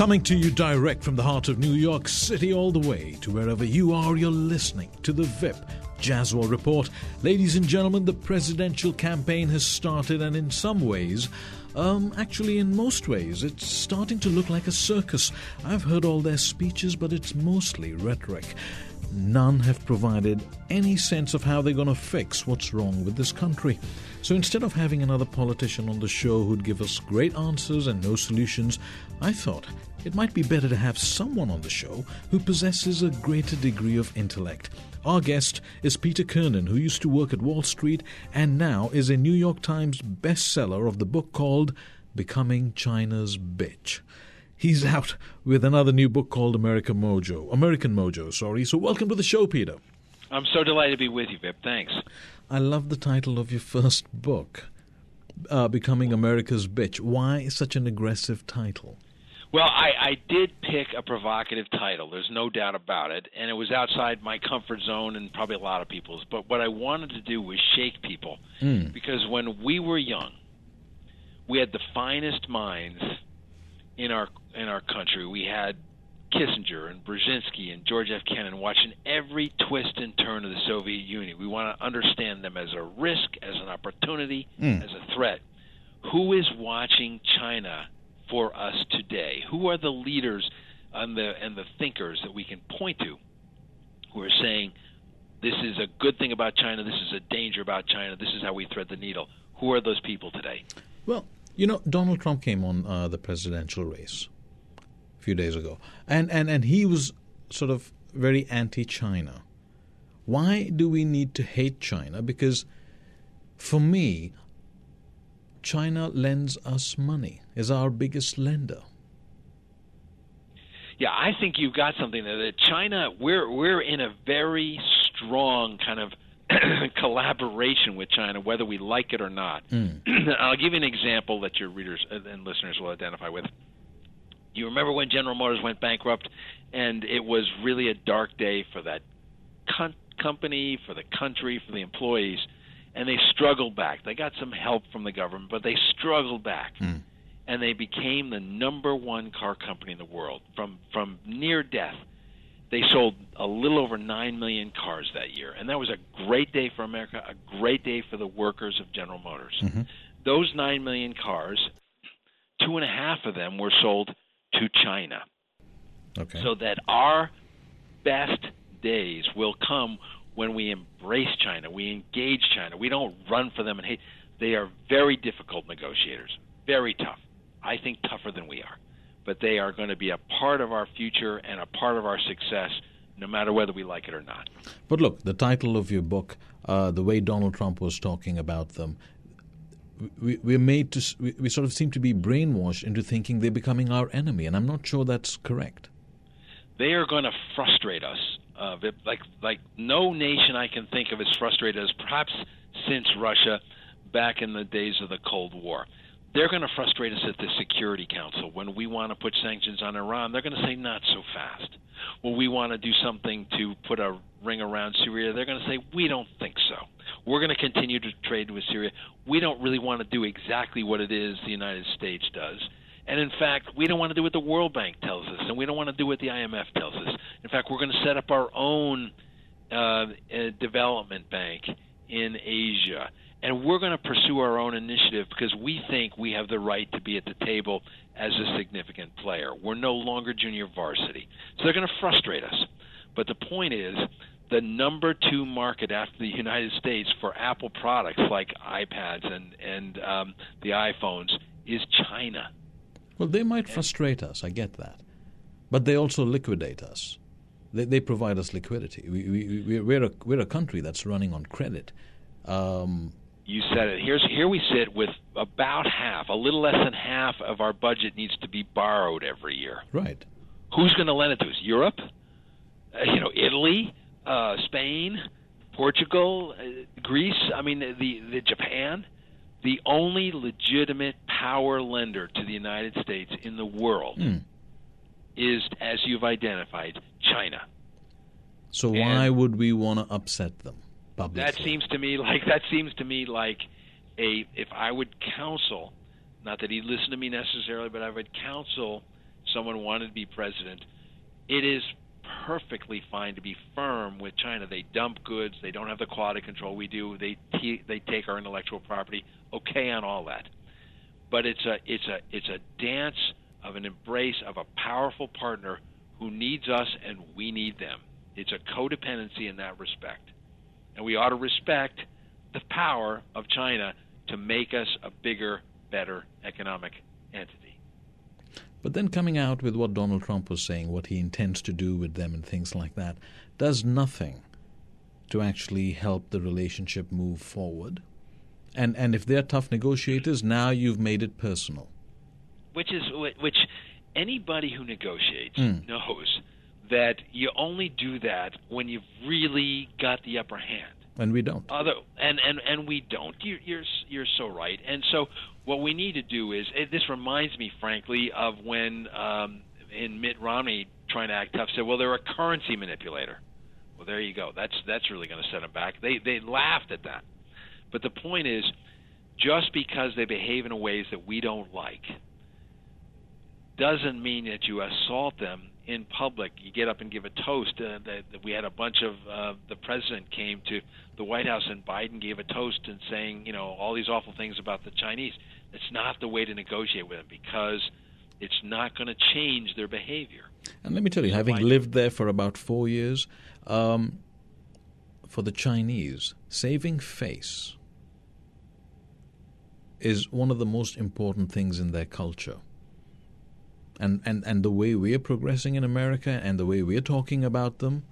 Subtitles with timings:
[0.00, 3.30] Coming to you direct from the heart of New York City, all the way to
[3.30, 5.58] wherever you are, you're listening to the VIP
[6.00, 6.88] Jazzwell Report.
[7.22, 11.28] Ladies and gentlemen, the presidential campaign has started, and in some ways,
[11.76, 15.32] um, actually, in most ways, it's starting to look like a circus.
[15.66, 18.54] I've heard all their speeches, but it's mostly rhetoric.
[19.12, 23.32] None have provided any sense of how they're going to fix what's wrong with this
[23.32, 23.78] country.
[24.22, 28.02] So instead of having another politician on the show who'd give us great answers and
[28.02, 28.78] no solutions,
[29.20, 29.66] I thought
[30.04, 33.96] it might be better to have someone on the show who possesses a greater degree
[33.96, 34.70] of intellect.
[35.04, 38.02] Our guest is Peter Kiernan, who used to work at Wall Street
[38.34, 41.72] and now is a New York Times bestseller of the book called
[42.14, 44.00] Becoming China's Bitch.
[44.56, 47.50] He's out with another new book called American Mojo.
[47.52, 48.64] American Mojo, sorry.
[48.64, 49.76] So welcome to the show, Peter.
[50.30, 51.56] I'm so delighted to be with you, Vip.
[51.64, 51.92] Thanks.
[52.50, 54.68] I love the title of your first book,
[55.48, 57.00] uh, Becoming America's Bitch.
[57.00, 58.98] Why such an aggressive title?
[59.52, 62.08] Well, I, I did pick a provocative title.
[62.08, 65.60] There's no doubt about it, and it was outside my comfort zone and probably a
[65.60, 66.24] lot of people's.
[66.30, 68.92] But what I wanted to do was shake people, mm.
[68.92, 70.32] because when we were young,
[71.48, 73.02] we had the finest minds
[73.98, 75.26] in our in our country.
[75.26, 75.76] We had
[76.32, 78.22] Kissinger and Brzezinski and George F.
[78.24, 81.38] Kennan watching every twist and turn of the Soviet Union.
[81.40, 84.82] We want to understand them as a risk, as an opportunity, mm.
[84.82, 85.40] as a threat.
[86.12, 87.88] Who is watching China
[88.30, 89.44] for us today?
[89.50, 90.48] Who are the leaders
[90.92, 93.16] and the and the thinkers that we can point to
[94.12, 94.72] who are saying
[95.42, 98.42] this is a good thing about China, this is a danger about China, this is
[98.42, 99.28] how we thread the needle?
[99.56, 100.64] Who are those people today?
[101.06, 104.28] Well, you know, Donald Trump came on uh, the presidential race
[105.18, 107.12] a few days ago, and, and, and he was
[107.50, 109.42] sort of very anti China.
[110.26, 112.22] Why do we need to hate China?
[112.22, 112.64] Because
[113.56, 114.32] for me,
[115.62, 118.82] China lends us money, is our biggest lender.
[120.98, 122.44] Yeah, I think you've got something there.
[122.44, 124.78] That China, we're we're in a very
[125.16, 126.12] strong kind of
[126.96, 129.62] collaboration with China, whether we like it or not.
[129.70, 130.02] Mm.
[130.38, 133.46] I'll give you an example that your readers and listeners will identify with.
[134.52, 136.28] You remember when General Motors went bankrupt,
[136.72, 139.00] and it was really a dark day for that
[139.68, 142.38] con- company, for the country, for the employees,
[143.00, 144.04] and they struggled back.
[144.04, 146.74] They got some help from the government, but they struggled back.
[146.80, 147.02] Mm.
[147.48, 151.96] And they became the number one car company in the world from from near death
[152.70, 155.52] they sold a little over 9 million cars that year.
[155.58, 155.96] And that was a
[156.26, 159.60] great day for America, a great day for the workers of General Motors.
[159.62, 159.82] Mm-hmm.
[160.24, 161.58] Those 9 million cars,
[162.64, 164.14] two and a half of them were sold
[164.54, 165.22] to China.
[166.18, 166.40] Okay.
[166.42, 167.30] So that our
[168.04, 168.40] best
[168.82, 169.98] days will come
[170.34, 172.76] when we embrace China, we engage China.
[172.76, 174.00] We don't run for them and hate.
[174.38, 176.36] They are very difficult negotiators,
[176.66, 177.18] very tough.
[177.62, 178.76] I think tougher than we are
[179.24, 182.04] but they are going to be a part of our future and a part of
[182.06, 182.70] our success
[183.16, 184.48] no matter whether we like it or not.
[184.88, 188.70] But look, the title of your book, uh, the way Donald Trump was talking about
[188.70, 188.96] them,
[190.20, 193.50] we, we're made to, we, we sort of seem to be brainwashed into thinking they're
[193.50, 195.90] becoming our enemy, and I'm not sure that's correct.
[196.78, 198.38] They are going to frustrate us.
[198.60, 198.76] Uh,
[199.06, 202.32] like like no nation I can think of has frustrated us, perhaps
[202.88, 203.58] since Russia
[204.12, 205.86] back in the days of the Cold War
[206.34, 208.50] they're going to frustrate us at the Security Council.
[208.52, 211.76] When we want to put sanctions on Iran, they're going to say not so fast.
[212.22, 215.66] When we want to do something to put a ring around Syria, they're going to
[215.66, 216.86] say we don't think so.
[217.26, 218.90] We're going to continue to trade with Syria.
[219.26, 222.58] We don't really want to do exactly what it is the United States does.
[223.06, 225.56] And in fact, we don't want to do what the World Bank tells us, and
[225.56, 227.14] we don't want to do what the IMF tells us.
[227.42, 229.10] In fact, we're going to set up our own
[229.72, 230.06] uh, uh
[230.60, 231.62] development bank
[232.08, 233.08] in Asia
[233.42, 236.90] and we're going to pursue our own initiative because we think we have the right
[236.92, 237.82] to be at the table
[238.16, 239.52] as a significant player.
[239.54, 241.28] We're no longer junior varsity.
[241.58, 242.54] So they're going to frustrate us.
[243.16, 243.94] But the point is,
[244.50, 249.98] the number two market after the United States for Apple products like iPads and, and
[250.04, 251.30] um, the iPhones
[251.66, 252.50] is China.
[253.20, 254.98] Well, they might frustrate us, I get that.
[255.70, 257.18] But they also liquidate us.
[257.74, 259.04] They, they provide us liquidity.
[259.06, 261.92] We, we, we're, a, we're a country that's running on credit.
[262.46, 263.12] Um,
[263.44, 264.00] you said it.
[264.02, 268.16] Here's here we sit with about half, a little less than half of our budget
[268.16, 269.82] needs to be borrowed every year.
[269.92, 270.24] Right.
[270.74, 271.58] Who's going to lend it to us?
[271.60, 272.00] Europe,
[272.94, 273.94] uh, you know, Italy,
[274.24, 275.20] uh, Spain,
[275.74, 276.62] Portugal, uh,
[277.02, 277.50] Greece.
[277.54, 279.04] I mean, the the Japan.
[279.62, 284.42] The only legitimate power lender to the United States in the world mm.
[285.36, 287.62] is, as you've identified, China.
[288.70, 290.76] So why would we want to upset them?
[291.20, 291.52] publicly.
[291.52, 293.58] That seems to me like that seems to me like
[294.18, 295.92] a if I would counsel,
[296.44, 299.02] not that he'd listen to me necessarily, but I would counsel
[299.52, 300.84] someone wanted to be president,
[301.48, 301.82] it is
[302.46, 304.66] perfectly fine to be firm with China.
[304.66, 305.54] They dump goods.
[305.62, 307.16] They don't have the quality control we do.
[307.18, 309.24] They t- they take our intellectual property.
[309.52, 310.48] Okay on all that,
[311.30, 313.16] but it's a it's a it's a dance
[313.64, 315.78] of an embrace of a powerful partner
[316.18, 317.98] who needs us and we need them.
[318.36, 320.30] It's a codependency in that respect,
[320.96, 321.98] and we ought to respect
[322.52, 323.94] the power of China
[324.28, 326.92] to make us a bigger, better economic
[327.34, 327.69] entity.
[328.82, 331.96] But then coming out with what Donald Trump was saying, what he intends to do
[331.96, 333.16] with them and things like that,
[333.58, 334.42] does nothing
[335.30, 338.02] to actually help the relationship move forward.
[338.74, 341.88] And and if they're tough negotiators, now you've made it personal.
[342.72, 343.02] Which is
[343.40, 343.56] which
[344.16, 345.86] anybody who negotiates Mm.
[345.88, 346.40] knows
[346.90, 350.94] that you only do that when you've really got the upper hand.
[351.18, 351.64] And we don't.
[351.70, 353.34] Other and and and we don't.
[353.42, 354.80] You're you're you're so right.
[354.86, 355.28] And so
[355.70, 359.62] what we need to do is this reminds me, frankly, of when um,
[359.96, 363.38] in Mitt Romney trying to act tough said, "Well, they're a currency manipulator."
[363.96, 364.50] Well, there you go.
[364.54, 365.94] That's that's really going to set them back.
[366.02, 367.22] They they laughed at that.
[367.92, 368.64] But the point is,
[369.38, 372.02] just because they behave in ways that we don't like,
[373.78, 376.50] doesn't mean that you assault them in public.
[376.60, 377.74] You get up and give a toast.
[377.78, 380.80] Uh, that, that we had a bunch of uh, the president came to
[381.16, 384.34] the White House and Biden gave a toast and saying, you know, all these awful
[384.36, 385.32] things about the Chinese.
[385.72, 387.90] It's not the way to negotiate with them because
[388.40, 390.44] it's not going to change their behavior.
[390.82, 393.26] And let me tell you, having lived there for about four years,
[393.66, 394.18] um,
[395.28, 397.76] for the Chinese, saving face
[400.00, 402.56] is one of the most important things in their culture.
[404.00, 407.78] And, and, and the way we're progressing in America and the way we're talking about
[407.78, 408.02] them,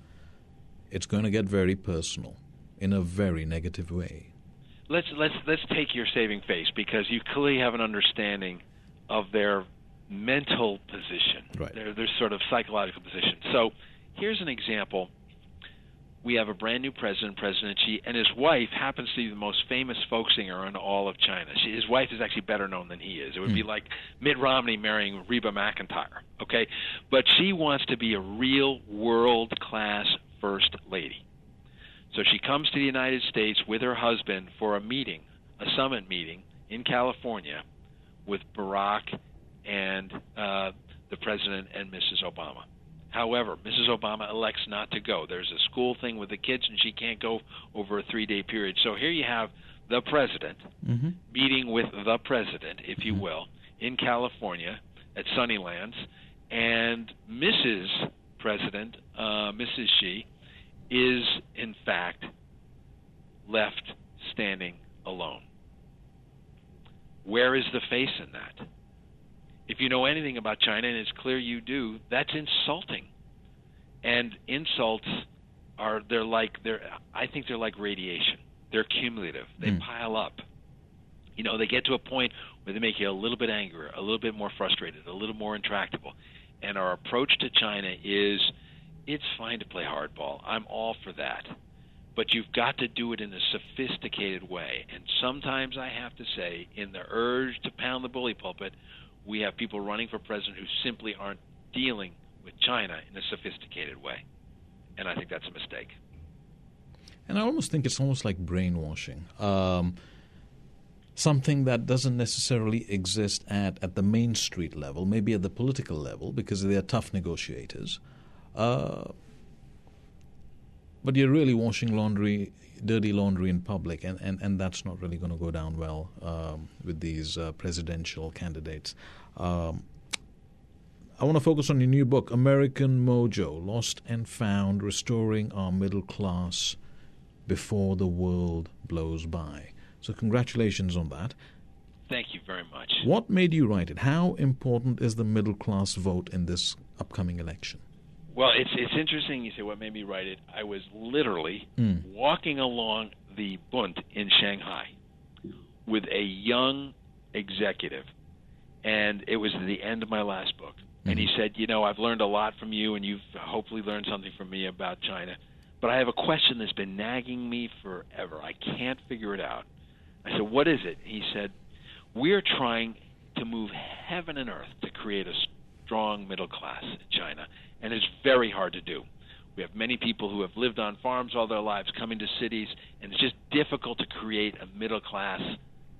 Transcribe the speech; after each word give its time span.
it's 0.90 1.06
going 1.06 1.25
to 1.25 1.31
get 1.31 1.46
very 1.46 1.75
personal 1.75 2.37
in 2.78 2.93
a 2.93 3.00
very 3.00 3.46
negative 3.46 3.90
way. 3.90 4.32
Let's 4.88 5.06
let's 5.17 5.35
let's 5.46 5.62
take 5.75 5.94
your 5.94 6.06
saving 6.14 6.43
face 6.46 6.69
because 6.75 7.05
you 7.11 7.20
clearly 7.35 7.61
have 7.61 7.75
an 7.75 7.81
understanding 7.81 8.62
of 9.11 9.26
their 9.32 9.64
mental 10.11 10.79
position, 10.88 11.44
Right. 11.58 11.75
their 11.75 11.93
their 11.93 12.08
sort 12.19 12.32
of 12.32 12.40
psychological 12.49 13.02
position. 13.02 13.37
So 13.52 13.70
here's 14.14 14.40
an 14.40 14.49
example. 14.49 15.11
We 16.25 16.35
have 16.35 16.49
a 16.49 16.55
brand 16.55 16.82
new 16.82 16.90
president, 16.90 17.37
President 17.37 17.79
Xi, 17.87 18.02
and 18.05 18.17
his 18.17 18.26
wife 18.37 18.69
happens 18.70 19.08
to 19.11 19.17
be 19.17 19.31
the 19.31 19.37
most 19.37 19.62
famous 19.69 19.96
folk 20.11 20.26
singer 20.35 20.67
in 20.67 20.75
all 20.75 21.08
of 21.08 21.17
China. 21.19 21.50
She, 21.62 21.73
his 21.73 21.88
wife 21.88 22.08
is 22.12 22.20
actually 22.20 22.43
better 22.43 22.67
known 22.67 22.88
than 22.88 22.99
he 22.99 23.20
is. 23.20 23.37
It 23.37 23.41
would 23.41 23.55
be 23.55 23.62
hmm. 23.62 23.69
like 23.69 23.84
Mitt 24.20 24.37
Romney 24.37 24.76
marrying 24.76 25.25
Reba 25.29 25.52
McEntire, 25.52 26.23
okay? 26.43 26.67
But 27.11 27.25
she 27.38 27.52
wants 27.52 27.87
to 27.87 27.96
be 27.96 28.14
a 28.14 28.20
real 28.20 28.81
world 28.88 29.58
class 29.61 30.06
first 30.41 30.75
lady. 30.91 31.25
So 32.14 32.22
she 32.31 32.38
comes 32.38 32.69
to 32.70 32.78
the 32.78 32.84
United 32.84 33.22
States 33.28 33.60
with 33.69 33.82
her 33.82 33.94
husband 33.94 34.49
for 34.58 34.76
a 34.76 34.81
meeting, 34.81 35.22
a 35.60 35.64
summit 35.76 36.08
meeting 36.08 36.43
in 36.70 36.84
California 36.84 37.62
with 38.26 38.40
Barack 38.56 39.02
and 39.66 40.12
uh, 40.37 40.72
the 41.10 41.16
President 41.22 41.69
and 41.75 41.90
Mrs. 41.90 42.25
Obama. 42.25 42.64
However, 43.10 43.56
Mrs. 43.64 43.88
Obama 43.88 44.28
elects 44.31 44.60
not 44.69 44.90
to 44.90 45.00
go. 45.00 45.26
There's 45.28 45.50
a 45.50 45.70
school 45.70 45.96
thing 46.00 46.19
with 46.19 46.28
the 46.31 46.37
kids, 46.37 46.62
and 46.69 46.78
she 46.81 46.93
can't 46.93 47.20
go 47.20 47.40
over 47.75 47.99
a 47.99 48.02
three 48.10 48.26
day 48.26 48.43
period. 48.43 48.76
So 48.84 48.94
here 48.94 49.10
you 49.10 49.25
have 49.26 49.50
the 49.88 50.00
President 50.02 50.58
Mm-hmm. 50.87 51.08
meeting 51.32 51.70
with 51.70 51.87
the 51.93 52.19
President, 52.25 52.81
if 52.87 53.05
you 53.05 53.14
will, 53.14 53.46
in 53.81 53.96
California 53.96 54.81
at 55.16 55.25
Sunnylands, 55.37 55.93
and 56.50 57.12
Mrs. 57.31 57.87
President, 58.38 58.96
uh, 59.19 59.52
Mrs. 59.52 59.87
Xi, 60.00 60.26
is 60.90 61.23
in 61.55 61.75
fact 61.85 62.25
left 63.49 63.82
standing 64.32 64.75
alone. 65.06 65.43
Where 67.25 67.55
is 67.55 67.64
the 67.73 67.81
face 67.90 68.08
in 68.25 68.32
that? 68.32 68.67
If 69.69 69.81
you 69.81 69.90
know 69.90 70.06
anything 70.06 70.38
about 70.38 70.61
China, 70.61 70.88
and 70.88 70.96
it's 70.96 71.12
clear 71.19 71.38
you 71.38 71.61
do, 71.61 71.99
that's 72.11 72.31
insulting. 72.35 73.05
And 74.02 74.35
insults 74.46 75.06
are 75.79 76.00
they're 76.08 76.25
like 76.25 76.52
they're 76.64 76.81
I 77.14 77.26
think 77.26 77.46
they're 77.46 77.58
like 77.58 77.79
radiation. 77.79 78.38
They're 78.73 78.84
cumulative. 78.84 79.46
They 79.61 79.69
Mm. 79.69 79.81
pile 79.81 80.17
up. 80.17 80.41
You 81.37 81.44
know, 81.44 81.56
they 81.56 81.67
get 81.67 81.84
to 81.87 81.94
a 81.94 81.99
point 81.99 82.32
where 82.64 82.73
they 82.73 82.81
make 82.81 82.99
you 82.99 83.08
a 83.08 83.12
little 83.12 83.37
bit 83.37 83.50
angrier, 83.50 83.91
a 83.94 84.00
little 84.00 84.19
bit 84.19 84.34
more 84.34 84.50
frustrated, 84.58 85.06
a 85.06 85.12
little 85.12 85.37
more 85.37 85.55
intractable. 85.55 86.14
And 86.62 86.76
our 86.76 86.93
approach 86.93 87.37
to 87.38 87.50
China 87.50 87.94
is 88.02 88.41
it's 89.08 89.25
fine 89.38 89.58
to 89.58 89.64
play 89.64 89.84
hardball. 89.84 90.43
I'm 90.44 90.66
all 90.69 90.94
for 91.02 91.12
that. 91.14 91.46
But 92.14 92.34
you've 92.34 92.52
got 92.52 92.76
to 92.78 92.88
do 92.88 93.14
it 93.14 93.20
in 93.20 93.32
a 93.32 93.38
sophisticated 93.52 94.49
way. 94.49 94.84
And 94.94 95.02
sometimes 95.22 95.78
I 95.78 95.88
have 95.88 96.14
to 96.16 96.25
say, 96.37 96.69
in 96.76 96.93
the 96.93 97.00
urge 97.08 97.58
to 97.62 97.70
pound 97.70 98.05
the 98.05 98.08
bully 98.08 98.34
pulpit, 98.34 98.74
we 99.24 99.41
have 99.41 99.56
people 99.56 99.81
running 99.81 100.08
for 100.08 100.19
president 100.19 100.58
who 100.58 100.67
simply 100.84 101.15
aren't 101.19 101.41
dealing 101.72 102.12
with 102.44 102.53
China 102.60 102.98
in 103.10 103.17
a 103.17 103.22
sophisticated 103.31 104.03
way. 104.03 104.24
And 104.98 105.08
I 105.08 105.15
think 105.15 105.31
that's 105.31 105.46
a 105.46 105.53
mistake. 105.53 105.88
And 107.29 107.38
I 107.38 107.43
almost 107.43 107.70
think 107.70 107.86
it's 107.86 108.00
almost 108.00 108.27
like 108.27 108.36
brainwashing. 108.36 109.24
Um, 109.38 109.94
something 111.15 111.65
that 111.65 111.86
doesn't 111.86 112.17
necessarily 112.17 112.91
exist 112.91 113.43
at, 113.48 113.82
at 113.82 113.94
the 113.94 114.03
main 114.03 114.34
street 114.34 114.77
level, 114.77 115.06
maybe 115.06 115.32
at 115.32 115.43
the 115.43 115.50
political 115.50 115.96
level, 115.96 116.32
because 116.32 116.62
they 116.62 116.77
are 116.77 116.82
tough 116.82 117.15
negotiators. 117.15 118.00
Uh, 118.58 119.12
but 121.05 121.15
you're 121.15 121.31
really 121.31 121.55
washing 121.55 121.96
laundry, 121.96 122.53
dirty 122.84 123.12
laundry 123.12 123.50
in 123.50 123.60
public, 123.60 124.03
and, 124.03 124.20
and, 124.20 124.41
and 124.43 124.58
that's 124.58 124.84
not 124.84 125.00
really 125.00 125.17
going 125.17 125.31
to 125.31 125.38
go 125.38 125.53
down 125.53 125.77
well 125.79 126.10
um, 126.20 126.69
with 126.84 126.98
these 126.98 127.38
uh, 127.38 127.53
presidential 127.53 128.32
candidates. 128.32 128.96
Um, 129.36 129.84
I 131.20 131.24
want 131.24 131.36
to 131.36 131.41
focus 131.41 131.70
on 131.70 131.81
your 131.81 131.88
new 131.88 132.05
book, 132.05 132.32
American 132.32 133.06
Mojo 133.06 133.65
Lost 133.65 134.03
and 134.08 134.29
Found 134.29 134.82
Restoring 134.82 135.53
Our 135.53 135.70
Middle 135.70 136.03
Class 136.03 136.74
Before 137.46 137.94
the 137.94 138.08
World 138.08 138.70
Blows 138.86 139.24
By. 139.24 139.70
So, 140.00 140.12
congratulations 140.12 140.96
on 140.96 141.10
that. 141.10 141.34
Thank 142.08 142.34
you 142.34 142.41
very 142.44 142.65
much. 142.72 142.93
What 143.05 143.31
made 143.31 143.55
you 143.55 143.69
write 143.69 143.91
it? 143.91 143.98
How 144.00 144.34
important 144.34 145.00
is 145.00 145.15
the 145.15 145.24
middle 145.24 145.55
class 145.55 145.94
vote 145.94 146.29
in 146.32 146.46
this 146.46 146.74
upcoming 146.98 147.38
election? 147.38 147.81
Well, 148.39 148.53
it's 148.57 148.71
it's 148.77 148.93
interesting 148.97 149.45
you 149.45 149.51
say 149.57 149.63
what 149.63 149.81
made 149.81 149.93
me 149.93 150.05
write 150.05 150.29
it. 150.29 150.39
I 150.55 150.63
was 150.63 150.81
literally 150.95 151.67
Mm. 151.77 152.05
walking 152.15 152.61
along 152.61 153.11
the 153.35 153.59
Bund 153.73 154.01
in 154.13 154.31
Shanghai 154.41 154.91
with 155.87 156.05
a 156.09 156.23
young 156.23 156.95
executive, 157.35 158.05
and 158.85 159.25
it 159.27 159.39
was 159.39 159.53
the 159.67 159.83
end 159.83 160.05
of 160.05 160.09
my 160.09 160.23
last 160.23 160.57
book. 160.57 160.77
And 161.05 161.19
he 161.19 161.27
said, 161.37 161.59
"You 161.59 161.67
know, 161.67 161.83
I've 161.83 161.99
learned 161.99 162.21
a 162.21 162.27
lot 162.27 162.55
from 162.61 162.73
you, 162.73 162.95
and 162.95 163.05
you've 163.05 163.25
hopefully 163.35 163.83
learned 163.83 164.07
something 164.07 164.31
from 164.39 164.51
me 164.51 164.67
about 164.67 165.01
China. 165.01 165.37
But 165.81 165.91
I 165.91 165.97
have 165.97 166.07
a 166.07 166.13
question 166.13 166.59
that's 166.59 166.73
been 166.75 166.97
nagging 166.97 167.51
me 167.51 167.69
forever. 167.83 168.41
I 168.41 168.53
can't 168.53 169.01
figure 169.09 169.35
it 169.35 169.41
out." 169.41 169.65
I 170.25 170.31
said, 170.31 170.43
"What 170.43 170.69
is 170.69 170.85
it?" 170.85 170.99
He 171.03 171.25
said, 171.33 171.51
"We're 172.15 172.43
trying 172.43 172.95
to 173.35 173.45
move 173.45 173.71
heaven 173.73 174.39
and 174.39 174.49
earth 174.49 174.81
to 174.83 174.91
create 174.91 175.27
a 175.27 175.35
strong 175.85 176.29
middle 176.29 176.49
class 176.49 176.85
in 176.85 176.99
China, 177.11 177.49
and 177.82 177.93
it's 177.93 178.06
very 178.23 178.51
hard 178.51 178.73
to 178.75 178.81
do. 178.81 179.05
We 179.56 179.63
have 179.63 179.75
many 179.75 179.97
people 179.97 180.31
who 180.31 180.43
have 180.43 180.56
lived 180.56 180.79
on 180.79 180.97
farms 181.03 181.35
all 181.35 181.49
their 181.49 181.61
lives 181.61 181.91
coming 181.99 182.19
to 182.20 182.27
cities, 182.39 182.69
and 183.03 183.13
it's 183.13 183.20
just 183.20 183.35
difficult 183.51 183.99
to 183.99 184.06
create 184.06 184.55
a 184.61 184.67
middle 184.79 185.01
class 185.01 185.41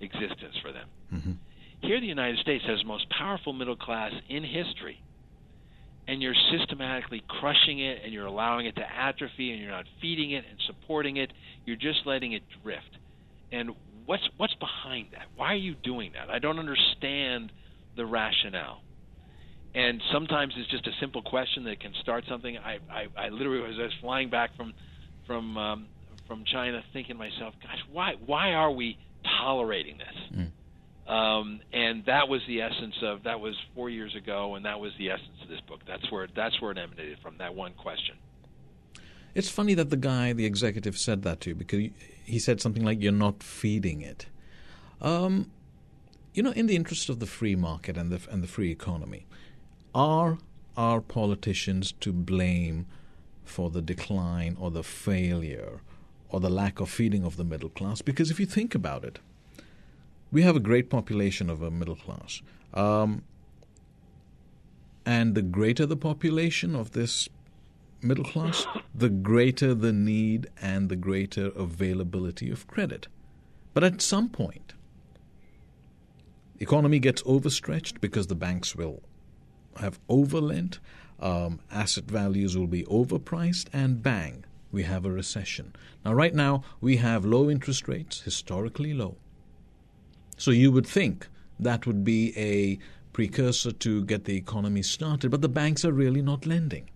existence 0.00 0.56
for 0.62 0.70
them. 0.70 0.88
Mhm. 1.12 1.37
Here, 1.82 2.00
the 2.00 2.06
United 2.06 2.38
States 2.38 2.64
has 2.66 2.80
the 2.80 2.87
most 2.87 3.08
powerful 3.08 3.52
middle 3.52 3.76
class 3.76 4.12
in 4.28 4.44
history, 4.44 5.00
and 6.06 6.23
you're 6.23 6.35
systematically 6.50 7.23
crushing 7.26 7.80
it 7.80 8.02
and 8.04 8.12
you're 8.12 8.26
allowing 8.26 8.66
it 8.66 8.76
to 8.76 8.92
atrophy 8.97 9.52
and 9.52 9.61
you're 9.61 9.70
not 9.70 9.87
feeding 10.00 10.30
it 10.30 10.44
and 10.49 10.61
supporting 10.61 11.16
it. 11.16 11.32
You're 11.66 11.76
just 11.76 12.06
letting 12.06 12.32
it 12.32 12.42
drift. 12.62 12.97
And 13.52 13.75
what's 14.06 14.26
what's 14.37 14.54
behind 14.54 15.08
that? 15.12 15.26
Why 15.37 15.52
are 15.52 15.56
you 15.56 15.75
doing 15.75 16.12
that? 16.12 16.30
I 16.30 16.38
don't 16.38 16.58
understand 16.58 17.52
the 17.97 18.06
rationale. 18.06 18.82
And 19.75 20.02
sometimes 20.12 20.54
it's 20.56 20.70
just 20.70 20.87
a 20.87 20.92
simple 21.00 21.22
question 21.22 21.64
that 21.64 21.80
can 21.80 21.92
start 22.00 22.25
something. 22.28 22.56
I 22.58 22.78
I, 22.90 23.06
I 23.16 23.28
literally 23.28 23.60
was, 23.60 23.76
I 23.78 23.82
was 23.84 23.94
flying 24.00 24.30
back 24.30 24.56
from 24.56 24.72
from 25.26 25.56
um, 25.56 25.87
from 26.26 26.44
China, 26.44 26.82
thinking 26.92 27.16
to 27.16 27.18
myself, 27.18 27.54
"Gosh, 27.62 27.78
why 27.92 28.14
why 28.25 28.52
are 28.52 28.70
we 28.70 28.98
tolerating 29.40 29.98
this?" 29.98 30.40
Mm. 30.40 30.50
Um, 31.08 31.60
and 31.72 32.04
that 32.04 32.28
was 32.28 32.42
the 32.46 32.60
essence 32.60 32.94
of 33.02 33.22
that 33.22 33.40
was 33.40 33.54
four 33.75 33.88
years 33.88 34.14
ago, 34.14 34.56
and 34.56 34.64
that 34.66 34.78
was 34.78 34.92
the 34.98 35.10
essence 35.10 35.38
of 35.42 35.48
this 35.48 35.60
book. 35.62 35.80
That's 35.87 36.10
where 36.12 36.28
that's 36.34 36.60
where 36.60 36.72
it 36.72 36.78
emanated 36.78 37.18
from. 37.22 37.38
That 37.38 37.54
one 37.54 37.72
question. 37.72 38.16
It's 39.34 39.48
funny 39.48 39.75
that 39.75 39.90
the 39.90 39.96
guy, 39.96 40.32
the 40.32 40.44
executive, 40.44 40.98
said 40.98 41.22
that 41.22 41.40
to 41.42 41.50
you 41.50 41.54
because 41.54 41.90
he 42.25 42.38
said 42.38 42.60
something 42.60 42.84
like, 42.84 43.00
"You're 43.00 43.12
not 43.12 43.42
feeding 43.42 44.02
it." 44.02 44.26
Um, 45.00 45.50
you 46.34 46.42
know, 46.42 46.50
in 46.50 46.66
the 46.66 46.76
interest 46.76 47.08
of 47.08 47.20
the 47.20 47.26
free 47.26 47.56
market 47.56 47.96
and 47.96 48.10
the 48.10 48.20
and 48.30 48.42
the 48.42 48.48
free 48.48 48.70
economy, 48.70 49.26
are 49.95 50.38
our 50.76 51.00
politicians 51.00 51.92
to 52.00 52.12
blame 52.12 52.87
for 53.45 53.71
the 53.71 53.83
decline 53.83 54.57
or 54.61 54.71
the 54.71 54.83
failure 54.83 55.80
or 56.28 56.40
the 56.40 56.50
lack 56.50 56.80
of 56.80 56.90
feeding 56.90 57.25
of 57.25 57.37
the 57.37 57.45
middle 57.45 57.71
class? 57.71 58.02
Because 58.02 58.30
if 58.30 58.38
you 58.38 58.47
think 58.47 58.75
about 58.75 59.04
it, 59.04 59.18
we 60.30 60.42
have 60.42 60.57
a 60.57 60.61
great 60.61 60.90
population 60.90 61.49
of 61.49 61.62
a 61.62 61.71
middle 61.71 61.97
class. 61.97 62.42
Um, 62.75 63.25
and 65.07 65.35
the 65.35 65.42
greater 65.42 65.87
the 65.87 65.97
population 65.97 66.76
of 66.76 66.92
this 66.92 67.28
middle 68.02 68.25
class, 68.25 68.66
the 68.95 69.09
greater 69.09 69.75
the 69.75 69.92
need 69.92 70.49
and 70.61 70.88
the 70.88 70.97
greater 70.97 71.47
availability 71.57 72.50
of 72.50 72.66
credit. 72.66 73.09
But 73.75 73.85
at 73.85 74.02
some 74.02 74.28
point, 74.28 74.75
the 76.57 76.64
economy 76.64 76.99
gets 76.99 77.23
overstretched 77.25 78.00
because 78.00 78.26
the 78.26 78.35
banks 78.35 78.76
will 78.76 79.02
have 79.78 79.99
overlent, 80.08 80.78
um, 81.20 81.61
asset 81.70 82.04
values 82.04 82.56
will 82.56 82.66
be 82.66 82.85
overpriced, 82.85 83.66
and 83.73 84.02
bang, 84.02 84.44
we 84.70 84.82
have 84.85 85.04
a 85.04 85.11
recession. 85.11 85.75
Now, 86.04 86.12
right 86.12 86.35
now, 86.35 86.62
we 86.80 86.97
have 86.97 87.25
low 87.25 87.50
interest 87.50 87.88
rates, 87.88 88.20
historically 88.20 88.94
low. 88.94 89.16
So 90.37 90.50
you 90.50 90.70
would 90.73 90.87
think 90.87 91.26
that 91.58 91.87
would 91.87 92.04
be 92.04 92.32
a 92.37 92.78
precursor 93.12 93.73
to 93.73 94.04
get 94.04 94.25
the 94.25 94.37
economy 94.37 94.82
started, 94.82 95.30
but 95.30 95.42
the 95.42 95.49
banks 95.49 95.85
are 95.85 95.92
really 95.92 96.23
not 96.23 96.47
lending. 96.47 96.88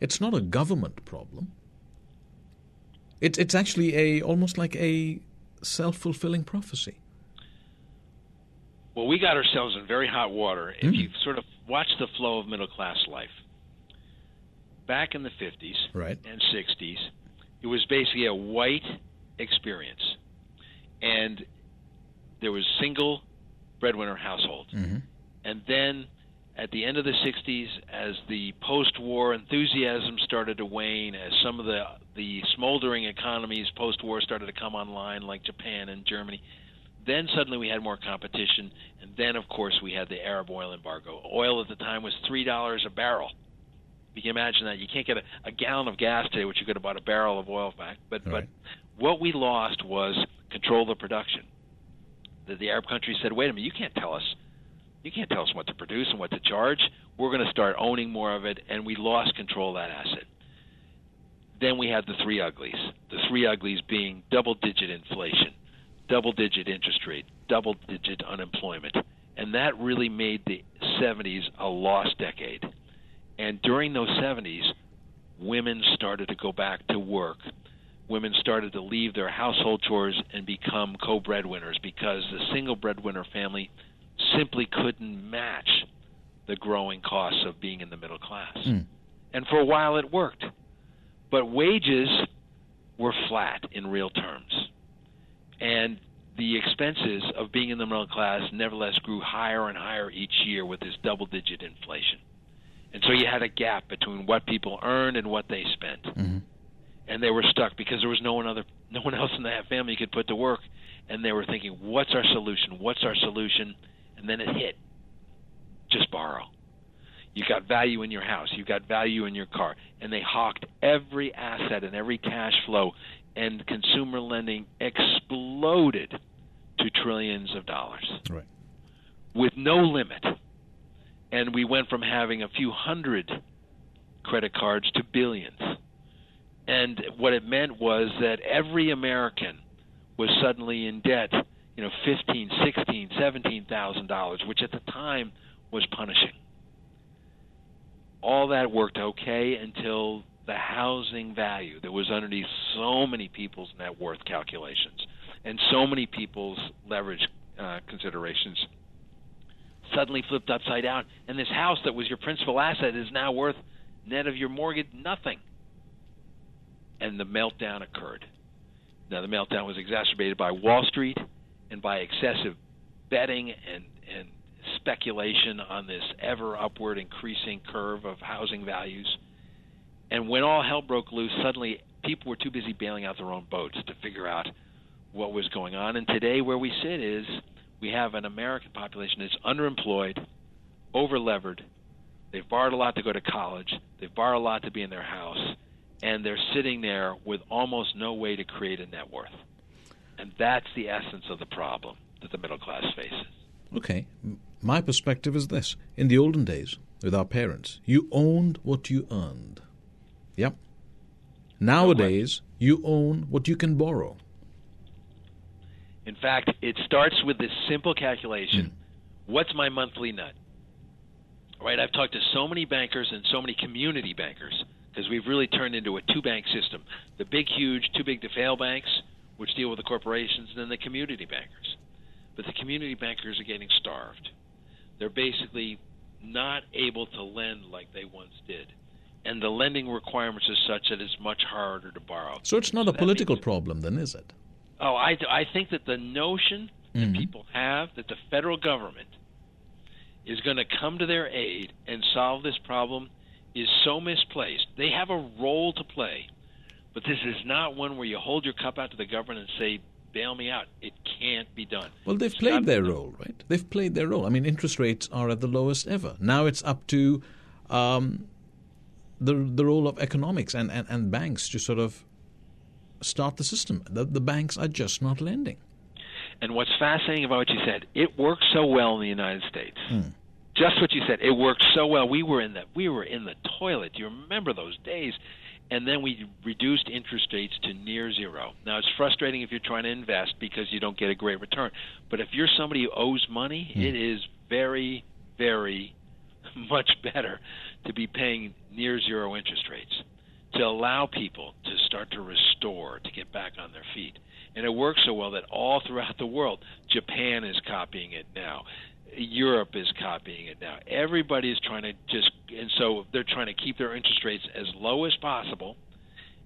It's 0.00 0.20
not 0.20 0.34
a 0.34 0.40
government 0.40 1.04
problem. 1.04 1.52
It, 3.20 3.38
it's 3.38 3.54
actually 3.54 3.94
a 3.94 4.22
almost 4.22 4.56
like 4.56 4.74
a 4.76 5.20
self-fulfilling 5.62 6.44
prophecy. 6.44 6.96
Well, 8.94 9.06
we 9.06 9.18
got 9.18 9.36
ourselves 9.36 9.76
in 9.78 9.86
very 9.86 10.08
hot 10.08 10.30
water. 10.30 10.74
If 10.80 10.90
mm. 10.90 10.96
you 10.96 11.10
sort 11.22 11.36
of 11.36 11.44
watch 11.70 11.88
the 11.98 12.08
flow 12.16 12.40
of 12.40 12.48
middle 12.48 12.66
class 12.66 12.98
life, 13.08 13.30
back 14.86 15.14
in 15.14 15.22
the 15.22 15.30
50s 15.40 15.76
right. 15.94 16.18
and 16.24 16.42
60s, 16.52 16.98
it 17.62 17.66
was 17.66 17.84
basically 17.86 18.26
a 18.26 18.34
white 18.34 18.84
experience. 19.38 20.16
And 21.00 21.44
there 22.40 22.52
was 22.52 22.64
single 22.80 23.22
breadwinner 23.78 24.16
households. 24.16 24.72
Mm-hmm. 24.72 24.96
And 25.44 25.62
then 25.66 26.06
at 26.56 26.70
the 26.72 26.84
end 26.84 26.98
of 26.98 27.04
the 27.04 27.12
60s, 27.12 27.68
as 27.90 28.14
the 28.28 28.52
post-war 28.60 29.32
enthusiasm 29.32 30.18
started 30.24 30.58
to 30.58 30.66
wane, 30.66 31.14
as 31.14 31.32
some 31.42 31.60
of 31.60 31.66
the 31.66 31.84
the 32.16 32.42
smoldering 32.56 33.04
economies 33.04 33.66
post-war 33.76 34.20
started 34.20 34.46
to 34.46 34.52
come 34.52 34.74
online, 34.74 35.22
like 35.22 35.44
Japan 35.44 35.88
and 35.88 36.04
Germany, 36.04 36.42
then 37.06 37.28
suddenly 37.34 37.58
we 37.58 37.68
had 37.68 37.82
more 37.82 37.96
competition, 37.96 38.70
and 39.00 39.10
then 39.16 39.36
of 39.36 39.48
course 39.48 39.78
we 39.82 39.92
had 39.92 40.08
the 40.08 40.20
Arab 40.24 40.50
oil 40.50 40.74
embargo. 40.74 41.22
Oil 41.32 41.60
at 41.60 41.68
the 41.68 41.76
time 41.76 42.02
was 42.02 42.12
three 42.26 42.44
dollars 42.44 42.84
a 42.86 42.90
barrel. 42.90 43.30
You 44.14 44.22
can 44.22 44.30
imagine 44.32 44.64
that 44.64 44.78
you 44.78 44.86
can't 44.92 45.06
get 45.06 45.16
a, 45.18 45.22
a 45.44 45.52
gallon 45.52 45.88
of 45.88 45.96
gas 45.96 46.28
today, 46.30 46.44
which 46.44 46.58
you 46.60 46.66
could 46.66 46.76
have 46.76 46.82
bought 46.82 46.96
a 46.96 47.02
barrel 47.02 47.38
of 47.38 47.48
oil 47.48 47.72
back. 47.76 47.98
But 48.08 48.26
right. 48.26 48.48
but 48.96 49.02
what 49.02 49.20
we 49.20 49.32
lost 49.32 49.84
was 49.84 50.16
control 50.50 50.90
of 50.90 50.98
production 50.98 51.44
the, 52.50 52.56
the 52.56 52.68
Arab 52.70 52.86
countries 52.86 53.16
said, 53.22 53.32
"Wait 53.32 53.48
a 53.48 53.52
minute, 53.52 53.64
you 53.64 53.72
can't 53.76 53.94
tell 53.94 54.12
us, 54.14 54.34
you 55.02 55.10
can't 55.10 55.30
tell 55.30 55.42
us 55.42 55.54
what 55.54 55.66
to 55.68 55.74
produce 55.74 56.08
and 56.10 56.18
what 56.18 56.30
to 56.32 56.40
charge. 56.40 56.80
We're 57.16 57.30
going 57.30 57.44
to 57.44 57.50
start 57.50 57.76
owning 57.78 58.10
more 58.10 58.34
of 58.34 58.44
it," 58.44 58.58
and 58.68 58.84
we 58.84 58.96
lost 58.96 59.34
control 59.36 59.70
of 59.70 59.76
that 59.76 59.90
asset. 59.90 60.24
Then 61.60 61.78
we 61.78 61.88
had 61.88 62.06
the 62.06 62.14
three 62.22 62.40
uglies. 62.40 62.74
The 63.10 63.18
three 63.28 63.46
uglies 63.46 63.80
being 63.88 64.22
double-digit 64.30 64.90
inflation, 64.90 65.54
double-digit 66.10 66.68
interest 66.68 67.00
rate, 67.06 67.24
double-digit 67.48 68.22
unemployment, 68.28 68.94
and 69.36 69.54
that 69.54 69.78
really 69.78 70.08
made 70.08 70.42
the 70.46 70.62
70s 71.00 71.42
a 71.58 71.66
lost 71.66 72.18
decade. 72.18 72.62
And 73.38 73.62
during 73.62 73.94
those 73.94 74.10
70s, 74.20 74.64
women 75.38 75.82
started 75.94 76.28
to 76.28 76.34
go 76.34 76.52
back 76.52 76.86
to 76.88 76.98
work 76.98 77.38
women 78.10 78.34
started 78.40 78.72
to 78.72 78.82
leave 78.82 79.14
their 79.14 79.30
household 79.30 79.82
chores 79.86 80.20
and 80.34 80.44
become 80.44 80.96
co-breadwinners 81.02 81.78
because 81.80 82.22
the 82.32 82.40
single 82.52 82.74
breadwinner 82.74 83.24
family 83.32 83.70
simply 84.36 84.66
couldn't 84.66 85.30
match 85.30 85.68
the 86.48 86.56
growing 86.56 87.00
costs 87.00 87.44
of 87.46 87.60
being 87.60 87.80
in 87.80 87.88
the 87.88 87.96
middle 87.96 88.18
class. 88.18 88.56
Mm. 88.66 88.84
And 89.32 89.46
for 89.46 89.60
a 89.60 89.64
while 89.64 89.96
it 89.96 90.12
worked. 90.12 90.44
But 91.30 91.46
wages 91.46 92.08
were 92.98 93.14
flat 93.28 93.62
in 93.70 93.86
real 93.86 94.10
terms. 94.10 94.52
And 95.60 95.98
the 96.38 96.56
expenses 96.56 97.22
of 97.36 97.52
being 97.52 97.70
in 97.70 97.78
the 97.78 97.86
middle 97.86 98.06
class 98.06 98.42
nevertheless 98.52 98.94
grew 99.02 99.20
higher 99.20 99.68
and 99.68 99.76
higher 99.76 100.10
each 100.10 100.32
year 100.46 100.64
with 100.64 100.80
this 100.80 100.94
double 101.02 101.26
digit 101.26 101.62
inflation. 101.62 102.18
And 102.92 103.02
so 103.06 103.12
you 103.12 103.26
had 103.30 103.42
a 103.42 103.48
gap 103.48 103.88
between 103.88 104.26
what 104.26 104.46
people 104.46 104.78
earned 104.82 105.16
and 105.16 105.28
what 105.28 105.46
they 105.48 105.64
spent. 105.74 106.02
Mm-hmm. 106.02 106.38
And 107.08 107.22
they 107.22 107.30
were 107.30 107.44
stuck 107.50 107.76
because 107.76 108.00
there 108.00 108.08
was 108.08 108.20
no 108.22 108.34
one 108.34 108.46
other 108.46 108.64
no 108.90 109.00
one 109.02 109.14
else 109.14 109.30
in 109.36 109.44
that 109.44 109.68
family 109.68 109.96
could 109.96 110.10
put 110.10 110.28
to 110.28 110.36
work. 110.36 110.60
And 111.08 111.24
they 111.24 111.32
were 111.32 111.44
thinking 111.44 111.76
what's 111.80 112.10
our 112.14 112.24
solution? 112.32 112.78
What's 112.78 113.04
our 113.04 113.14
solution? 113.14 113.74
And 114.16 114.28
then 114.28 114.40
it 114.40 114.48
hit. 114.56 114.76
Just 115.90 116.10
borrow. 116.10 116.44
You 117.34 117.44
got 117.48 117.68
value 117.68 118.02
in 118.02 118.10
your 118.10 118.24
house. 118.24 118.48
You 118.56 118.64
got 118.64 118.88
value 118.88 119.26
in 119.26 119.34
your 119.34 119.46
car. 119.46 119.76
And 120.00 120.12
they 120.12 120.20
hawked 120.20 120.66
every 120.82 121.32
asset 121.34 121.84
and 121.84 121.94
every 121.94 122.18
cash 122.18 122.54
flow 122.66 122.92
and 123.36 123.66
consumer 123.66 124.20
lending 124.20 124.66
exploded 124.80 126.12
to 126.78 126.90
trillions 127.02 127.54
of 127.56 127.66
dollars 127.66 128.10
right. 128.30 128.44
with 129.34 129.52
no 129.56 129.76
limit 129.76 130.24
and 131.32 131.54
we 131.54 131.64
went 131.64 131.88
from 131.88 132.02
having 132.02 132.42
a 132.42 132.48
few 132.48 132.70
hundred 132.70 133.30
credit 134.24 134.52
cards 134.54 134.90
to 134.92 135.02
billions 135.12 135.60
and 136.70 137.00
what 137.18 137.32
it 137.32 137.44
meant 137.44 137.80
was 137.80 138.10
that 138.20 138.38
every 138.40 138.90
American 138.92 139.58
was 140.16 140.30
suddenly 140.40 140.86
in 140.86 141.00
debt, 141.00 141.30
you 141.76 141.82
know, 141.82 141.90
fifteen, 142.04 142.48
sixteen, 142.64 143.08
seventeen 143.18 143.64
thousand 143.68 144.06
dollars, 144.06 144.40
which 144.46 144.60
at 144.62 144.70
the 144.70 144.80
time 144.92 145.32
was 145.72 145.84
punishing. 145.86 146.32
All 148.22 148.48
that 148.48 148.70
worked 148.70 148.98
okay 148.98 149.56
until 149.56 150.22
the 150.50 150.56
housing 150.56 151.32
value 151.32 151.80
that 151.80 151.92
was 151.92 152.10
underneath 152.10 152.46
so 152.74 153.06
many 153.06 153.28
people's 153.28 153.68
net 153.78 154.00
worth 154.00 154.18
calculations 154.24 155.06
and 155.44 155.60
so 155.70 155.86
many 155.86 156.06
people's 156.06 156.58
leverage 156.88 157.20
uh, 157.56 157.78
considerations 157.88 158.58
suddenly 159.94 160.24
flipped 160.28 160.50
upside 160.50 160.82
down, 160.82 161.04
and 161.28 161.38
this 161.38 161.46
house 161.48 161.78
that 161.84 161.94
was 161.94 162.08
your 162.08 162.18
principal 162.18 162.58
asset 162.58 162.96
is 162.96 163.06
now 163.12 163.30
worth 163.30 163.54
net 164.04 164.26
of 164.26 164.36
your 164.36 164.48
mortgage 164.48 164.88
nothing 164.92 165.38
and 167.00 167.18
the 167.18 167.24
meltdown 167.24 167.82
occurred. 167.82 168.24
Now, 169.08 169.20
the 169.20 169.28
meltdown 169.28 169.68
was 169.68 169.78
exacerbated 169.78 170.36
by 170.36 170.50
Wall 170.50 170.84
Street 170.88 171.16
and 171.70 171.80
by 171.80 171.98
excessive 171.98 172.56
betting 173.08 173.50
and, 173.72 173.84
and 174.18 174.28
speculation 174.76 175.60
on 175.60 175.86
this 175.86 176.02
ever 176.20 176.56
upward 176.56 176.98
increasing 176.98 177.60
curve 177.70 178.04
of 178.04 178.18
housing 178.18 178.64
values. 178.64 179.06
And 180.10 180.28
when 180.28 180.42
all 180.42 180.62
hell 180.62 180.82
broke 180.82 181.12
loose, 181.12 181.32
suddenly 181.42 181.80
people 182.04 182.30
were 182.30 182.36
too 182.36 182.50
busy 182.50 182.72
bailing 182.72 183.04
out 183.04 183.16
their 183.16 183.30
own 183.32 183.46
boats 183.50 183.76
to 183.86 183.94
figure 184.02 184.26
out 184.26 184.48
what 185.12 185.32
was 185.32 185.48
going 185.48 185.74
on. 185.74 185.96
And 185.96 186.06
today, 186.06 186.40
where 186.40 186.58
we 186.58 186.72
sit 186.82 187.00
is 187.00 187.26
we 187.80 187.90
have 187.90 188.14
an 188.14 188.24
American 188.24 188.70
population 188.72 189.20
that's 189.20 189.36
underemployed, 189.44 190.24
overlevered. 190.94 191.60
They've 192.32 192.48
borrowed 192.48 192.72
a 192.72 192.76
lot 192.76 192.94
to 192.96 193.02
go 193.02 193.12
to 193.12 193.20
college. 193.20 193.72
They've 194.00 194.14
borrowed 194.14 194.40
a 194.40 194.44
lot 194.44 194.62
to 194.62 194.70
be 194.70 194.82
in 194.82 194.90
their 194.90 195.02
house 195.02 195.56
and 196.02 196.24
they're 196.24 196.38
sitting 196.54 196.80
there 196.80 197.14
with 197.24 197.40
almost 197.50 197.96
no 197.96 198.14
way 198.14 198.36
to 198.36 198.44
create 198.44 198.80
a 198.80 198.86
net 198.86 199.10
worth. 199.12 199.28
And 200.18 200.32
that's 200.38 200.66
the 200.74 200.88
essence 200.88 201.24
of 201.30 201.38
the 201.38 201.46
problem 201.46 201.96
that 202.22 202.30
the 202.32 202.38
middle 202.38 202.58
class 202.58 202.84
faces. 202.94 203.26
Okay. 203.76 204.06
My 204.62 204.80
perspective 204.80 205.36
is 205.36 205.48
this. 205.48 205.76
In 205.96 206.08
the 206.08 206.18
olden 206.18 206.44
days, 206.44 206.78
with 207.02 207.14
our 207.14 207.24
parents. 207.24 207.80
You 207.84 208.08
owned 208.12 208.58
what 208.62 208.90
you 208.90 209.06
earned. 209.10 209.62
Yep. 210.40 210.56
Nowadays, 211.60 212.40
you 212.58 212.80
own 212.82 213.26
what 213.28 213.46
you 213.46 213.56
can 213.56 213.74
borrow. 213.74 214.16
In 216.06 216.16
fact, 216.16 216.50
it 216.62 216.78
starts 216.86 217.14
with 217.24 217.36
this 217.36 217.50
simple 217.68 217.92
calculation 217.92 218.72
mm. 218.72 218.72
what's 219.26 219.54
my 219.54 219.68
monthly 219.68 220.12
nut? 220.12 220.32
Right? 221.62 221.78
I've 221.78 221.92
talked 221.92 222.14
to 222.14 222.20
so 222.32 222.48
many 222.48 222.64
bankers 222.64 223.08
and 223.12 223.22
so 223.30 223.42
many 223.42 223.54
community 223.60 224.14
bankers 224.14 224.64
because 224.88 225.10
we've 225.10 225.26
really 225.26 225.46
turned 225.46 225.74
into 225.74 225.98
a 225.98 226.00
two 226.14 226.22
bank 226.22 226.46
system 226.54 226.84
the 227.18 227.26
big, 227.26 227.46
huge, 227.46 227.84
too 227.94 228.02
big 228.02 228.22
to 228.22 228.30
fail 228.34 228.56
banks, 228.56 228.88
which 229.36 229.54
deal 229.56 229.68
with 229.68 229.76
the 229.76 229.82
corporations, 229.82 230.48
and 230.48 230.58
then 230.58 230.68
the 230.70 230.78
community 230.78 231.26
bankers. 231.26 231.76
But 232.34 232.46
the 232.46 232.54
community 232.54 232.94
bankers 232.94 233.38
are 233.38 233.44
getting 233.44 233.68
starved. 233.78 234.30
They're 234.98 235.10
basically 235.10 235.78
not 236.22 236.62
able 236.72 237.06
to 237.08 237.22
lend 237.22 237.66
like 237.66 237.92
they 237.92 238.06
once 238.06 238.32
did. 238.48 238.72
And 239.24 239.42
the 239.42 239.50
lending 239.50 239.88
requirements 239.88 240.48
are 240.48 240.72
such 240.74 240.88
that 240.88 241.00
it's 241.00 241.16
much 241.20 241.42
harder 241.44 241.90
to 241.90 242.00
borrow. 242.00 242.38
So 242.42 242.56
it's 242.56 242.72
not 242.72 242.86
so 242.86 242.92
a 242.92 242.94
political 242.94 243.36
problem, 243.36 243.82
then, 243.82 243.98
is 243.98 244.14
it? 244.14 244.32
Oh, 244.80 244.94
I, 244.94 245.18
I 245.28 245.44
think 245.52 245.70
that 245.70 245.84
the 245.84 245.98
notion 245.98 246.70
that 246.94 247.00
mm-hmm. 247.00 247.16
people 247.16 247.46
have 247.52 247.90
that 247.96 248.08
the 248.08 248.16
federal 248.30 248.56
government 248.56 249.08
is 250.24 250.40
going 250.40 250.56
to 250.56 250.64
come 250.80 250.98
to 250.98 251.06
their 251.06 251.28
aid 251.28 251.72
and 251.86 252.04
solve 252.14 252.42
this 252.42 252.56
problem 252.58 253.10
is 253.54 253.68
so 253.84 254.00
misplaced. 254.00 254.66
They 254.76 254.90
have 254.90 255.10
a 255.10 255.30
role 255.38 255.72
to 255.74 255.84
play, 255.84 256.28
but 256.94 257.02
this 257.04 257.18
is 257.24 257.36
not 257.44 257.76
one 257.76 257.96
where 257.96 258.06
you 258.06 258.18
hold 258.18 258.44
your 258.44 258.54
cup 258.54 258.78
out 258.78 258.90
to 258.92 258.96
the 258.96 259.06
government 259.06 259.40
and 259.40 259.48
say, 259.58 259.80
bail 260.12 260.34
me 260.34 260.50
out. 260.50 260.66
It 260.80 260.92
can't 261.20 261.52
be 261.54 261.64
done. 261.64 261.90
Well, 262.04 262.16
they've 262.16 262.32
it's 262.32 262.40
played 262.40 262.66
their 262.66 262.82
role, 262.82 263.14
right? 263.18 263.44
They've 263.48 263.68
played 263.68 263.94
their 263.94 264.08
role. 264.08 264.26
I 264.26 264.28
mean, 264.28 264.44
interest 264.44 264.78
rates 264.78 265.08
are 265.12 265.30
at 265.30 265.40
the 265.40 265.46
lowest 265.46 265.86
ever. 265.86 266.16
Now 266.20 266.46
it's 266.46 266.62
up 266.64 266.86
to 266.88 267.22
um, 267.68 268.26
the 269.20 269.34
the 269.34 269.64
role 269.64 269.86
of 269.86 269.98
economics 269.98 270.54
and, 270.54 270.70
and, 270.70 270.86
and 270.88 271.10
banks 271.10 271.48
to 271.50 271.58
sort 271.58 271.78
of 271.78 272.04
start 273.00 273.36
the 273.36 273.44
system. 273.44 273.82
The, 273.90 274.04
the 274.04 274.20
banks 274.20 274.56
are 274.58 274.68
just 274.68 275.02
not 275.02 275.20
lending. 275.20 275.56
And 276.42 276.54
what's 276.54 276.70
fascinating 276.78 277.24
about 277.24 277.38
what 277.38 277.50
you 277.50 277.60
said, 277.64 277.86
it 277.94 278.18
works 278.18 278.44
so 278.52 278.66
well 278.66 278.94
in 278.94 279.00
the 279.00 279.08
United 279.08 279.42
States. 279.48 279.76
Mm. 279.90 280.12
Just 280.54 280.80
what 280.80 280.92
you 280.92 281.02
said, 281.06 281.20
it 281.20 281.30
worked 281.30 281.64
so 281.74 281.86
well. 281.86 282.08
We 282.08 282.22
were 282.22 282.40
in 282.40 282.54
the 282.54 282.62
we 282.74 282.88
were 282.88 283.04
in 283.04 283.24
the 283.24 283.34
toilet. 283.58 283.92
Do 283.94 284.00
you 284.00 284.06
remember 284.06 284.52
those 284.52 284.76
days? 284.84 285.14
and 285.70 285.86
then 285.86 286.02
we 286.02 286.26
reduced 286.44 286.88
interest 286.88 287.28
rates 287.32 287.54
to 287.62 287.72
near 287.72 288.12
zero. 288.12 288.52
Now 288.66 288.78
it's 288.78 288.88
frustrating 288.96 289.42
if 289.42 289.50
you're 289.50 289.60
trying 289.64 289.84
to 289.84 289.90
invest 289.90 290.34
because 290.40 290.66
you 290.70 290.80
don't 290.80 290.98
get 290.98 291.10
a 291.10 291.14
great 291.14 291.40
return. 291.40 291.70
But 292.10 292.20
if 292.20 292.28
you're 292.32 292.48
somebody 292.58 292.84
who 292.84 292.90
owes 292.94 293.24
money, 293.30 293.72
mm. 293.74 293.84
it 293.84 293.94
is 293.94 294.20
very, 294.48 295.04
very 295.38 295.94
much 296.56 296.90
better 297.02 297.38
to 297.86 297.92
be 297.92 298.06
paying 298.06 298.54
near 298.74 299.00
zero 299.00 299.36
interest 299.36 299.64
rates 299.70 300.02
to 300.54 300.62
allow 300.62 301.06
people 301.06 301.54
to 301.64 301.70
start 301.86 302.10
to 302.12 302.20
restore, 302.20 302.98
to 303.00 303.10
get 303.12 303.32
back 303.32 303.52
on 303.58 303.72
their 303.72 303.84
feet. 303.94 304.18
And 304.56 304.66
it 304.66 304.70
works 304.70 305.00
so 305.06 305.14
well 305.14 305.30
that 305.32 305.44
all 305.50 305.80
throughout 305.86 306.18
the 306.18 306.26
world, 306.26 306.64
Japan 306.90 307.44
is 307.44 307.56
copying 307.68 308.12
it 308.12 308.26
now. 308.34 308.62
Europe 309.16 309.70
is 309.74 309.86
copying 310.00 310.46
it 310.46 310.58
now. 310.60 310.78
Everybody 310.88 311.50
is 311.50 311.58
trying 311.64 311.82
to 311.82 311.92
just, 312.08 312.30
and 312.48 312.70
so 312.78 313.06
they're 313.12 313.24
trying 313.24 313.46
to 313.46 313.54
keep 313.54 313.78
their 313.78 313.94
interest 313.94 314.24
rates 314.24 314.44
as 314.54 314.66
low 314.76 315.04
as 315.04 315.14
possible 315.16 315.76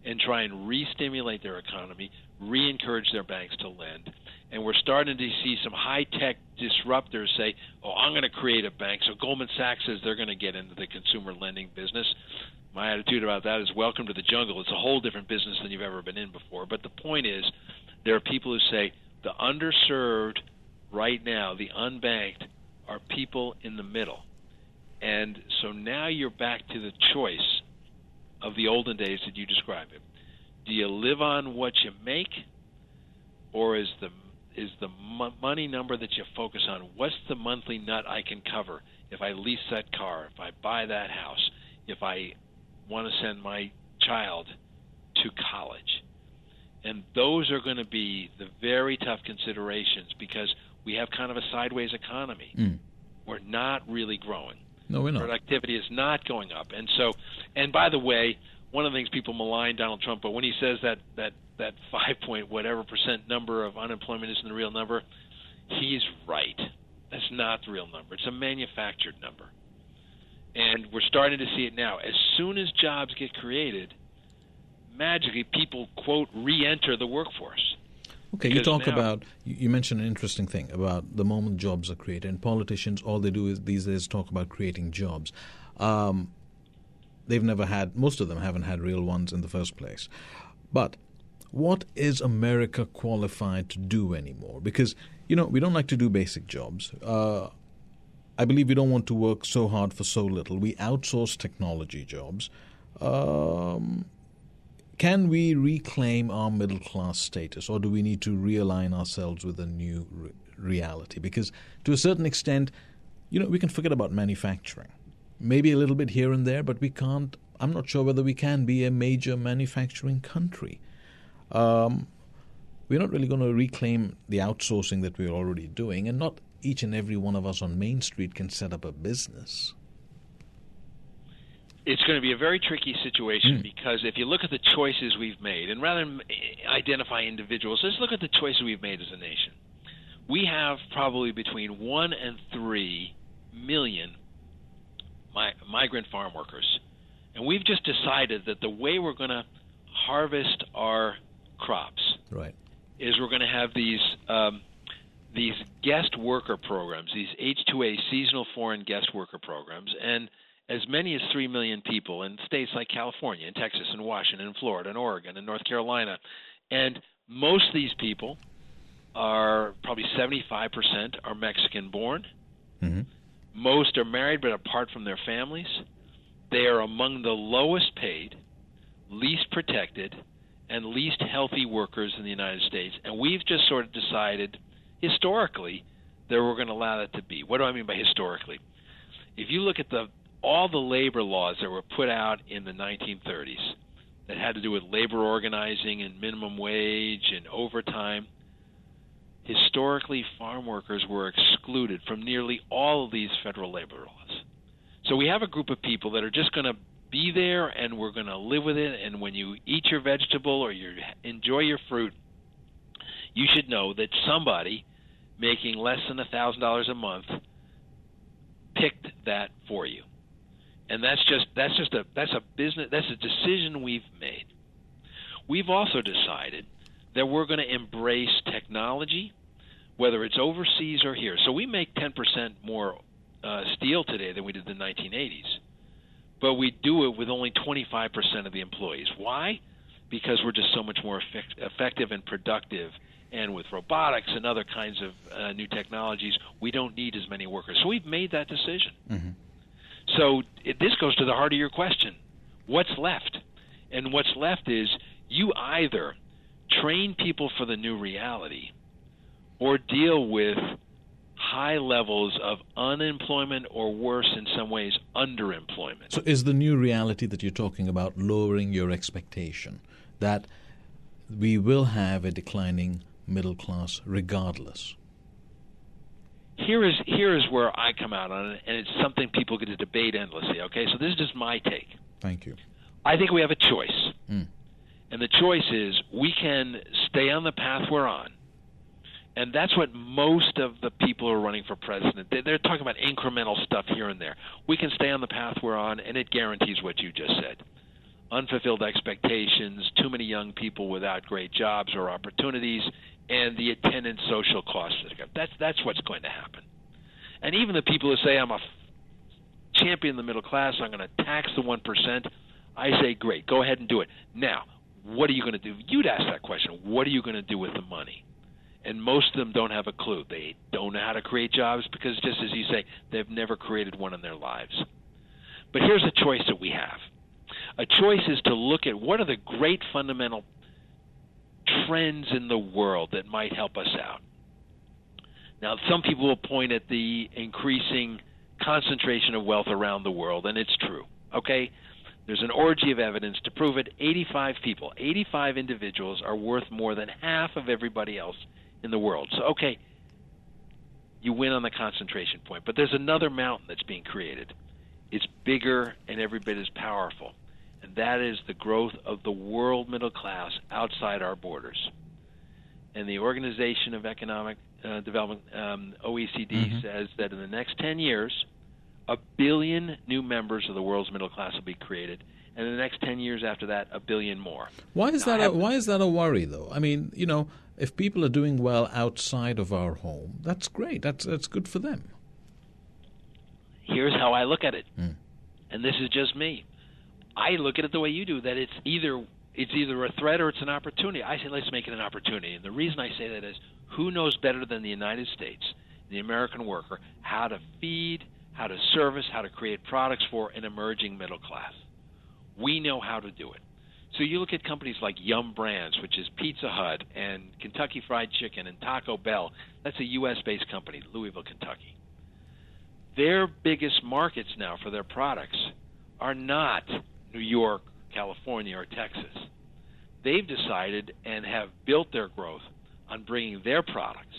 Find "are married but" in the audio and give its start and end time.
173.97-174.53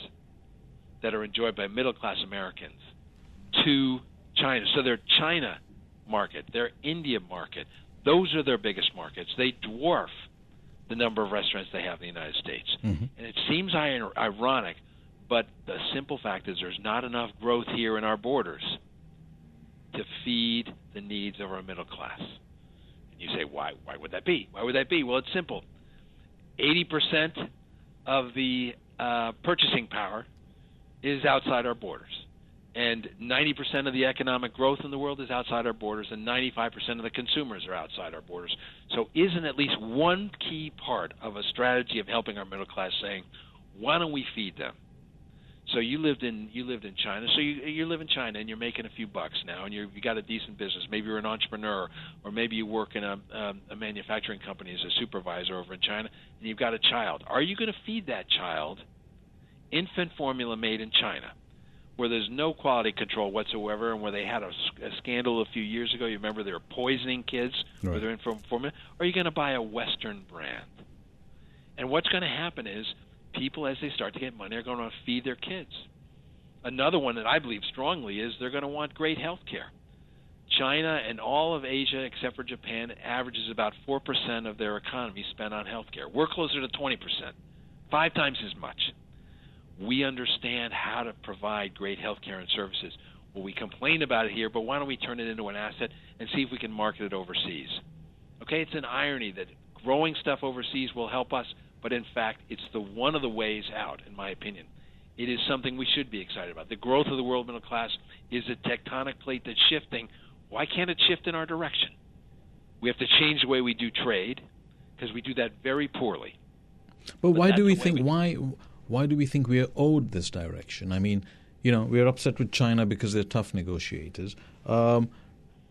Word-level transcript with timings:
that 1.03 1.13
are 1.13 1.23
enjoyed 1.23 1.55
by 1.55 1.67
middle 1.67 1.93
class 1.93 2.17
Americans 2.23 2.79
to 3.63 3.99
China. 4.35 4.65
So 4.75 4.83
their 4.83 4.99
China 5.19 5.59
market, 6.07 6.45
their 6.51 6.71
India 6.83 7.19
market, 7.19 7.67
those 8.03 8.33
are 8.35 8.43
their 8.43 8.57
biggest 8.57 8.91
markets. 8.95 9.29
They 9.37 9.55
dwarf 9.67 10.07
the 10.89 10.95
number 10.95 11.23
of 11.23 11.31
restaurants 11.31 11.69
they 11.73 11.81
have 11.81 11.95
in 11.95 12.01
the 12.01 12.07
United 12.07 12.35
States. 12.35 12.77
Mm-hmm. 12.83 13.05
And 13.17 13.27
it 13.27 13.35
seems 13.49 13.73
ironic, 13.73 14.77
but 15.27 15.47
the 15.65 15.77
simple 15.93 16.19
fact 16.21 16.47
is 16.47 16.57
there's 16.61 16.79
not 16.81 17.03
enough 17.03 17.31
growth 17.41 17.65
here 17.75 17.97
in 17.97 18.03
our 18.03 18.17
borders 18.17 18.61
to 19.93 20.03
feed 20.23 20.71
the 20.93 21.01
needs 21.01 21.39
of 21.39 21.51
our 21.51 21.63
middle 21.63 21.85
class. 21.85 22.19
And 22.19 23.19
you 23.19 23.29
say, 23.29 23.45
why? 23.45 23.71
Why 23.83 23.97
would 23.97 24.11
that 24.11 24.25
be? 24.25 24.47
Why 24.51 24.63
would 24.63 24.75
that 24.75 24.89
be? 24.89 25.03
Well, 25.03 25.17
it's 25.17 25.33
simple. 25.33 25.63
80% 26.59 27.49
of 28.05 28.33
the 28.35 28.75
uh, 28.99 29.31
purchasing 29.43 29.87
power 29.87 30.25
is 31.01 31.25
outside 31.25 31.65
our 31.65 31.75
borders. 31.75 32.25
And 32.75 33.07
90% 33.21 33.87
of 33.87 33.93
the 33.93 34.05
economic 34.05 34.53
growth 34.53 34.79
in 34.83 34.91
the 34.91 34.97
world 34.97 35.21
is 35.21 35.31
outside 35.31 35.65
our 35.65 35.73
borders, 35.73 36.07
and 36.11 36.27
95% 36.27 36.71
of 36.97 37.03
the 37.03 37.09
consumers 37.09 37.65
are 37.69 37.73
outside 37.73 38.13
our 38.13 38.21
borders. 38.21 38.55
So, 38.93 39.05
isn't 39.15 39.45
at 39.45 39.55
least 39.55 39.79
one 39.79 40.29
key 40.49 40.73
part 40.85 41.13
of 41.21 41.37
a 41.37 41.43
strategy 41.51 41.99
of 41.99 42.07
helping 42.07 42.37
our 42.37 42.43
middle 42.43 42.65
class 42.65 42.91
saying, 43.01 43.23
why 43.79 43.97
don't 43.97 44.11
we 44.11 44.25
feed 44.35 44.57
them? 44.57 44.73
So 45.73 45.79
you 45.79 45.97
lived 45.97 46.23
in 46.23 46.49
you 46.53 46.63
lived 46.63 46.85
in 46.85 46.93
China. 47.03 47.25
So 47.33 47.41
you 47.41 47.53
you 47.63 47.85
live 47.87 47.99
in 47.99 48.07
China 48.07 48.39
and 48.39 48.47
you're 48.47 48.57
making 48.57 48.85
a 48.85 48.89
few 48.95 49.07
bucks 49.07 49.35
now, 49.45 49.65
and 49.65 49.73
you 49.73 49.89
you 49.93 50.01
got 50.01 50.17
a 50.17 50.21
decent 50.21 50.57
business. 50.57 50.83
Maybe 50.91 51.07
you're 51.07 51.17
an 51.17 51.25
entrepreneur, 51.25 51.89
or 52.23 52.31
maybe 52.31 52.55
you 52.55 52.67
work 52.67 52.95
in 52.95 53.03
a 53.03 53.13
um, 53.33 53.61
a 53.71 53.75
manufacturing 53.75 54.39
company 54.39 54.73
as 54.73 54.79
a 54.79 54.99
supervisor 54.99 55.57
over 55.57 55.73
in 55.73 55.81
China, 55.81 56.07
and 56.39 56.47
you've 56.47 56.59
got 56.59 56.73
a 56.75 56.79
child. 56.79 57.23
Are 57.27 57.41
you 57.41 57.55
going 57.55 57.71
to 57.71 57.77
feed 57.85 58.07
that 58.07 58.29
child 58.29 58.79
infant 59.71 60.11
formula 60.17 60.55
made 60.55 60.81
in 60.81 60.91
China, 60.91 61.33
where 61.95 62.09
there's 62.09 62.27
no 62.29 62.53
quality 62.53 62.91
control 62.91 63.31
whatsoever, 63.31 63.91
and 63.93 64.01
where 64.01 64.11
they 64.11 64.25
had 64.25 64.43
a, 64.43 64.47
a 64.47 64.95
scandal 64.97 65.41
a 65.41 65.45
few 65.53 65.63
years 65.63 65.93
ago. 65.93 66.05
You 66.05 66.17
remember 66.17 66.43
they 66.43 66.51
were 66.51 66.59
poisoning 66.59 67.23
kids 67.23 67.53
right. 67.81 67.93
with 67.93 68.01
their 68.01 68.11
infant 68.11 68.45
formula. 68.49 68.73
Are 68.99 69.05
you 69.05 69.13
going 69.13 69.25
to 69.25 69.31
buy 69.31 69.51
a 69.51 69.61
Western 69.61 70.23
brand? 70.29 70.65
And 71.77 71.89
what's 71.89 72.07
going 72.09 72.23
to 72.23 72.29
happen 72.29 72.67
is 72.67 72.85
people, 73.33 73.67
as 73.67 73.77
they 73.81 73.89
start 73.91 74.13
to 74.13 74.19
get 74.19 74.35
money, 74.35 74.55
are 74.55 74.63
going 74.63 74.77
to 74.79 74.91
feed 75.05 75.25
their 75.25 75.35
kids. 75.35 75.71
Another 76.63 76.97
one 76.97 77.15
that 77.15 77.27
I 77.27 77.39
believe 77.39 77.61
strongly 77.71 78.19
is 78.19 78.33
they're 78.39 78.49
going 78.49 78.63
to 78.63 78.67
want 78.67 78.93
great 78.93 79.17
health 79.17 79.41
care. 79.49 79.71
China 80.57 80.99
and 81.07 81.19
all 81.19 81.55
of 81.55 81.65
Asia, 81.65 82.01
except 82.03 82.35
for 82.35 82.43
Japan, 82.43 82.91
averages 83.03 83.49
about 83.51 83.73
4% 83.87 84.49
of 84.49 84.57
their 84.57 84.77
economy 84.77 85.25
spent 85.31 85.53
on 85.53 85.65
health 85.65 85.87
care. 85.93 86.07
We're 86.07 86.27
closer 86.27 86.61
to 86.61 86.67
20%, 86.67 86.97
five 87.91 88.13
times 88.13 88.37
as 88.45 88.55
much. 88.59 88.93
We 89.79 90.03
understand 90.03 90.73
how 90.73 91.03
to 91.03 91.13
provide 91.23 91.75
great 91.75 91.99
health 91.99 92.19
care 92.23 92.39
and 92.39 92.49
services. 92.55 92.93
Well, 93.33 93.43
we 93.43 93.53
complain 93.53 94.01
about 94.01 94.25
it 94.25 94.31
here, 94.31 94.49
but 94.49 94.61
why 94.61 94.79
don't 94.79 94.87
we 94.87 94.97
turn 94.97 95.19
it 95.19 95.27
into 95.27 95.49
an 95.49 95.55
asset 95.55 95.89
and 96.19 96.29
see 96.33 96.43
if 96.43 96.51
we 96.51 96.57
can 96.57 96.71
market 96.71 97.03
it 97.03 97.13
overseas? 97.13 97.67
Okay, 98.41 98.61
it's 98.61 98.73
an 98.73 98.85
irony 98.85 99.33
that 99.33 99.47
growing 99.83 100.15
stuff 100.21 100.39
overseas 100.43 100.93
will 100.95 101.09
help 101.09 101.33
us, 101.33 101.45
but 101.83 101.91
in 101.91 102.05
fact, 102.13 102.41
it's 102.49 102.61
the 102.71 102.79
one 102.79 103.15
of 103.15 103.21
the 103.21 103.29
ways 103.29 103.65
out, 103.75 104.01
in 104.07 104.15
my 104.15 104.29
opinion. 104.29 104.65
It 105.17 105.29
is 105.29 105.39
something 105.47 105.77
we 105.77 105.87
should 105.95 106.09
be 106.09 106.21
excited 106.21 106.51
about. 106.51 106.69
The 106.69 106.75
growth 106.75 107.07
of 107.07 107.17
the 107.17 107.23
world 107.23 107.47
middle 107.47 107.61
class 107.61 107.89
is 108.31 108.43
a 108.49 108.67
tectonic 108.67 109.19
plate 109.19 109.43
that's 109.45 109.59
shifting. 109.69 110.09
Why 110.49 110.65
can't 110.65 110.89
it 110.89 111.01
shift 111.07 111.27
in 111.27 111.35
our 111.35 111.45
direction? 111.45 111.89
We 112.81 112.89
have 112.89 112.97
to 112.97 113.07
change 113.19 113.41
the 113.41 113.47
way 113.47 113.61
we 113.61 113.73
do 113.73 113.89
trade 113.91 114.41
because 114.95 115.13
we 115.13 115.21
do 115.21 115.33
that 115.35 115.51
very 115.63 115.87
poorly. 115.87 116.37
But, 117.05 117.21
but 117.21 117.29
why 117.31 117.51
do 117.51 117.65
we 117.65 117.75
think 117.75 117.97
we 117.97 118.03
why 118.03 118.37
why 118.87 119.05
do 119.05 119.15
we 119.15 119.25
think 119.25 119.47
we 119.47 119.59
are 119.61 119.67
owed 119.75 120.11
this 120.11 120.29
direction? 120.29 120.91
I 120.91 120.99
mean, 120.99 121.25
you 121.63 121.71
know, 121.71 121.83
we're 121.83 122.07
upset 122.07 122.37
with 122.39 122.51
China 122.51 122.85
because 122.85 123.13
they're 123.13 123.23
tough 123.23 123.53
negotiators. 123.53 124.35
Um, 124.65 125.09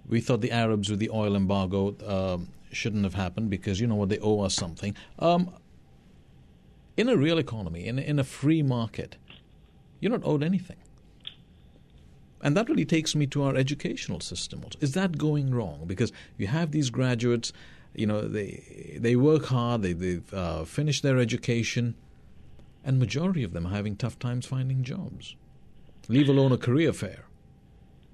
we 0.09 0.21
thought 0.21 0.41
the 0.41 0.51
Arabs 0.51 0.91
with 0.91 0.99
the 0.99 1.11
oil 1.11 1.37
embargo 1.37 1.95
um, 2.07 2.49
shouldn't 2.73 3.05
have 3.05 3.15
happened 3.15 3.51
because 3.51 3.81
you 3.81 3.87
know 3.87 3.95
what 3.95 4.09
they 4.09 4.19
owe 4.19 4.41
us 4.41 4.55
something. 4.55 4.97
Um, 5.19 5.51
in 6.97 7.09
a 7.09 7.17
real 7.17 7.39
economy, 7.39 7.87
in 7.87 7.99
in 7.99 8.19
a 8.19 8.25
free 8.25 8.63
market, 8.63 9.17
you're 10.01 10.13
not 10.13 10.25
owed 10.25 10.43
anything. 10.43 10.77
And 12.43 12.57
that 12.57 12.69
really 12.69 12.85
takes 12.85 13.15
me 13.15 13.27
to 13.29 13.43
our 13.43 13.57
educational 13.57 14.21
system. 14.21 14.63
Is 14.81 14.93
that 14.93 15.17
going 15.17 15.55
wrong? 15.55 15.85
Because 15.87 16.13
you 16.37 16.47
have 16.47 16.73
these 16.73 16.91
graduates, 16.91 17.53
you 17.95 18.07
know, 18.07 18.21
they 18.29 18.99
they 19.01 19.17
work 19.17 19.47
hard, 19.47 19.83
they 19.83 19.95
they've 19.95 20.35
uh, 20.35 20.65
finished 20.65 21.03
their 21.03 21.19
education, 21.19 21.95
and 22.85 22.99
majority 22.99 23.43
of 23.43 23.53
them 23.53 23.67
are 23.67 23.71
having 23.71 23.97
tough 23.97 24.19
times 24.19 24.47
finding 24.47 24.85
jobs. 24.85 25.37
Leave 26.09 26.29
alone 26.29 26.53
a 26.53 26.59
career 26.59 26.93
fair. 26.93 27.25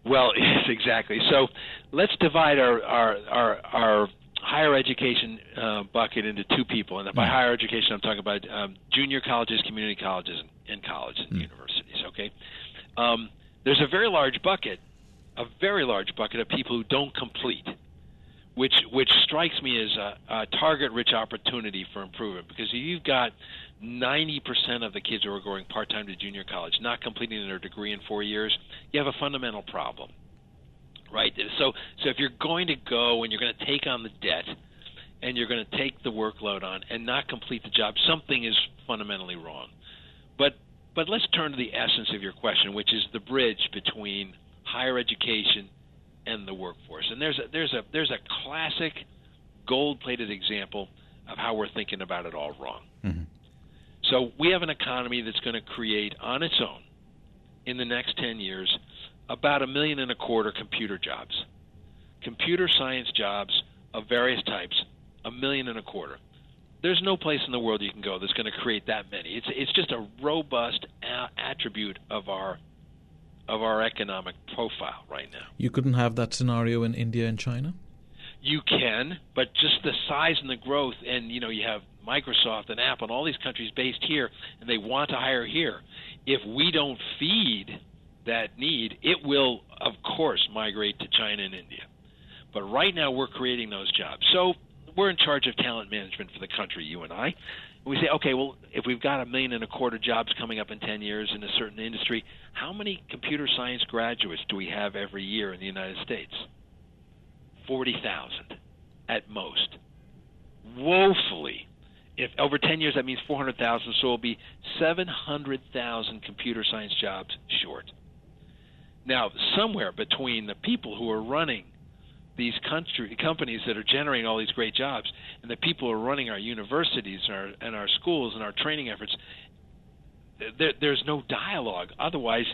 Well, 0.04 0.32
yes, 0.36 0.64
exactly. 0.68 1.18
So 1.30 1.48
let's 1.92 2.14
divide 2.20 2.58
our 2.58 2.82
our 2.82 3.16
our, 3.28 3.60
our 3.66 4.08
higher 4.40 4.74
education 4.74 5.38
uh, 5.56 5.82
bucket 5.92 6.24
into 6.24 6.44
two 6.56 6.64
people, 6.64 7.00
and 7.00 7.14
by 7.14 7.26
mm. 7.26 7.30
higher 7.30 7.52
education, 7.52 7.92
I'm 7.92 8.00
talking 8.00 8.20
about 8.20 8.48
um, 8.48 8.76
junior 8.92 9.20
colleges, 9.20 9.62
community 9.66 10.00
colleges, 10.00 10.42
and, 10.68 10.82
colleges 10.84 11.26
and 11.30 11.38
mm. 11.38 11.42
universities. 11.42 12.02
Okay, 12.08 12.32
um, 12.96 13.28
there's 13.64 13.80
a 13.80 13.88
very 13.90 14.08
large 14.08 14.40
bucket, 14.42 14.78
a 15.36 15.44
very 15.60 15.84
large 15.84 16.14
bucket 16.16 16.40
of 16.40 16.48
people 16.48 16.76
who 16.76 16.84
don't 16.84 17.14
complete, 17.14 17.66
which 18.60 18.74
which 18.92 19.08
strikes 19.24 19.54
me 19.62 19.82
as 19.82 19.96
a, 19.96 20.34
a 20.34 20.46
target-rich 20.60 21.14
opportunity 21.14 21.86
for 21.94 22.02
improvement 22.02 22.46
because 22.46 22.68
you've 22.72 23.02
got 23.04 23.32
90% 23.82 24.84
of 24.84 24.92
the 24.92 25.00
kids 25.00 25.24
who 25.24 25.32
are 25.32 25.40
going 25.40 25.64
part-time 25.64 26.06
to 26.06 26.14
junior 26.14 26.44
college 26.44 26.74
not 26.82 27.00
completing 27.00 27.48
their 27.48 27.58
degree 27.58 27.94
in 27.94 28.00
four 28.06 28.22
years, 28.22 28.54
you 28.92 29.00
have 29.00 29.06
a 29.06 29.18
fundamental 29.18 29.62
problem 29.62 30.10
right? 31.10 31.32
So 31.58 31.72
so 32.04 32.10
if 32.10 32.18
you're 32.18 32.36
going 32.38 32.66
to 32.66 32.76
go 32.76 33.22
and 33.22 33.32
you're 33.32 33.40
going 33.40 33.54
to 33.58 33.66
take 33.66 33.86
on 33.86 34.02
the 34.02 34.10
debt 34.20 34.44
and 35.22 35.38
you're 35.38 35.48
going 35.48 35.64
to 35.64 35.78
take 35.78 36.00
the 36.02 36.10
workload 36.10 36.62
on 36.62 36.82
and 36.90 37.06
not 37.06 37.28
complete 37.28 37.62
the 37.62 37.70
job, 37.70 37.94
something 38.06 38.44
is 38.44 38.54
fundamentally 38.86 39.36
wrong. 39.36 39.68
But 40.38 40.52
but 40.94 41.08
let's 41.08 41.26
turn 41.28 41.52
to 41.52 41.56
the 41.56 41.72
essence 41.74 42.12
of 42.14 42.22
your 42.22 42.32
question, 42.34 42.74
which 42.74 42.92
is 42.92 43.02
the 43.14 43.20
bridge 43.20 43.70
between 43.72 44.34
higher 44.64 44.98
education 44.98 45.70
and 46.26 46.46
the 46.46 46.54
workforce. 46.54 47.08
And 47.10 47.20
there's 47.20 47.38
a 47.38 47.50
there's 47.50 47.72
a 47.72 47.82
there's 47.92 48.10
a 48.10 48.18
classic 48.44 48.92
gold-plated 49.66 50.30
example 50.30 50.88
of 51.30 51.38
how 51.38 51.54
we're 51.54 51.68
thinking 51.68 52.02
about 52.02 52.26
it 52.26 52.34
all 52.34 52.52
wrong. 52.60 52.82
Mm-hmm. 53.04 53.22
So 54.10 54.32
we 54.38 54.50
have 54.50 54.62
an 54.62 54.70
economy 54.70 55.22
that's 55.22 55.38
going 55.40 55.54
to 55.54 55.60
create 55.60 56.14
on 56.20 56.42
its 56.42 56.60
own 56.60 56.82
in 57.66 57.76
the 57.76 57.84
next 57.84 58.16
10 58.18 58.40
years 58.40 58.78
about 59.28 59.62
a 59.62 59.66
million 59.66 60.00
and 60.00 60.10
a 60.10 60.14
quarter 60.14 60.52
computer 60.52 60.98
jobs. 60.98 61.44
Computer 62.22 62.68
science 62.68 63.10
jobs 63.12 63.62
of 63.94 64.08
various 64.08 64.42
types, 64.42 64.84
a 65.24 65.30
million 65.30 65.68
and 65.68 65.78
a 65.78 65.82
quarter. 65.82 66.18
There's 66.82 67.00
no 67.02 67.16
place 67.16 67.40
in 67.46 67.52
the 67.52 67.60
world 67.60 67.82
you 67.82 67.92
can 67.92 68.00
go 68.00 68.18
that's 68.18 68.32
going 68.32 68.50
to 68.50 68.58
create 68.58 68.86
that 68.86 69.10
many. 69.10 69.36
It's 69.36 69.46
it's 69.50 69.72
just 69.72 69.92
a 69.92 70.06
robust 70.22 70.86
a- 71.02 71.40
attribute 71.40 71.98
of 72.10 72.28
our 72.28 72.58
of 73.50 73.62
our 73.62 73.82
economic 73.82 74.36
profile 74.54 75.04
right 75.10 75.28
now. 75.32 75.46
You 75.58 75.70
couldn't 75.70 75.94
have 75.94 76.14
that 76.14 76.32
scenario 76.32 76.84
in 76.84 76.94
India 76.94 77.26
and 77.26 77.38
China? 77.38 77.74
You 78.40 78.60
can, 78.66 79.18
but 79.34 79.52
just 79.54 79.82
the 79.82 79.92
size 80.08 80.36
and 80.40 80.48
the 80.48 80.56
growth 80.56 80.94
and 81.06 81.30
you 81.30 81.40
know 81.40 81.50
you 81.50 81.66
have 81.66 81.82
Microsoft 82.06 82.70
and 82.70 82.80
Apple 82.80 83.06
and 83.06 83.10
all 83.10 83.24
these 83.24 83.36
countries 83.42 83.70
based 83.76 84.02
here 84.06 84.30
and 84.60 84.70
they 84.70 84.78
want 84.78 85.10
to 85.10 85.16
hire 85.16 85.44
here. 85.44 85.80
If 86.26 86.40
we 86.46 86.70
don't 86.70 86.98
feed 87.18 87.80
that 88.26 88.58
need, 88.58 88.98
it 89.02 89.18
will, 89.24 89.62
of 89.80 89.94
course, 90.16 90.48
migrate 90.54 90.98
to 91.00 91.08
China 91.08 91.42
and 91.42 91.54
India. 91.54 91.82
But 92.54 92.62
right 92.62 92.94
now, 92.94 93.10
we're 93.10 93.28
creating 93.28 93.70
those 93.70 93.90
jobs. 93.92 94.22
So 94.32 94.54
we're 94.96 95.10
in 95.10 95.16
charge 95.16 95.46
of 95.46 95.56
talent 95.56 95.90
management 95.90 96.30
for 96.32 96.38
the 96.38 96.48
country, 96.48 96.84
you 96.84 97.02
and 97.02 97.12
I. 97.12 97.34
we 97.86 97.96
say, 97.96 98.08
okay, 98.14 98.34
well, 98.34 98.56
if 98.72 98.84
we've 98.86 99.00
got 99.00 99.20
a 99.20 99.26
million 99.26 99.52
and 99.52 99.64
a 99.64 99.66
quarter 99.66 99.98
jobs 99.98 100.30
coming 100.38 100.60
up 100.60 100.70
in 100.70 100.78
10 100.80 101.02
years 101.02 101.30
in 101.34 101.42
a 101.42 101.48
certain 101.58 101.78
industry, 101.78 102.24
how 102.52 102.72
many 102.72 103.02
computer 103.10 103.48
science 103.56 103.82
graduates 103.88 104.42
do 104.48 104.56
we 104.56 104.66
have 104.68 104.96
every 104.96 105.24
year 105.24 105.52
in 105.54 105.60
the 105.60 105.66
United 105.66 105.96
States? 106.04 106.32
40,000 107.66 108.58
at 109.08 109.28
most. 109.30 109.76
Woefully. 110.76 111.66
If 112.16 112.30
over 112.38 112.58
10 112.58 112.80
years, 112.80 112.94
that 112.96 113.06
means 113.06 113.20
400,000, 113.26 113.94
so 114.00 114.06
it'll 114.06 114.18
be 114.18 114.36
700,000 114.78 116.22
computer 116.22 116.64
science 116.70 116.92
jobs 117.00 117.30
short. 117.64 117.90
Now, 119.06 119.30
somewhere 119.56 119.90
between 119.90 120.46
the 120.46 120.54
people 120.54 120.98
who 120.98 121.10
are 121.10 121.22
running 121.22 121.64
these 122.40 122.54
country 122.68 123.16
companies 123.20 123.60
that 123.66 123.76
are 123.76 123.84
generating 123.84 124.26
all 124.26 124.38
these 124.38 124.50
great 124.52 124.74
jobs 124.74 125.10
and 125.42 125.50
the 125.50 125.56
people 125.56 125.88
who 125.88 125.94
are 125.94 126.04
running 126.04 126.30
our 126.30 126.38
universities 126.38 127.20
and 127.26 127.36
our, 127.36 127.50
and 127.60 127.76
our 127.76 127.88
schools 128.00 128.32
and 128.34 128.42
our 128.42 128.52
training 128.52 128.88
efforts, 128.88 129.14
there, 130.58 130.72
there's 130.80 131.02
no 131.06 131.22
dialogue. 131.28 131.88
Otherwise, 131.98 132.46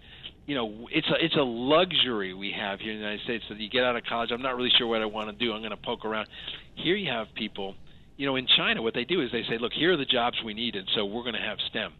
you 0.46 0.55
know, 0.55 0.88
it's 0.90 1.09
a 1.09 1.25
it's 1.25 1.37
a 1.37 1.42
luxury 1.42 2.35
we 2.35 2.53
have 2.53 2.81
here 2.81 2.92
in 2.92 2.99
the 2.99 3.05
United 3.05 3.25
States 3.25 3.44
that 3.49 3.59
you 3.59 3.70
get 3.70 3.85
out 3.85 3.96
of 3.96 4.05
college. 4.05 4.31
I'm 4.33 4.42
not 4.42 4.57
really 4.57 4.72
sure 4.77 4.87
what 4.87 5.03
I 5.03 5.07
want 5.07 5.31
to 5.31 5.44
do. 5.44 5.53
I'm 5.53 5.61
going 5.61 5.70
to 5.70 5.77
poke 5.77 6.05
around. 6.05 6.29
Here 6.75 6.94
you 6.94 7.11
have 7.11 7.29
people, 7.35 7.75
you 8.16 8.27
know, 8.27 8.37
in 8.37 8.46
China, 8.57 8.83
what 8.83 8.94
they 8.94 9.05
do 9.05 9.22
is 9.22 9.31
they 9.33 9.42
say, 9.49 9.59
look, 9.59 9.72
here 9.72 9.92
are 9.92 9.96
the 9.96 10.05
jobs 10.05 10.37
we 10.44 10.55
need, 10.55 10.77
and 10.77 10.87
so 10.94 11.05
we're 11.05 11.22
going 11.22 11.35
to 11.35 11.40
have 11.40 11.59
STEM 11.70 11.92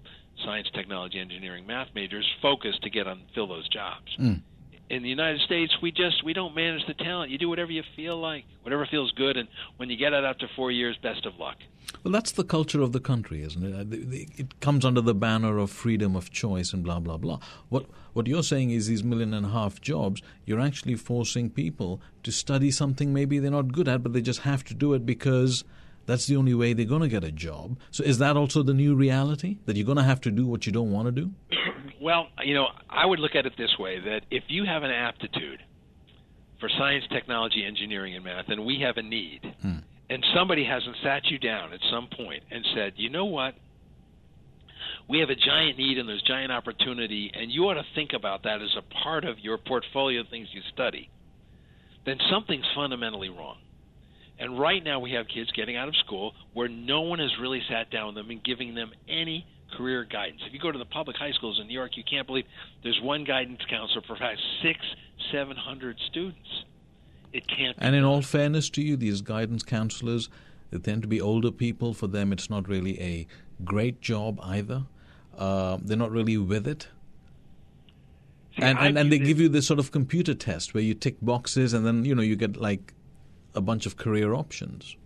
science, 0.45 0.69
technology, 0.75 1.19
engineering, 1.19 1.67
math 1.67 1.89
majors 1.95 2.27
focused 2.43 2.83
to 2.83 2.91
get 2.91 3.07
on 3.07 3.23
fill 3.35 3.47
those 3.47 3.69
jobs. 3.69 4.07
Mm. 4.21 4.43
In 4.89 5.03
the 5.03 5.09
United 5.09 5.41
States, 5.41 5.77
we 5.83 5.91
just 5.91 6.25
we 6.25 6.33
don't 6.33 6.55
manage 6.55 6.87
the 6.87 6.95
talent. 6.95 7.33
You 7.33 7.39
do 7.39 7.49
whatever 7.49 7.73
you 7.73 7.83
feel 7.97 8.21
like, 8.21 8.45
whatever 8.63 8.87
feels 8.87 9.11
good, 9.13 9.37
and 9.37 9.49
when 9.79 9.91
you 9.91 9.97
get 9.97 10.13
it 10.13 10.23
after 10.23 10.49
four 10.55 10.71
years, 10.71 10.97
best 11.03 11.27
of 11.27 11.37
luck. 11.39 11.57
Well, 12.05 12.13
that's 12.13 12.33
the 12.33 12.45
culture 12.45 12.81
of 12.81 12.93
the 12.93 13.01
country, 13.01 13.43
isn't 13.43 13.65
it? 13.65 13.75
Uh, 13.75 14.43
it 14.43 14.61
comes 14.61 14.85
under 14.85 15.01
the 15.01 15.15
banner 15.15 15.59
of 15.59 15.71
freedom 15.71 16.15
of 16.15 16.31
choice 16.31 16.73
and 16.73 16.85
blah 16.85 17.01
blah 17.01 17.17
blah. 17.17 17.41
What 17.69 17.87
what 18.13 18.29
you're 18.29 18.45
saying 18.45 18.71
is 18.71 18.87
these 18.87 19.03
million 19.03 19.35
and 19.35 19.47
a 19.47 19.49
half 19.49 19.81
jobs, 19.81 20.23
you're 20.45 20.61
actually 20.61 20.95
forcing 20.95 21.51
people 21.51 22.01
to 22.23 22.31
study 22.31 22.71
something 22.71 23.13
maybe 23.13 23.41
they're 23.41 23.51
not 23.51 23.73
good 23.73 23.89
at, 23.89 24.05
but 24.05 24.13
they 24.13 24.23
just 24.23 24.41
have 24.41 24.63
to 24.65 24.75
do 24.75 24.95
it 24.95 25.05
because 25.05 25.65
that's 26.07 26.27
the 26.27 26.37
only 26.37 26.55
way 26.55 26.73
they're 26.73 26.87
going 26.87 27.03
to 27.03 27.09
get 27.09 27.25
a 27.25 27.33
job. 27.33 27.77
So 27.91 28.05
is 28.05 28.19
that 28.19 28.37
also 28.37 28.63
the 28.63 28.73
new 28.73 28.95
reality 28.95 29.59
that 29.67 29.77
you're 29.77 29.85
going 29.85 29.99
to 29.99 30.05
have 30.05 30.21
to 30.23 30.31
do 30.31 30.47
what 30.47 30.65
you 30.65 30.73
don't 30.73 30.93
want 30.93 31.07
to 31.07 31.13
do? 31.13 31.33
Well, 32.07 32.29
you 32.45 32.55
know, 32.55 32.69
I 32.89 33.05
would 33.05 33.19
look 33.19 33.35
at 33.35 33.47
it 33.47 33.55
this 33.59 33.77
way 33.81 33.99
that 33.99 34.21
if 34.31 34.45
you 34.47 34.65
have 34.65 34.85
an 34.85 34.93
aptitude 34.93 35.61
for 36.61 36.69
science, 36.79 37.05
technology, 37.11 37.65
engineering, 37.67 38.15
and 38.15 38.25
math, 38.25 38.45
and 38.47 38.65
we 38.65 38.79
have 38.83 38.97
a 38.97 39.03
need, 39.03 39.41
hmm. 39.61 39.79
and 40.09 40.25
somebody 40.33 40.65
hasn't 40.65 40.95
sat 41.03 41.23
you 41.27 41.39
down 41.39 41.73
at 41.73 41.81
some 41.91 42.07
point 42.17 42.45
and 42.49 42.65
said, 42.77 42.93
you 42.95 43.11
know 43.11 43.25
what? 43.25 43.55
We 45.09 45.19
have 45.19 45.31
a 45.31 45.35
giant 45.35 45.79
need 45.79 45.99
and 45.99 46.09
there's 46.09 46.23
giant 46.23 46.53
opportunity, 46.53 47.33
and 47.35 47.51
you 47.51 47.65
ought 47.65 47.75
to 47.75 47.83
think 47.97 48.13
about 48.13 48.45
that 48.45 48.63
as 48.63 48.77
a 48.79 49.03
part 49.03 49.25
of 49.25 49.41
your 49.41 49.59
portfolio 49.59 50.21
of 50.21 50.29
things 50.29 50.47
you 50.53 50.61
study, 50.73 51.11
then 52.05 52.19
something's 52.31 52.67
fundamentally 52.77 53.31
wrong. 53.31 53.59
And 54.39 54.61
right 54.61 54.85
now 54.85 55.01
we 55.01 55.11
have 55.15 55.27
kids 55.27 55.51
getting 55.57 55.77
out 55.77 55.89
of 55.89 55.97
school 56.07 56.35
where 56.55 56.69
no 56.69 57.01
one 57.01 57.19
has 57.19 57.33
really 57.41 57.63
sat 57.69 57.91
down 57.91 58.15
with 58.15 58.15
them 58.15 58.31
and 58.31 58.45
giving 58.45 58.77
them 58.77 58.93
any 59.09 59.45
career 59.77 60.05
guidance. 60.05 60.43
If 60.47 60.53
you 60.53 60.59
go 60.59 60.73
to 60.73 60.79
the 60.79 60.85
public 60.85 61.17
high 61.17 61.33
schools 61.33 61.59
in 61.61 61.67
New 61.67 61.75
York, 61.75 61.97
you 61.97 62.05
can't 62.09 62.27
believe 62.27 62.45
there's 62.83 63.01
one 63.03 63.25
guidance 63.25 63.61
counselor 63.69 64.03
for 64.07 64.17
six, 64.63 64.81
seven 65.33 65.57
hundred 65.57 65.99
students. 66.07 66.65
It 67.33 67.47
can't. 67.49 67.77
and 67.81 67.95
in 67.95 68.05
all 68.05 68.23
fairness 68.23 68.71
to 68.71 68.83
you, 68.83 68.97
these 68.97 69.21
guidance 69.21 69.63
counselors 69.63 70.31
they 70.71 70.79
tend 70.79 71.03
to 71.03 71.09
be 71.09 71.21
older 71.21 71.51
people. 71.51 71.95
For 71.95 72.07
them, 72.07 72.33
it's 72.33 72.51
not 72.51 72.69
really 72.69 73.01
a 73.01 73.27
great 73.65 74.01
job 74.01 74.41
either. 74.43 74.85
Uh, 75.37 75.79
they're 75.83 75.97
not 75.97 76.11
really 76.11 76.39
with 76.39 76.67
it. 76.67 76.89
See, 78.57 78.63
and 78.63 78.79
and, 78.79 78.99
and 78.99 79.13
they 79.13 79.19
give 79.19 79.41
you 79.41 79.49
this 79.49 79.67
sort 79.67 79.79
of 79.79 79.93
computer 79.93 80.35
test 80.35 80.73
where 80.73 80.83
you 80.83 80.95
tick 80.95 81.17
boxes 81.21 81.73
and 81.75 81.87
then 81.87 82.05
you 82.05 82.15
know 82.15 82.23
you 82.23 82.37
get 82.37 82.57
like 82.57 82.95
a 83.55 83.61
bunch 83.61 83.87
of 83.87 83.97
career 83.97 84.35
options. 84.35 84.97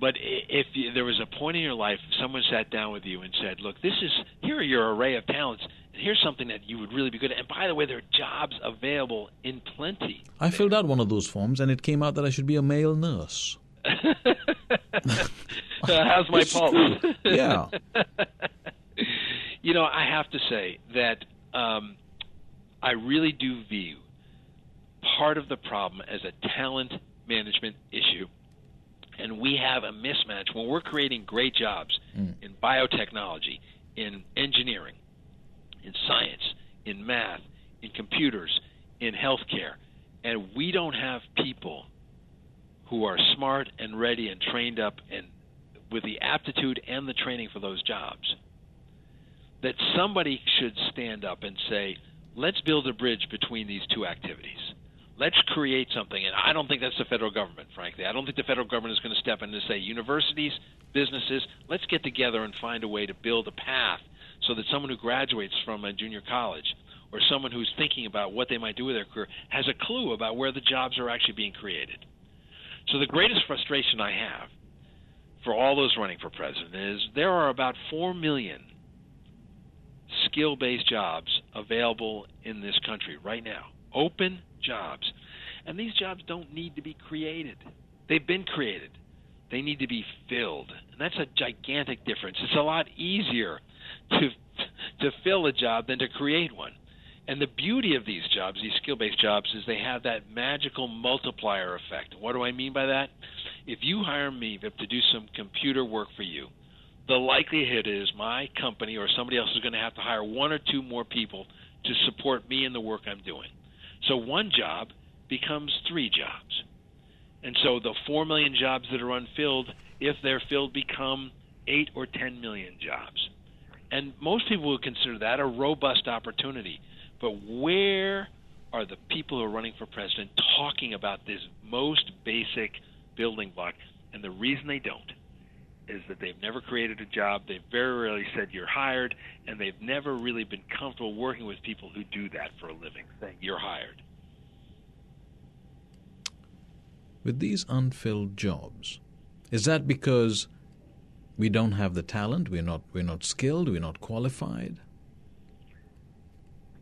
But 0.00 0.14
if 0.18 0.66
you, 0.72 0.92
there 0.92 1.04
was 1.04 1.20
a 1.20 1.26
point 1.38 1.56
in 1.58 1.62
your 1.62 1.74
life, 1.74 1.98
someone 2.20 2.42
sat 2.50 2.70
down 2.70 2.92
with 2.92 3.04
you 3.04 3.20
and 3.22 3.34
said, 3.42 3.60
"Look, 3.60 3.80
this 3.82 3.92
is 4.02 4.10
here 4.42 4.56
are 4.58 4.62
your 4.62 4.94
array 4.94 5.16
of 5.16 5.26
talents. 5.26 5.62
And 5.92 6.02
here's 6.02 6.20
something 6.24 6.48
that 6.48 6.64
you 6.68 6.78
would 6.78 6.92
really 6.92 7.10
be 7.10 7.18
good 7.18 7.32
at. 7.32 7.38
And 7.38 7.48
by 7.48 7.66
the 7.66 7.74
way, 7.74 7.84
there 7.84 7.98
are 7.98 8.02
jobs 8.16 8.58
available 8.64 9.28
in 9.44 9.60
plenty." 9.76 10.24
I 10.40 10.50
filled 10.50 10.72
out 10.72 10.86
one 10.86 11.00
of 11.00 11.10
those 11.10 11.26
forms 11.26 11.60
and 11.60 11.70
it 11.70 11.82
came 11.82 12.02
out 12.02 12.14
that 12.14 12.24
I 12.24 12.30
should 12.30 12.46
be 12.46 12.56
a 12.56 12.62
male 12.62 12.96
nurse. 12.96 13.58
How's 15.84 16.30
my 16.30 16.44
pulse? 16.44 17.04
Yeah. 17.24 17.66
you 19.62 19.74
know, 19.74 19.84
I 19.84 20.06
have 20.10 20.30
to 20.30 20.38
say 20.48 20.78
that 20.94 21.24
um, 21.54 21.96
I 22.82 22.92
really 22.92 23.32
do 23.32 23.62
view 23.64 23.96
part 25.18 25.38
of 25.38 25.48
the 25.48 25.56
problem 25.56 26.02
as 26.08 26.20
a 26.24 26.32
talent 26.56 26.92
management 27.28 27.76
issue. 27.92 28.26
And 29.20 29.38
we 29.38 29.58
have 29.62 29.84
a 29.84 29.92
mismatch 29.92 30.54
when 30.54 30.66
we're 30.66 30.80
creating 30.80 31.24
great 31.26 31.54
jobs 31.54 31.98
mm. 32.16 32.34
in 32.42 32.54
biotechnology, 32.62 33.60
in 33.96 34.22
engineering, 34.36 34.94
in 35.84 35.92
science, 36.06 36.42
in 36.86 37.04
math, 37.04 37.40
in 37.82 37.90
computers, 37.90 38.50
in 39.00 39.14
healthcare, 39.14 39.74
and 40.24 40.48
we 40.54 40.72
don't 40.72 40.94
have 40.94 41.20
people 41.36 41.86
who 42.88 43.04
are 43.04 43.16
smart 43.36 43.68
and 43.78 43.98
ready 43.98 44.28
and 44.28 44.40
trained 44.40 44.80
up 44.80 44.94
and 45.10 45.26
with 45.90 46.02
the 46.04 46.20
aptitude 46.20 46.80
and 46.86 47.08
the 47.08 47.14
training 47.14 47.48
for 47.52 47.60
those 47.60 47.82
jobs 47.82 48.36
that 49.62 49.74
somebody 49.96 50.40
should 50.58 50.74
stand 50.90 51.24
up 51.24 51.42
and 51.42 51.56
say, 51.68 51.96
let's 52.34 52.60
build 52.62 52.86
a 52.86 52.92
bridge 52.92 53.26
between 53.30 53.66
these 53.66 53.82
two 53.94 54.06
activities. 54.06 54.58
Let's 55.20 55.36
create 55.48 55.88
something. 55.94 56.24
And 56.24 56.34
I 56.34 56.54
don't 56.54 56.66
think 56.66 56.80
that's 56.80 56.96
the 56.96 57.04
federal 57.04 57.30
government, 57.30 57.68
frankly. 57.74 58.06
I 58.06 58.12
don't 58.12 58.24
think 58.24 58.38
the 58.38 58.42
federal 58.44 58.66
government 58.66 58.94
is 58.94 59.00
going 59.00 59.14
to 59.14 59.20
step 59.20 59.42
in 59.42 59.52
and 59.52 59.62
say, 59.68 59.76
universities, 59.76 60.52
businesses, 60.94 61.42
let's 61.68 61.84
get 61.86 62.02
together 62.02 62.42
and 62.42 62.54
find 62.58 62.84
a 62.84 62.88
way 62.88 63.04
to 63.04 63.12
build 63.12 63.46
a 63.46 63.52
path 63.52 64.00
so 64.48 64.54
that 64.54 64.64
someone 64.72 64.88
who 64.88 64.96
graduates 64.96 65.52
from 65.66 65.84
a 65.84 65.92
junior 65.92 66.22
college 66.26 66.64
or 67.12 67.20
someone 67.30 67.52
who's 67.52 67.70
thinking 67.76 68.06
about 68.06 68.32
what 68.32 68.48
they 68.48 68.56
might 68.56 68.76
do 68.76 68.86
with 68.86 68.96
their 68.96 69.04
career 69.04 69.28
has 69.50 69.68
a 69.68 69.84
clue 69.84 70.14
about 70.14 70.38
where 70.38 70.52
the 70.52 70.60
jobs 70.62 70.98
are 70.98 71.10
actually 71.10 71.34
being 71.34 71.52
created. 71.52 72.06
So 72.88 72.98
the 72.98 73.06
greatest 73.06 73.42
frustration 73.46 74.00
I 74.00 74.12
have 74.12 74.48
for 75.44 75.54
all 75.54 75.76
those 75.76 75.94
running 75.98 76.18
for 76.18 76.30
president 76.30 76.74
is 76.74 77.00
there 77.14 77.30
are 77.30 77.50
about 77.50 77.74
4 77.90 78.14
million 78.14 78.62
skill 80.24 80.56
based 80.56 80.88
jobs 80.88 81.28
available 81.54 82.26
in 82.44 82.62
this 82.62 82.78
country 82.86 83.18
right 83.22 83.44
now. 83.44 83.66
Open 83.94 84.40
jobs. 84.62 85.10
And 85.66 85.78
these 85.78 85.92
jobs 85.94 86.22
don't 86.26 86.52
need 86.52 86.76
to 86.76 86.82
be 86.82 86.96
created, 87.08 87.56
they've 88.08 88.26
been 88.26 88.44
created. 88.44 88.90
They 89.50 89.62
need 89.62 89.80
to 89.80 89.88
be 89.88 90.04
filled. 90.28 90.70
And 90.92 91.00
that's 91.00 91.16
a 91.16 91.26
gigantic 91.36 92.04
difference. 92.04 92.36
It's 92.40 92.54
a 92.54 92.62
lot 92.62 92.86
easier 92.96 93.58
to 94.10 94.28
to 95.00 95.10
fill 95.24 95.46
a 95.46 95.52
job 95.52 95.86
than 95.86 95.98
to 95.98 96.08
create 96.08 96.54
one. 96.54 96.72
And 97.26 97.40
the 97.40 97.46
beauty 97.46 97.94
of 97.94 98.04
these 98.04 98.22
jobs, 98.34 98.58
these 98.62 98.72
skill 98.82 98.96
based 98.96 99.20
jobs, 99.20 99.48
is 99.54 99.62
they 99.66 99.78
have 99.78 100.02
that 100.02 100.30
magical 100.32 100.88
multiplier 100.88 101.76
effect. 101.76 102.14
What 102.18 102.32
do 102.32 102.42
I 102.42 102.52
mean 102.52 102.72
by 102.72 102.86
that? 102.86 103.10
If 103.66 103.80
you 103.82 104.02
hire 104.02 104.30
me, 104.30 104.58
to 104.58 104.86
do 104.86 104.98
some 105.12 105.28
computer 105.34 105.84
work 105.84 106.08
for 106.16 106.22
you, 106.22 106.48
the 107.08 107.14
likelihood 107.14 107.86
is 107.86 108.08
my 108.16 108.48
company 108.60 108.96
or 108.96 109.08
somebody 109.16 109.38
else 109.38 109.50
is 109.54 109.62
going 109.62 109.72
to 109.72 109.78
have 109.78 109.94
to 109.94 110.00
hire 110.00 110.24
one 110.24 110.52
or 110.52 110.58
two 110.70 110.82
more 110.82 111.04
people 111.04 111.46
to 111.84 111.92
support 112.06 112.48
me 112.48 112.64
in 112.64 112.72
the 112.72 112.80
work 112.80 113.02
I'm 113.06 113.22
doing. 113.24 113.48
So 114.08 114.16
one 114.16 114.50
job 114.56 114.88
becomes 115.28 115.72
three 115.88 116.10
jobs. 116.10 116.64
And 117.42 117.56
so 117.62 117.80
the 117.80 117.94
4 118.06 118.26
million 118.26 118.54
jobs 118.58 118.86
that 118.92 119.00
are 119.00 119.12
unfilled, 119.12 119.72
if 119.98 120.16
they're 120.22 120.42
filled, 120.48 120.72
become 120.72 121.30
8 121.66 121.90
or 121.94 122.06
10 122.06 122.40
million 122.40 122.74
jobs. 122.80 123.30
And 123.90 124.12
most 124.20 124.48
people 124.48 124.70
would 124.70 124.82
consider 124.82 125.18
that 125.20 125.40
a 125.40 125.46
robust 125.46 126.06
opportunity. 126.06 126.80
But 127.20 127.32
where 127.46 128.28
are 128.72 128.84
the 128.84 128.96
people 129.08 129.38
who 129.38 129.44
are 129.44 129.50
running 129.50 129.74
for 129.78 129.86
president 129.86 130.30
talking 130.56 130.94
about 130.94 131.26
this 131.26 131.40
most 131.68 132.10
basic 132.24 132.72
building 133.16 133.52
block? 133.54 133.74
And 134.12 134.22
the 134.22 134.30
reason 134.30 134.66
they 134.66 134.78
don't 134.78 135.12
is 135.90 136.02
that 136.08 136.20
they've 136.20 136.40
never 136.40 136.60
created 136.60 137.00
a 137.00 137.06
job, 137.06 137.42
they've 137.48 137.60
very 137.70 138.00
rarely 138.00 138.26
said 138.34 138.48
you're 138.52 138.66
hired, 138.66 139.14
and 139.46 139.60
they've 139.60 139.80
never 139.80 140.14
really 140.14 140.44
been 140.44 140.62
comfortable 140.78 141.14
working 141.14 141.46
with 141.46 141.60
people 141.62 141.90
who 141.94 142.04
do 142.04 142.28
that 142.30 142.50
for 142.60 142.68
a 142.68 142.72
living, 142.72 143.04
saying 143.20 143.36
you're 143.40 143.58
hired. 143.58 144.02
With 147.24 147.38
these 147.38 147.66
unfilled 147.68 148.36
jobs, 148.36 149.00
is 149.50 149.64
that 149.64 149.86
because 149.86 150.48
we 151.36 151.48
don't 151.48 151.72
have 151.72 151.94
the 151.94 152.02
talent, 152.02 152.48
we're 152.48 152.62
not 152.62 152.82
we're 152.92 153.02
not 153.02 153.24
skilled, 153.24 153.68
we're 153.68 153.80
not 153.80 154.00
qualified? 154.00 154.76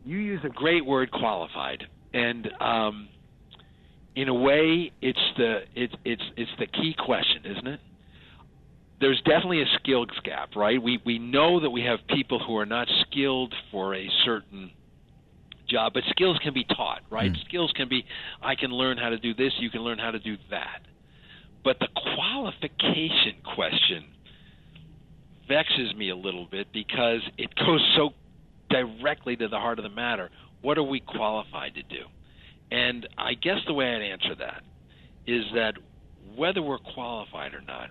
You 0.04 0.18
use 0.18 0.40
a 0.44 0.48
great 0.48 0.86
word, 0.86 1.10
qualified, 1.10 1.84
and 2.14 2.50
um, 2.60 3.08
in 4.14 4.28
a 4.28 4.34
way, 4.34 4.90
it's 5.00 5.18
the 5.36 5.60
it's 5.74 5.94
it's 6.04 6.22
it's 6.36 6.50
the 6.58 6.66
key 6.66 6.94
question, 6.98 7.44
isn't 7.44 7.66
it? 7.66 7.80
There's 9.00 9.20
definitely 9.24 9.62
a 9.62 9.66
skills 9.80 10.08
gap, 10.24 10.56
right? 10.56 10.82
We 10.82 11.00
we 11.04 11.18
know 11.18 11.60
that 11.60 11.70
we 11.70 11.82
have 11.82 12.00
people 12.08 12.40
who 12.44 12.56
are 12.56 12.66
not 12.66 12.88
skilled 13.02 13.54
for 13.70 13.94
a 13.94 14.08
certain 14.24 14.72
job, 15.68 15.92
but 15.94 16.02
skills 16.10 16.38
can 16.42 16.52
be 16.54 16.64
taught, 16.64 17.02
right? 17.10 17.30
Hmm. 17.30 17.42
Skills 17.46 17.72
can 17.76 17.88
be 17.88 18.04
I 18.42 18.54
can 18.54 18.70
learn 18.70 18.98
how 18.98 19.10
to 19.10 19.18
do 19.18 19.34
this, 19.34 19.52
you 19.60 19.70
can 19.70 19.82
learn 19.82 19.98
how 19.98 20.10
to 20.10 20.18
do 20.18 20.36
that. 20.50 20.82
But 21.64 21.78
the 21.80 21.88
qualification 22.14 23.42
question 23.54 24.04
vexes 25.48 25.94
me 25.96 26.10
a 26.10 26.16
little 26.16 26.46
bit 26.50 26.68
because 26.72 27.20
it 27.36 27.54
goes 27.54 27.80
so 27.96 28.10
directly 28.70 29.36
to 29.36 29.48
the 29.48 29.58
heart 29.58 29.78
of 29.78 29.82
the 29.82 29.90
matter. 29.90 30.30
What 30.60 30.78
are 30.78 30.82
we 30.82 31.00
qualified 31.00 31.74
to 31.74 31.82
do? 31.82 32.04
And 32.70 33.08
I 33.16 33.34
guess 33.34 33.58
the 33.66 33.72
way 33.72 33.94
I'd 33.94 34.02
answer 34.02 34.34
that 34.38 34.62
is 35.26 35.44
that 35.54 35.74
whether 36.36 36.62
we're 36.62 36.78
qualified 36.78 37.54
or 37.54 37.60
not, 37.60 37.90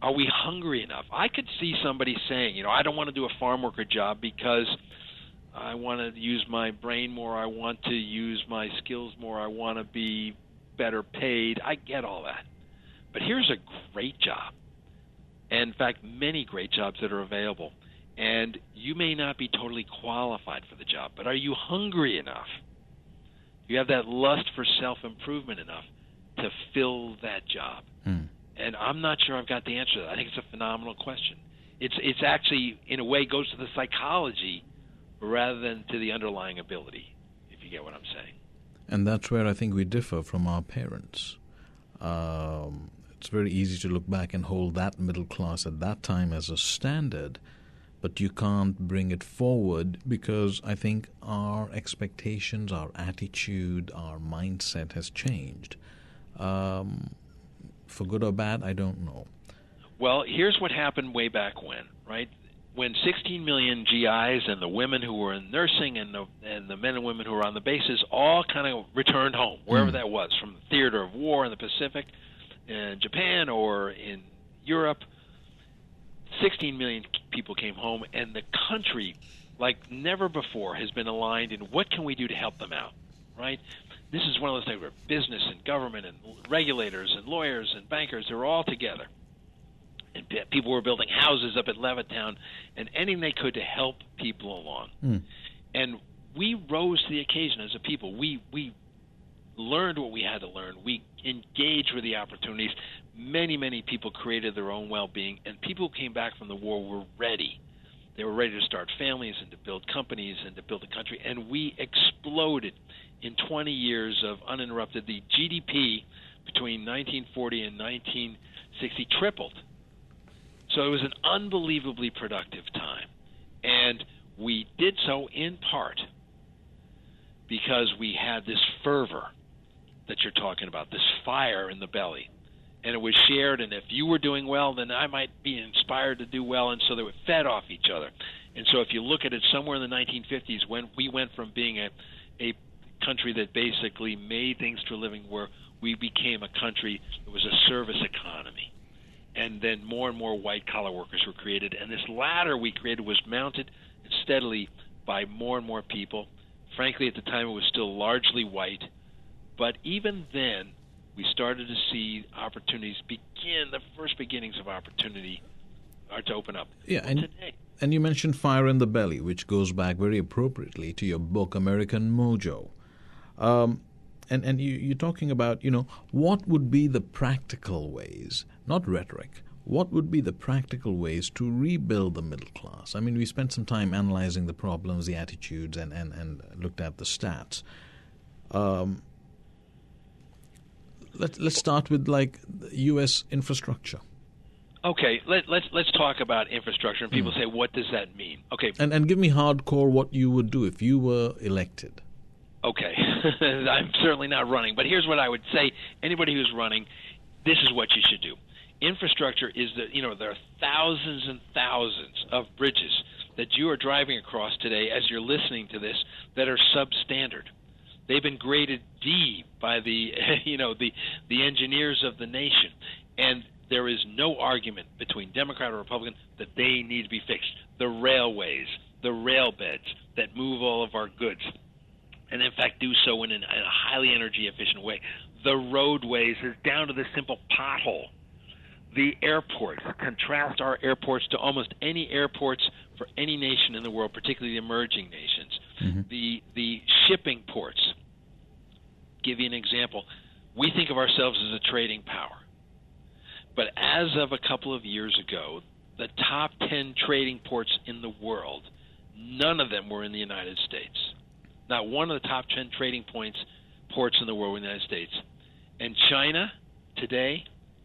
are 0.00 0.12
we 0.12 0.28
hungry 0.32 0.82
enough? 0.82 1.04
I 1.12 1.28
could 1.28 1.46
see 1.60 1.74
somebody 1.82 2.16
saying, 2.28 2.56
you 2.56 2.62
know, 2.62 2.70
I 2.70 2.82
don't 2.82 2.96
want 2.96 3.08
to 3.08 3.14
do 3.14 3.24
a 3.24 3.30
farm 3.40 3.62
worker 3.62 3.84
job 3.84 4.20
because 4.20 4.66
I 5.54 5.74
want 5.74 6.14
to 6.14 6.20
use 6.20 6.44
my 6.48 6.70
brain 6.70 7.10
more, 7.10 7.36
I 7.36 7.46
want 7.46 7.82
to 7.84 7.94
use 7.94 8.44
my 8.48 8.68
skills 8.78 9.14
more, 9.20 9.40
I 9.40 9.48
want 9.48 9.78
to 9.78 9.84
be 9.84 10.36
better 10.76 11.02
paid. 11.02 11.60
I 11.64 11.74
get 11.74 12.04
all 12.04 12.22
that. 12.24 12.44
But 13.12 13.22
here's 13.22 13.50
a 13.50 13.56
great 13.92 14.18
job. 14.20 14.54
And 15.50 15.70
in 15.70 15.74
fact, 15.74 16.04
many 16.04 16.44
great 16.44 16.70
jobs 16.70 16.98
that 17.02 17.12
are 17.12 17.22
available. 17.22 17.72
And 18.16 18.58
you 18.74 18.94
may 18.94 19.14
not 19.14 19.38
be 19.38 19.48
totally 19.48 19.86
qualified 20.00 20.62
for 20.68 20.76
the 20.76 20.84
job, 20.84 21.12
but 21.16 21.26
are 21.26 21.34
you 21.34 21.54
hungry 21.54 22.18
enough? 22.18 22.46
Do 23.66 23.74
you 23.74 23.78
have 23.78 23.88
that 23.88 24.06
lust 24.06 24.50
for 24.54 24.64
self 24.80 24.98
improvement 25.04 25.60
enough 25.60 25.84
to 26.38 26.48
fill 26.74 27.16
that 27.22 27.46
job? 27.46 27.84
Hmm. 28.04 28.22
And 28.58 28.74
I'm 28.76 29.00
not 29.00 29.18
sure 29.24 29.36
I've 29.36 29.46
got 29.46 29.64
the 29.64 29.78
answer 29.78 29.94
to 29.94 30.00
that. 30.00 30.08
I 30.10 30.16
think 30.16 30.28
it's 30.28 30.38
a 30.38 30.50
phenomenal 30.50 30.94
question. 30.94 31.36
It's 31.80 31.94
it's 32.02 32.22
actually 32.24 32.80
in 32.88 32.98
a 32.98 33.04
way 33.04 33.24
goes 33.24 33.50
to 33.52 33.56
the 33.56 33.68
psychology 33.74 34.64
rather 35.20 35.60
than 35.60 35.84
to 35.90 35.98
the 35.98 36.12
underlying 36.12 36.58
ability, 36.58 37.14
if 37.50 37.62
you 37.62 37.70
get 37.70 37.84
what 37.84 37.94
I'm 37.94 38.06
saying. 38.12 38.34
And 38.88 39.06
that's 39.06 39.30
where 39.30 39.46
I 39.46 39.52
think 39.52 39.74
we 39.74 39.84
differ 39.84 40.22
from 40.22 40.46
our 40.46 40.62
parents. 40.62 41.36
Um, 42.00 42.90
it's 43.16 43.28
very 43.28 43.50
easy 43.50 43.78
to 43.78 43.88
look 43.92 44.08
back 44.08 44.32
and 44.32 44.44
hold 44.44 44.74
that 44.76 44.98
middle 44.98 45.24
class 45.24 45.66
at 45.66 45.80
that 45.80 46.02
time 46.02 46.32
as 46.32 46.48
a 46.48 46.56
standard, 46.56 47.38
but 48.00 48.20
you 48.20 48.30
can't 48.30 48.78
bring 48.78 49.10
it 49.10 49.24
forward 49.24 49.98
because 50.06 50.60
I 50.64 50.74
think 50.74 51.08
our 51.22 51.68
expectations, 51.72 52.72
our 52.72 52.90
attitude, 52.94 53.90
our 53.94 54.18
mindset 54.18 54.92
has 54.92 55.10
changed. 55.10 55.76
Um, 56.38 57.10
for 57.88 58.04
good 58.04 58.22
or 58.22 58.32
bad, 58.32 58.62
I 58.62 58.72
don't 58.72 59.04
know. 59.04 59.26
Well, 59.98 60.22
here's 60.26 60.60
what 60.60 60.70
happened 60.70 61.14
way 61.14 61.28
back 61.28 61.62
when, 61.62 61.84
right? 62.08 62.28
When 62.74 62.94
16 63.04 63.44
million 63.44 63.84
GIs 63.84 64.44
and 64.46 64.62
the 64.62 64.68
women 64.68 65.02
who 65.02 65.14
were 65.14 65.32
in 65.32 65.50
nursing 65.50 65.98
and 65.98 66.14
the 66.14 66.26
and 66.44 66.68
the 66.70 66.76
men 66.76 66.94
and 66.94 67.02
women 67.04 67.26
who 67.26 67.32
were 67.32 67.44
on 67.44 67.54
the 67.54 67.60
bases 67.60 68.04
all 68.10 68.44
kind 68.44 68.68
of 68.68 68.84
returned 68.94 69.34
home, 69.34 69.58
wherever 69.64 69.90
Mm. 69.90 69.94
that 69.94 70.08
was, 70.10 70.30
from 70.40 70.54
the 70.54 70.60
theater 70.70 71.02
of 71.02 71.12
war 71.14 71.44
in 71.44 71.50
the 71.50 71.56
Pacific, 71.56 72.06
in 72.68 73.00
Japan 73.00 73.48
or 73.48 73.90
in 73.90 74.22
Europe. 74.64 74.98
16 76.42 76.76
million 76.78 77.04
people 77.30 77.54
came 77.54 77.74
home, 77.74 78.04
and 78.12 78.34
the 78.34 78.42
country, 78.68 79.16
like 79.58 79.90
never 79.90 80.28
before, 80.28 80.74
has 80.76 80.90
been 80.92 81.08
aligned 81.08 81.50
in 81.52 81.60
what 81.62 81.90
can 81.90 82.04
we 82.04 82.14
do 82.14 82.28
to 82.28 82.34
help 82.34 82.58
them 82.58 82.72
out, 82.72 82.92
right? 83.36 83.58
This 84.10 84.22
is 84.22 84.40
one 84.40 84.50
of 84.50 84.56
those 84.56 84.64
things 84.64 84.80
where 84.80 84.92
business 85.06 85.42
and 85.50 85.62
government 85.64 86.06
and 86.06 86.16
regulators 86.48 87.14
and 87.16 87.26
lawyers 87.26 87.72
and 87.76 87.88
bankers 87.88 88.30
are 88.30 88.44
all 88.44 88.64
together. 88.64 89.06
And 90.14 90.26
people 90.50 90.72
were 90.72 90.80
building 90.80 91.08
houses 91.08 91.56
up 91.58 91.68
at 91.68 91.76
Levittown 91.76 92.36
and 92.76 92.88
anything 92.94 93.20
they 93.20 93.32
could 93.32 93.54
to 93.54 93.60
help 93.60 93.96
people 94.16 94.58
along. 94.58 94.90
Mm. 95.04 95.22
And 95.74 96.00
we 96.34 96.54
rose 96.54 97.02
to 97.02 97.10
the 97.10 97.20
occasion 97.20 97.60
as 97.60 97.74
a 97.74 97.78
people. 97.78 98.14
We 98.14 98.42
we 98.52 98.74
learned 99.56 99.98
what 99.98 100.12
we 100.12 100.22
had 100.22 100.40
to 100.40 100.48
learn. 100.48 100.76
We 100.84 101.02
engaged 101.24 101.92
with 101.94 102.04
the 102.04 102.16
opportunities. 102.16 102.70
Many, 103.16 103.56
many 103.56 103.82
people 103.82 104.10
created 104.10 104.54
their 104.54 104.70
own 104.70 104.88
well 104.88 105.08
being, 105.08 105.40
and 105.44 105.60
people 105.60 105.88
who 105.88 105.94
came 105.94 106.12
back 106.12 106.38
from 106.38 106.48
the 106.48 106.54
war 106.54 106.82
were 106.82 107.04
ready. 107.18 107.60
They 108.16 108.24
were 108.24 108.34
ready 108.34 108.58
to 108.58 108.64
start 108.64 108.90
families 108.98 109.34
and 109.40 109.50
to 109.50 109.56
build 109.58 109.86
companies 109.92 110.36
and 110.44 110.56
to 110.56 110.62
build 110.62 110.84
a 110.84 110.94
country, 110.94 111.20
and 111.24 111.48
we 111.48 111.74
exploded 111.78 112.74
in 113.22 113.34
20 113.48 113.70
years 113.70 114.22
of 114.26 114.38
uninterrupted. 114.46 115.06
The 115.06 115.22
GDP 115.36 116.04
between 116.46 116.84
1940 116.84 117.62
and 117.64 117.78
1960 117.78 119.08
tripled. 119.18 119.54
So 120.74 120.82
it 120.82 120.90
was 120.90 121.02
an 121.02 121.12
unbelievably 121.24 122.10
productive 122.10 122.64
time. 122.74 123.08
And 123.64 124.04
we 124.38 124.66
did 124.78 124.98
so 125.06 125.28
in 125.34 125.58
part 125.70 126.00
because 127.48 127.92
we 127.98 128.16
had 128.18 128.44
this 128.46 128.60
fervor 128.84 129.26
that 130.08 130.18
you're 130.22 130.32
talking 130.32 130.68
about, 130.68 130.90
this 130.90 131.00
fire 131.24 131.70
in 131.70 131.80
the 131.80 131.86
belly. 131.86 132.30
And 132.84 132.94
it 132.94 132.98
was 132.98 133.14
shared, 133.28 133.60
and 133.60 133.72
if 133.72 133.84
you 133.88 134.06
were 134.06 134.18
doing 134.18 134.46
well, 134.46 134.74
then 134.74 134.90
I 134.90 135.08
might 135.08 135.30
be 135.42 135.58
inspired 135.58 136.18
to 136.20 136.26
do 136.26 136.44
well, 136.44 136.70
and 136.70 136.80
so 136.88 136.94
they 136.94 137.02
were 137.02 137.12
fed 137.26 137.44
off 137.44 137.64
each 137.68 137.86
other. 137.92 138.10
And 138.54 138.66
so 138.72 138.80
if 138.80 138.88
you 138.92 139.02
look 139.02 139.24
at 139.24 139.32
it 139.32 139.42
somewhere 139.52 139.76
in 139.76 139.90
the 139.90 139.94
1950s, 139.94 140.68
when 140.68 140.88
we 140.96 141.08
went 141.08 141.32
from 141.34 141.50
being 141.54 141.78
a, 141.78 141.88
a 142.40 142.54
country 143.04 143.32
that 143.34 143.52
basically 143.52 144.16
made 144.16 144.58
things 144.58 144.78
for 144.86 144.94
a 144.94 144.96
living 144.96 145.24
where 145.28 145.48
we 145.80 145.94
became 145.94 146.42
a 146.42 146.48
country 146.60 147.00
that 147.24 147.30
was 147.30 147.44
a 147.44 147.68
service 147.68 148.02
economy. 148.02 148.72
And 149.36 149.60
then 149.60 149.84
more 149.84 150.08
and 150.08 150.18
more 150.18 150.36
white 150.38 150.66
collar 150.66 150.90
workers 150.90 151.22
were 151.26 151.32
created. 151.32 151.74
And 151.80 151.90
this 151.90 152.06
ladder 152.08 152.56
we 152.56 152.72
created 152.72 153.06
was 153.06 153.20
mounted 153.26 153.70
steadily 154.22 154.68
by 155.06 155.24
more 155.26 155.58
and 155.58 155.66
more 155.66 155.82
people. 155.82 156.26
Frankly, 156.76 157.06
at 157.08 157.14
the 157.14 157.22
time, 157.22 157.46
it 157.46 157.52
was 157.52 157.64
still 157.68 157.96
largely 157.96 158.44
white. 158.44 158.82
But 159.56 159.76
even 159.84 160.26
then, 160.32 160.72
we 161.16 161.24
started 161.32 161.68
to 161.68 161.74
see 161.90 162.24
opportunities 162.36 162.96
begin, 163.08 163.70
the 163.70 163.80
first 163.96 164.18
beginnings 164.18 164.58
of 164.60 164.68
opportunity 164.68 165.42
are 166.10 166.22
to 166.22 166.34
open 166.34 166.56
up. 166.56 166.68
Yeah, 166.86 167.00
and, 167.04 167.20
today, 167.20 167.54
and 167.80 167.92
you 167.92 168.00
mentioned 168.00 168.36
Fire 168.36 168.66
in 168.66 168.78
the 168.78 168.86
Belly, 168.86 169.20
which 169.20 169.46
goes 169.46 169.72
back 169.72 169.96
very 169.96 170.18
appropriately 170.18 170.92
to 170.94 171.06
your 171.06 171.18
book, 171.18 171.54
American 171.54 172.10
Mojo. 172.12 172.70
Um, 173.38 173.80
and 174.30 174.44
and 174.44 174.60
you, 174.60 174.72
you're 174.72 174.94
talking 174.94 175.30
about, 175.30 175.64
you 175.64 175.70
know, 175.70 175.86
what 176.10 176.46
would 176.46 176.70
be 176.70 176.86
the 176.86 177.00
practical 177.00 177.90
ways, 177.90 178.44
not 178.66 178.86
rhetoric, 178.86 179.42
what 179.68 179.92
would 179.92 180.10
be 180.10 180.22
the 180.22 180.32
practical 180.32 180.96
ways 180.96 181.28
to 181.28 181.50
rebuild 181.50 182.14
the 182.14 182.22
middle 182.22 182.48
class? 182.54 182.94
I 182.94 183.00
mean, 183.00 183.18
we 183.18 183.26
spent 183.26 183.52
some 183.52 183.66
time 183.66 183.92
analyzing 183.92 184.46
the 184.46 184.54
problems, 184.54 185.04
the 185.04 185.14
attitudes, 185.14 185.76
and, 185.76 185.92
and, 185.92 186.14
and 186.14 186.42
looked 186.58 186.80
at 186.80 186.96
the 186.96 187.04
stats. 187.04 187.62
Um, 188.50 189.02
let, 191.12 191.38
let's 191.38 191.58
start 191.58 191.90
with 191.90 192.08
like 192.08 192.38
U.S. 192.72 193.24
infrastructure. 193.30 194.00
Okay, 194.84 195.20
let, 195.26 195.48
let's 195.48 195.66
let's 195.72 195.90
talk 195.92 196.20
about 196.20 196.48
infrastructure. 196.48 197.04
And 197.04 197.12
people 197.12 197.32
mm. 197.32 197.40
say, 197.40 197.46
what 197.46 197.72
does 197.72 197.90
that 197.92 198.16
mean? 198.16 198.38
Okay, 198.52 198.72
and 198.78 198.94
and 198.94 199.06
give 199.06 199.18
me 199.18 199.28
hardcore 199.30 199.90
what 199.90 200.14
you 200.14 200.30
would 200.30 200.50
do 200.50 200.64
if 200.64 200.80
you 200.80 200.98
were 200.98 201.34
elected. 201.40 202.00
Okay, 202.68 202.92
I'm 203.40 203.90
certainly 204.02 204.28
not 204.28 204.46
running, 204.50 204.74
but 204.74 204.84
here's 204.84 205.06
what 205.06 205.18
I 205.18 205.26
would 205.26 205.40
say: 205.54 205.72
anybody 206.02 206.34
who's 206.34 206.52
running, 206.54 206.84
this 207.46 207.56
is 207.62 207.72
what 207.72 207.88
you 207.96 208.02
should 208.10 208.20
do. 208.20 208.34
Infrastructure 208.82 209.48
is 209.48 209.70
that 209.78 209.94
you 209.94 210.02
know 210.02 210.14
there 210.14 210.30
are 210.30 210.36
thousands 210.60 211.24
and 211.28 211.40
thousands 211.54 212.26
of 212.30 212.44
bridges 212.58 213.02
that 213.38 213.54
you 213.56 213.70
are 213.70 213.76
driving 213.78 214.18
across 214.18 214.54
today 214.58 214.90
as 214.94 215.08
you're 215.08 215.20
listening 215.20 215.66
to 215.72 215.78
this 215.78 215.96
that 216.36 216.46
are 216.46 216.58
substandard. 216.76 217.44
They've 218.06 218.22
been 218.22 218.36
graded 218.36 218.82
D 219.02 219.44
by 219.62 219.80
the 219.80 220.12
you 220.44 220.58
know 220.58 220.74
the 220.74 220.92
the 221.30 221.46
engineers 221.46 222.04
of 222.04 222.18
the 222.18 222.26
nation, 222.26 222.72
and 223.16 223.44
there 223.70 223.88
is 223.88 223.98
no 224.14 224.36
argument 224.38 224.88
between 224.98 225.32
Democrat 225.32 225.72
or 225.72 225.78
Republican 225.78 226.18
that 226.38 226.48
they 226.54 226.82
need 226.82 227.04
to 227.04 227.08
be 227.08 227.22
fixed. 227.26 227.48
The 227.78 227.88
railways, 227.88 228.66
the 229.02 229.12
rail 229.12 229.52
beds 229.52 229.84
that 230.18 230.36
move 230.36 230.60
all 230.60 230.84
of 230.84 230.94
our 230.94 231.08
goods, 231.08 231.40
and 232.30 232.42
in 232.42 232.50
fact 232.52 232.80
do 232.80 232.92
so 233.04 233.22
in, 233.24 233.30
an, 233.30 233.42
in 233.42 233.62
a 233.62 233.70
highly 233.90 234.12
energy 234.14 234.48
efficient 234.48 234.82
way. 234.82 235.00
The 235.44 235.54
roadways 235.54 236.36
is 236.42 236.54
down 236.64 236.88
to 236.88 236.92
the 236.92 237.04
simple 237.14 237.38
pothole. 237.56 238.06
The 238.96 239.12
airports 239.22 239.82
contrast 240.00 240.60
our 240.60 240.78
airports 240.82 241.26
to 241.28 241.36
almost 241.36 241.74
any 241.82 242.08
airports 242.10 242.62
for 242.96 243.06
any 243.16 243.36
nation 243.36 243.74
in 243.74 243.82
the 243.82 243.90
world, 243.90 244.12
particularly 244.12 244.58
the 244.58 244.64
emerging 244.64 245.10
nations. 245.10 245.60
Mm-hmm. 245.82 246.00
The 246.10 246.42
the 246.54 246.82
shipping 247.06 247.42
ports. 247.48 247.80
Give 249.22 249.38
you 249.40 249.46
an 249.46 249.54
example. 249.54 250.04
We 250.56 250.72
think 250.74 250.90
of 250.90 250.96
ourselves 250.96 251.38
as 251.48 251.54
a 251.54 251.70
trading 251.70 252.02
power. 252.02 252.36
But 253.54 253.66
as 253.76 254.08
of 254.16 254.32
a 254.32 254.38
couple 254.38 254.74
of 254.74 254.84
years 254.84 255.18
ago, 255.28 255.60
the 255.98 256.08
top 256.28 256.52
10 256.70 256.94
trading 257.06 257.40
ports 257.44 257.76
in 257.86 258.00
the 258.00 258.12
world, 258.22 258.62
none 259.16 259.58
of 259.58 259.68
them 259.68 259.90
were 259.90 260.04
in 260.04 260.12
the 260.12 260.18
United 260.18 260.56
States. 260.64 260.96
Not 261.68 261.88
one 261.88 262.10
of 262.10 262.20
the 262.20 262.28
top 262.28 262.46
10 262.54 262.70
trading 262.76 263.04
points 263.12 263.38
ports 263.94 264.16
in 264.20 264.26
the 264.26 264.34
world 264.34 264.56
in 264.56 264.62
the 264.62 264.68
United 264.68 264.86
States. 264.86 265.12
And 265.80 265.94
China 266.10 266.50
today 266.96 267.44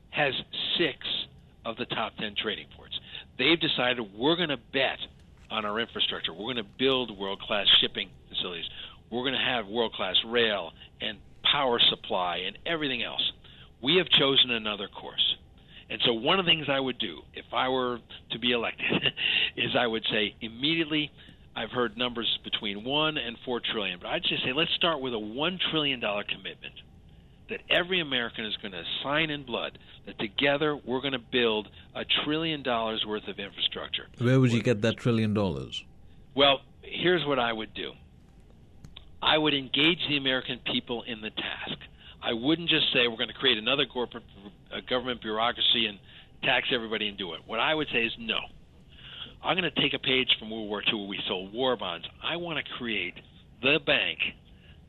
has 0.09 0.34
six 0.77 0.97
of 1.65 1.77
the 1.77 1.86
top 1.86 2.15
10 2.17 2.36
trading 2.41 2.67
ports. 2.75 2.93
They've 3.38 3.59
decided 3.59 3.99
we're 4.15 4.36
going 4.36 4.49
to 4.49 4.59
bet 4.71 4.99
on 5.49 5.65
our 5.65 5.79
infrastructure. 5.79 6.34
We're 6.34 6.53
going 6.53 6.57
to 6.57 6.69
build 6.77 7.17
world 7.17 7.39
class 7.41 7.65
shipping 7.81 8.09
facilities. 8.29 8.65
We're 9.11 9.21
going 9.21 9.34
to 9.34 9.39
have 9.39 9.67
world 9.67 9.93
class 9.93 10.15
rail 10.25 10.71
and 11.01 11.17
power 11.51 11.79
supply 11.89 12.38
and 12.45 12.57
everything 12.65 13.03
else. 13.03 13.21
We 13.81 13.97
have 13.97 14.07
chosen 14.09 14.51
another 14.51 14.88
course. 14.88 15.36
And 15.89 16.01
so, 16.05 16.13
one 16.13 16.39
of 16.39 16.45
the 16.45 16.51
things 16.51 16.67
I 16.69 16.79
would 16.79 16.97
do 16.97 17.19
if 17.36 17.45
I 17.53 17.69
were 17.69 17.99
to 18.31 18.39
be 18.39 18.51
elected 18.51 18.86
is 19.57 19.75
I 19.77 19.86
would 19.86 20.03
say 20.09 20.34
immediately 20.41 21.11
I've 21.55 21.71
heard 21.71 21.97
numbers 21.97 22.39
between 22.43 22.83
one 22.83 23.17
and 23.17 23.37
four 23.45 23.59
trillion, 23.59 23.99
but 24.01 24.07
I'd 24.07 24.23
just 24.23 24.43
say 24.43 24.53
let's 24.53 24.73
start 24.73 25.01
with 25.01 25.13
a 25.13 25.19
one 25.19 25.59
trillion 25.71 25.99
dollar 25.99 26.23
commitment 26.23 26.73
that 27.49 27.59
every 27.69 27.99
American 27.99 28.45
is 28.45 28.55
going 28.57 28.71
to 28.71 28.83
sign 29.03 29.29
in 29.29 29.43
blood 29.43 29.77
that 30.05 30.17
together 30.17 30.75
we're 30.75 31.01
going 31.01 31.13
to 31.13 31.19
build 31.19 31.67
a 31.93 32.03
trillion 32.23 32.63
dollars 32.63 33.05
worth 33.05 33.27
of 33.27 33.37
infrastructure. 33.37 34.07
Where 34.17 34.39
would 34.39 34.51
you 34.51 34.63
get 34.63 34.81
that 34.81 34.97
trillion 34.97 35.33
dollars? 35.33 35.83
Well, 36.35 36.61
here's 36.81 37.25
what 37.25 37.39
I 37.39 37.53
would 37.53 37.73
do. 37.73 37.91
I 39.21 39.37
would 39.37 39.53
engage 39.53 39.99
the 40.09 40.17
American 40.17 40.59
people 40.65 41.03
in 41.03 41.21
the 41.21 41.29
task. 41.29 41.77
I 42.21 42.33
wouldn't 42.33 42.69
just 42.69 42.91
say 42.93 43.07
we're 43.07 43.17
going 43.17 43.27
to 43.27 43.35
create 43.35 43.57
another 43.57 43.85
corporate 43.85 44.23
uh, 44.71 44.79
government 44.89 45.21
bureaucracy 45.21 45.85
and 45.87 45.99
tax 46.41 46.69
everybody 46.73 47.07
and 47.07 47.17
do 47.17 47.33
it. 47.33 47.41
What 47.45 47.59
I 47.59 47.73
would 47.73 47.87
say 47.91 48.05
is 48.05 48.13
no. 48.17 48.39
I'm 49.43 49.57
going 49.57 49.69
to 49.69 49.81
take 49.81 49.93
a 49.93 49.99
page 49.99 50.29
from 50.39 50.49
World 50.49 50.69
War 50.69 50.81
II 50.87 50.99
where 50.99 51.07
we 51.09 51.19
sold 51.27 51.53
war 51.53 51.75
bonds. 51.75 52.07
I 52.23 52.37
want 52.37 52.63
to 52.63 52.73
create 52.77 53.15
the 53.61 53.77
bank 53.85 54.19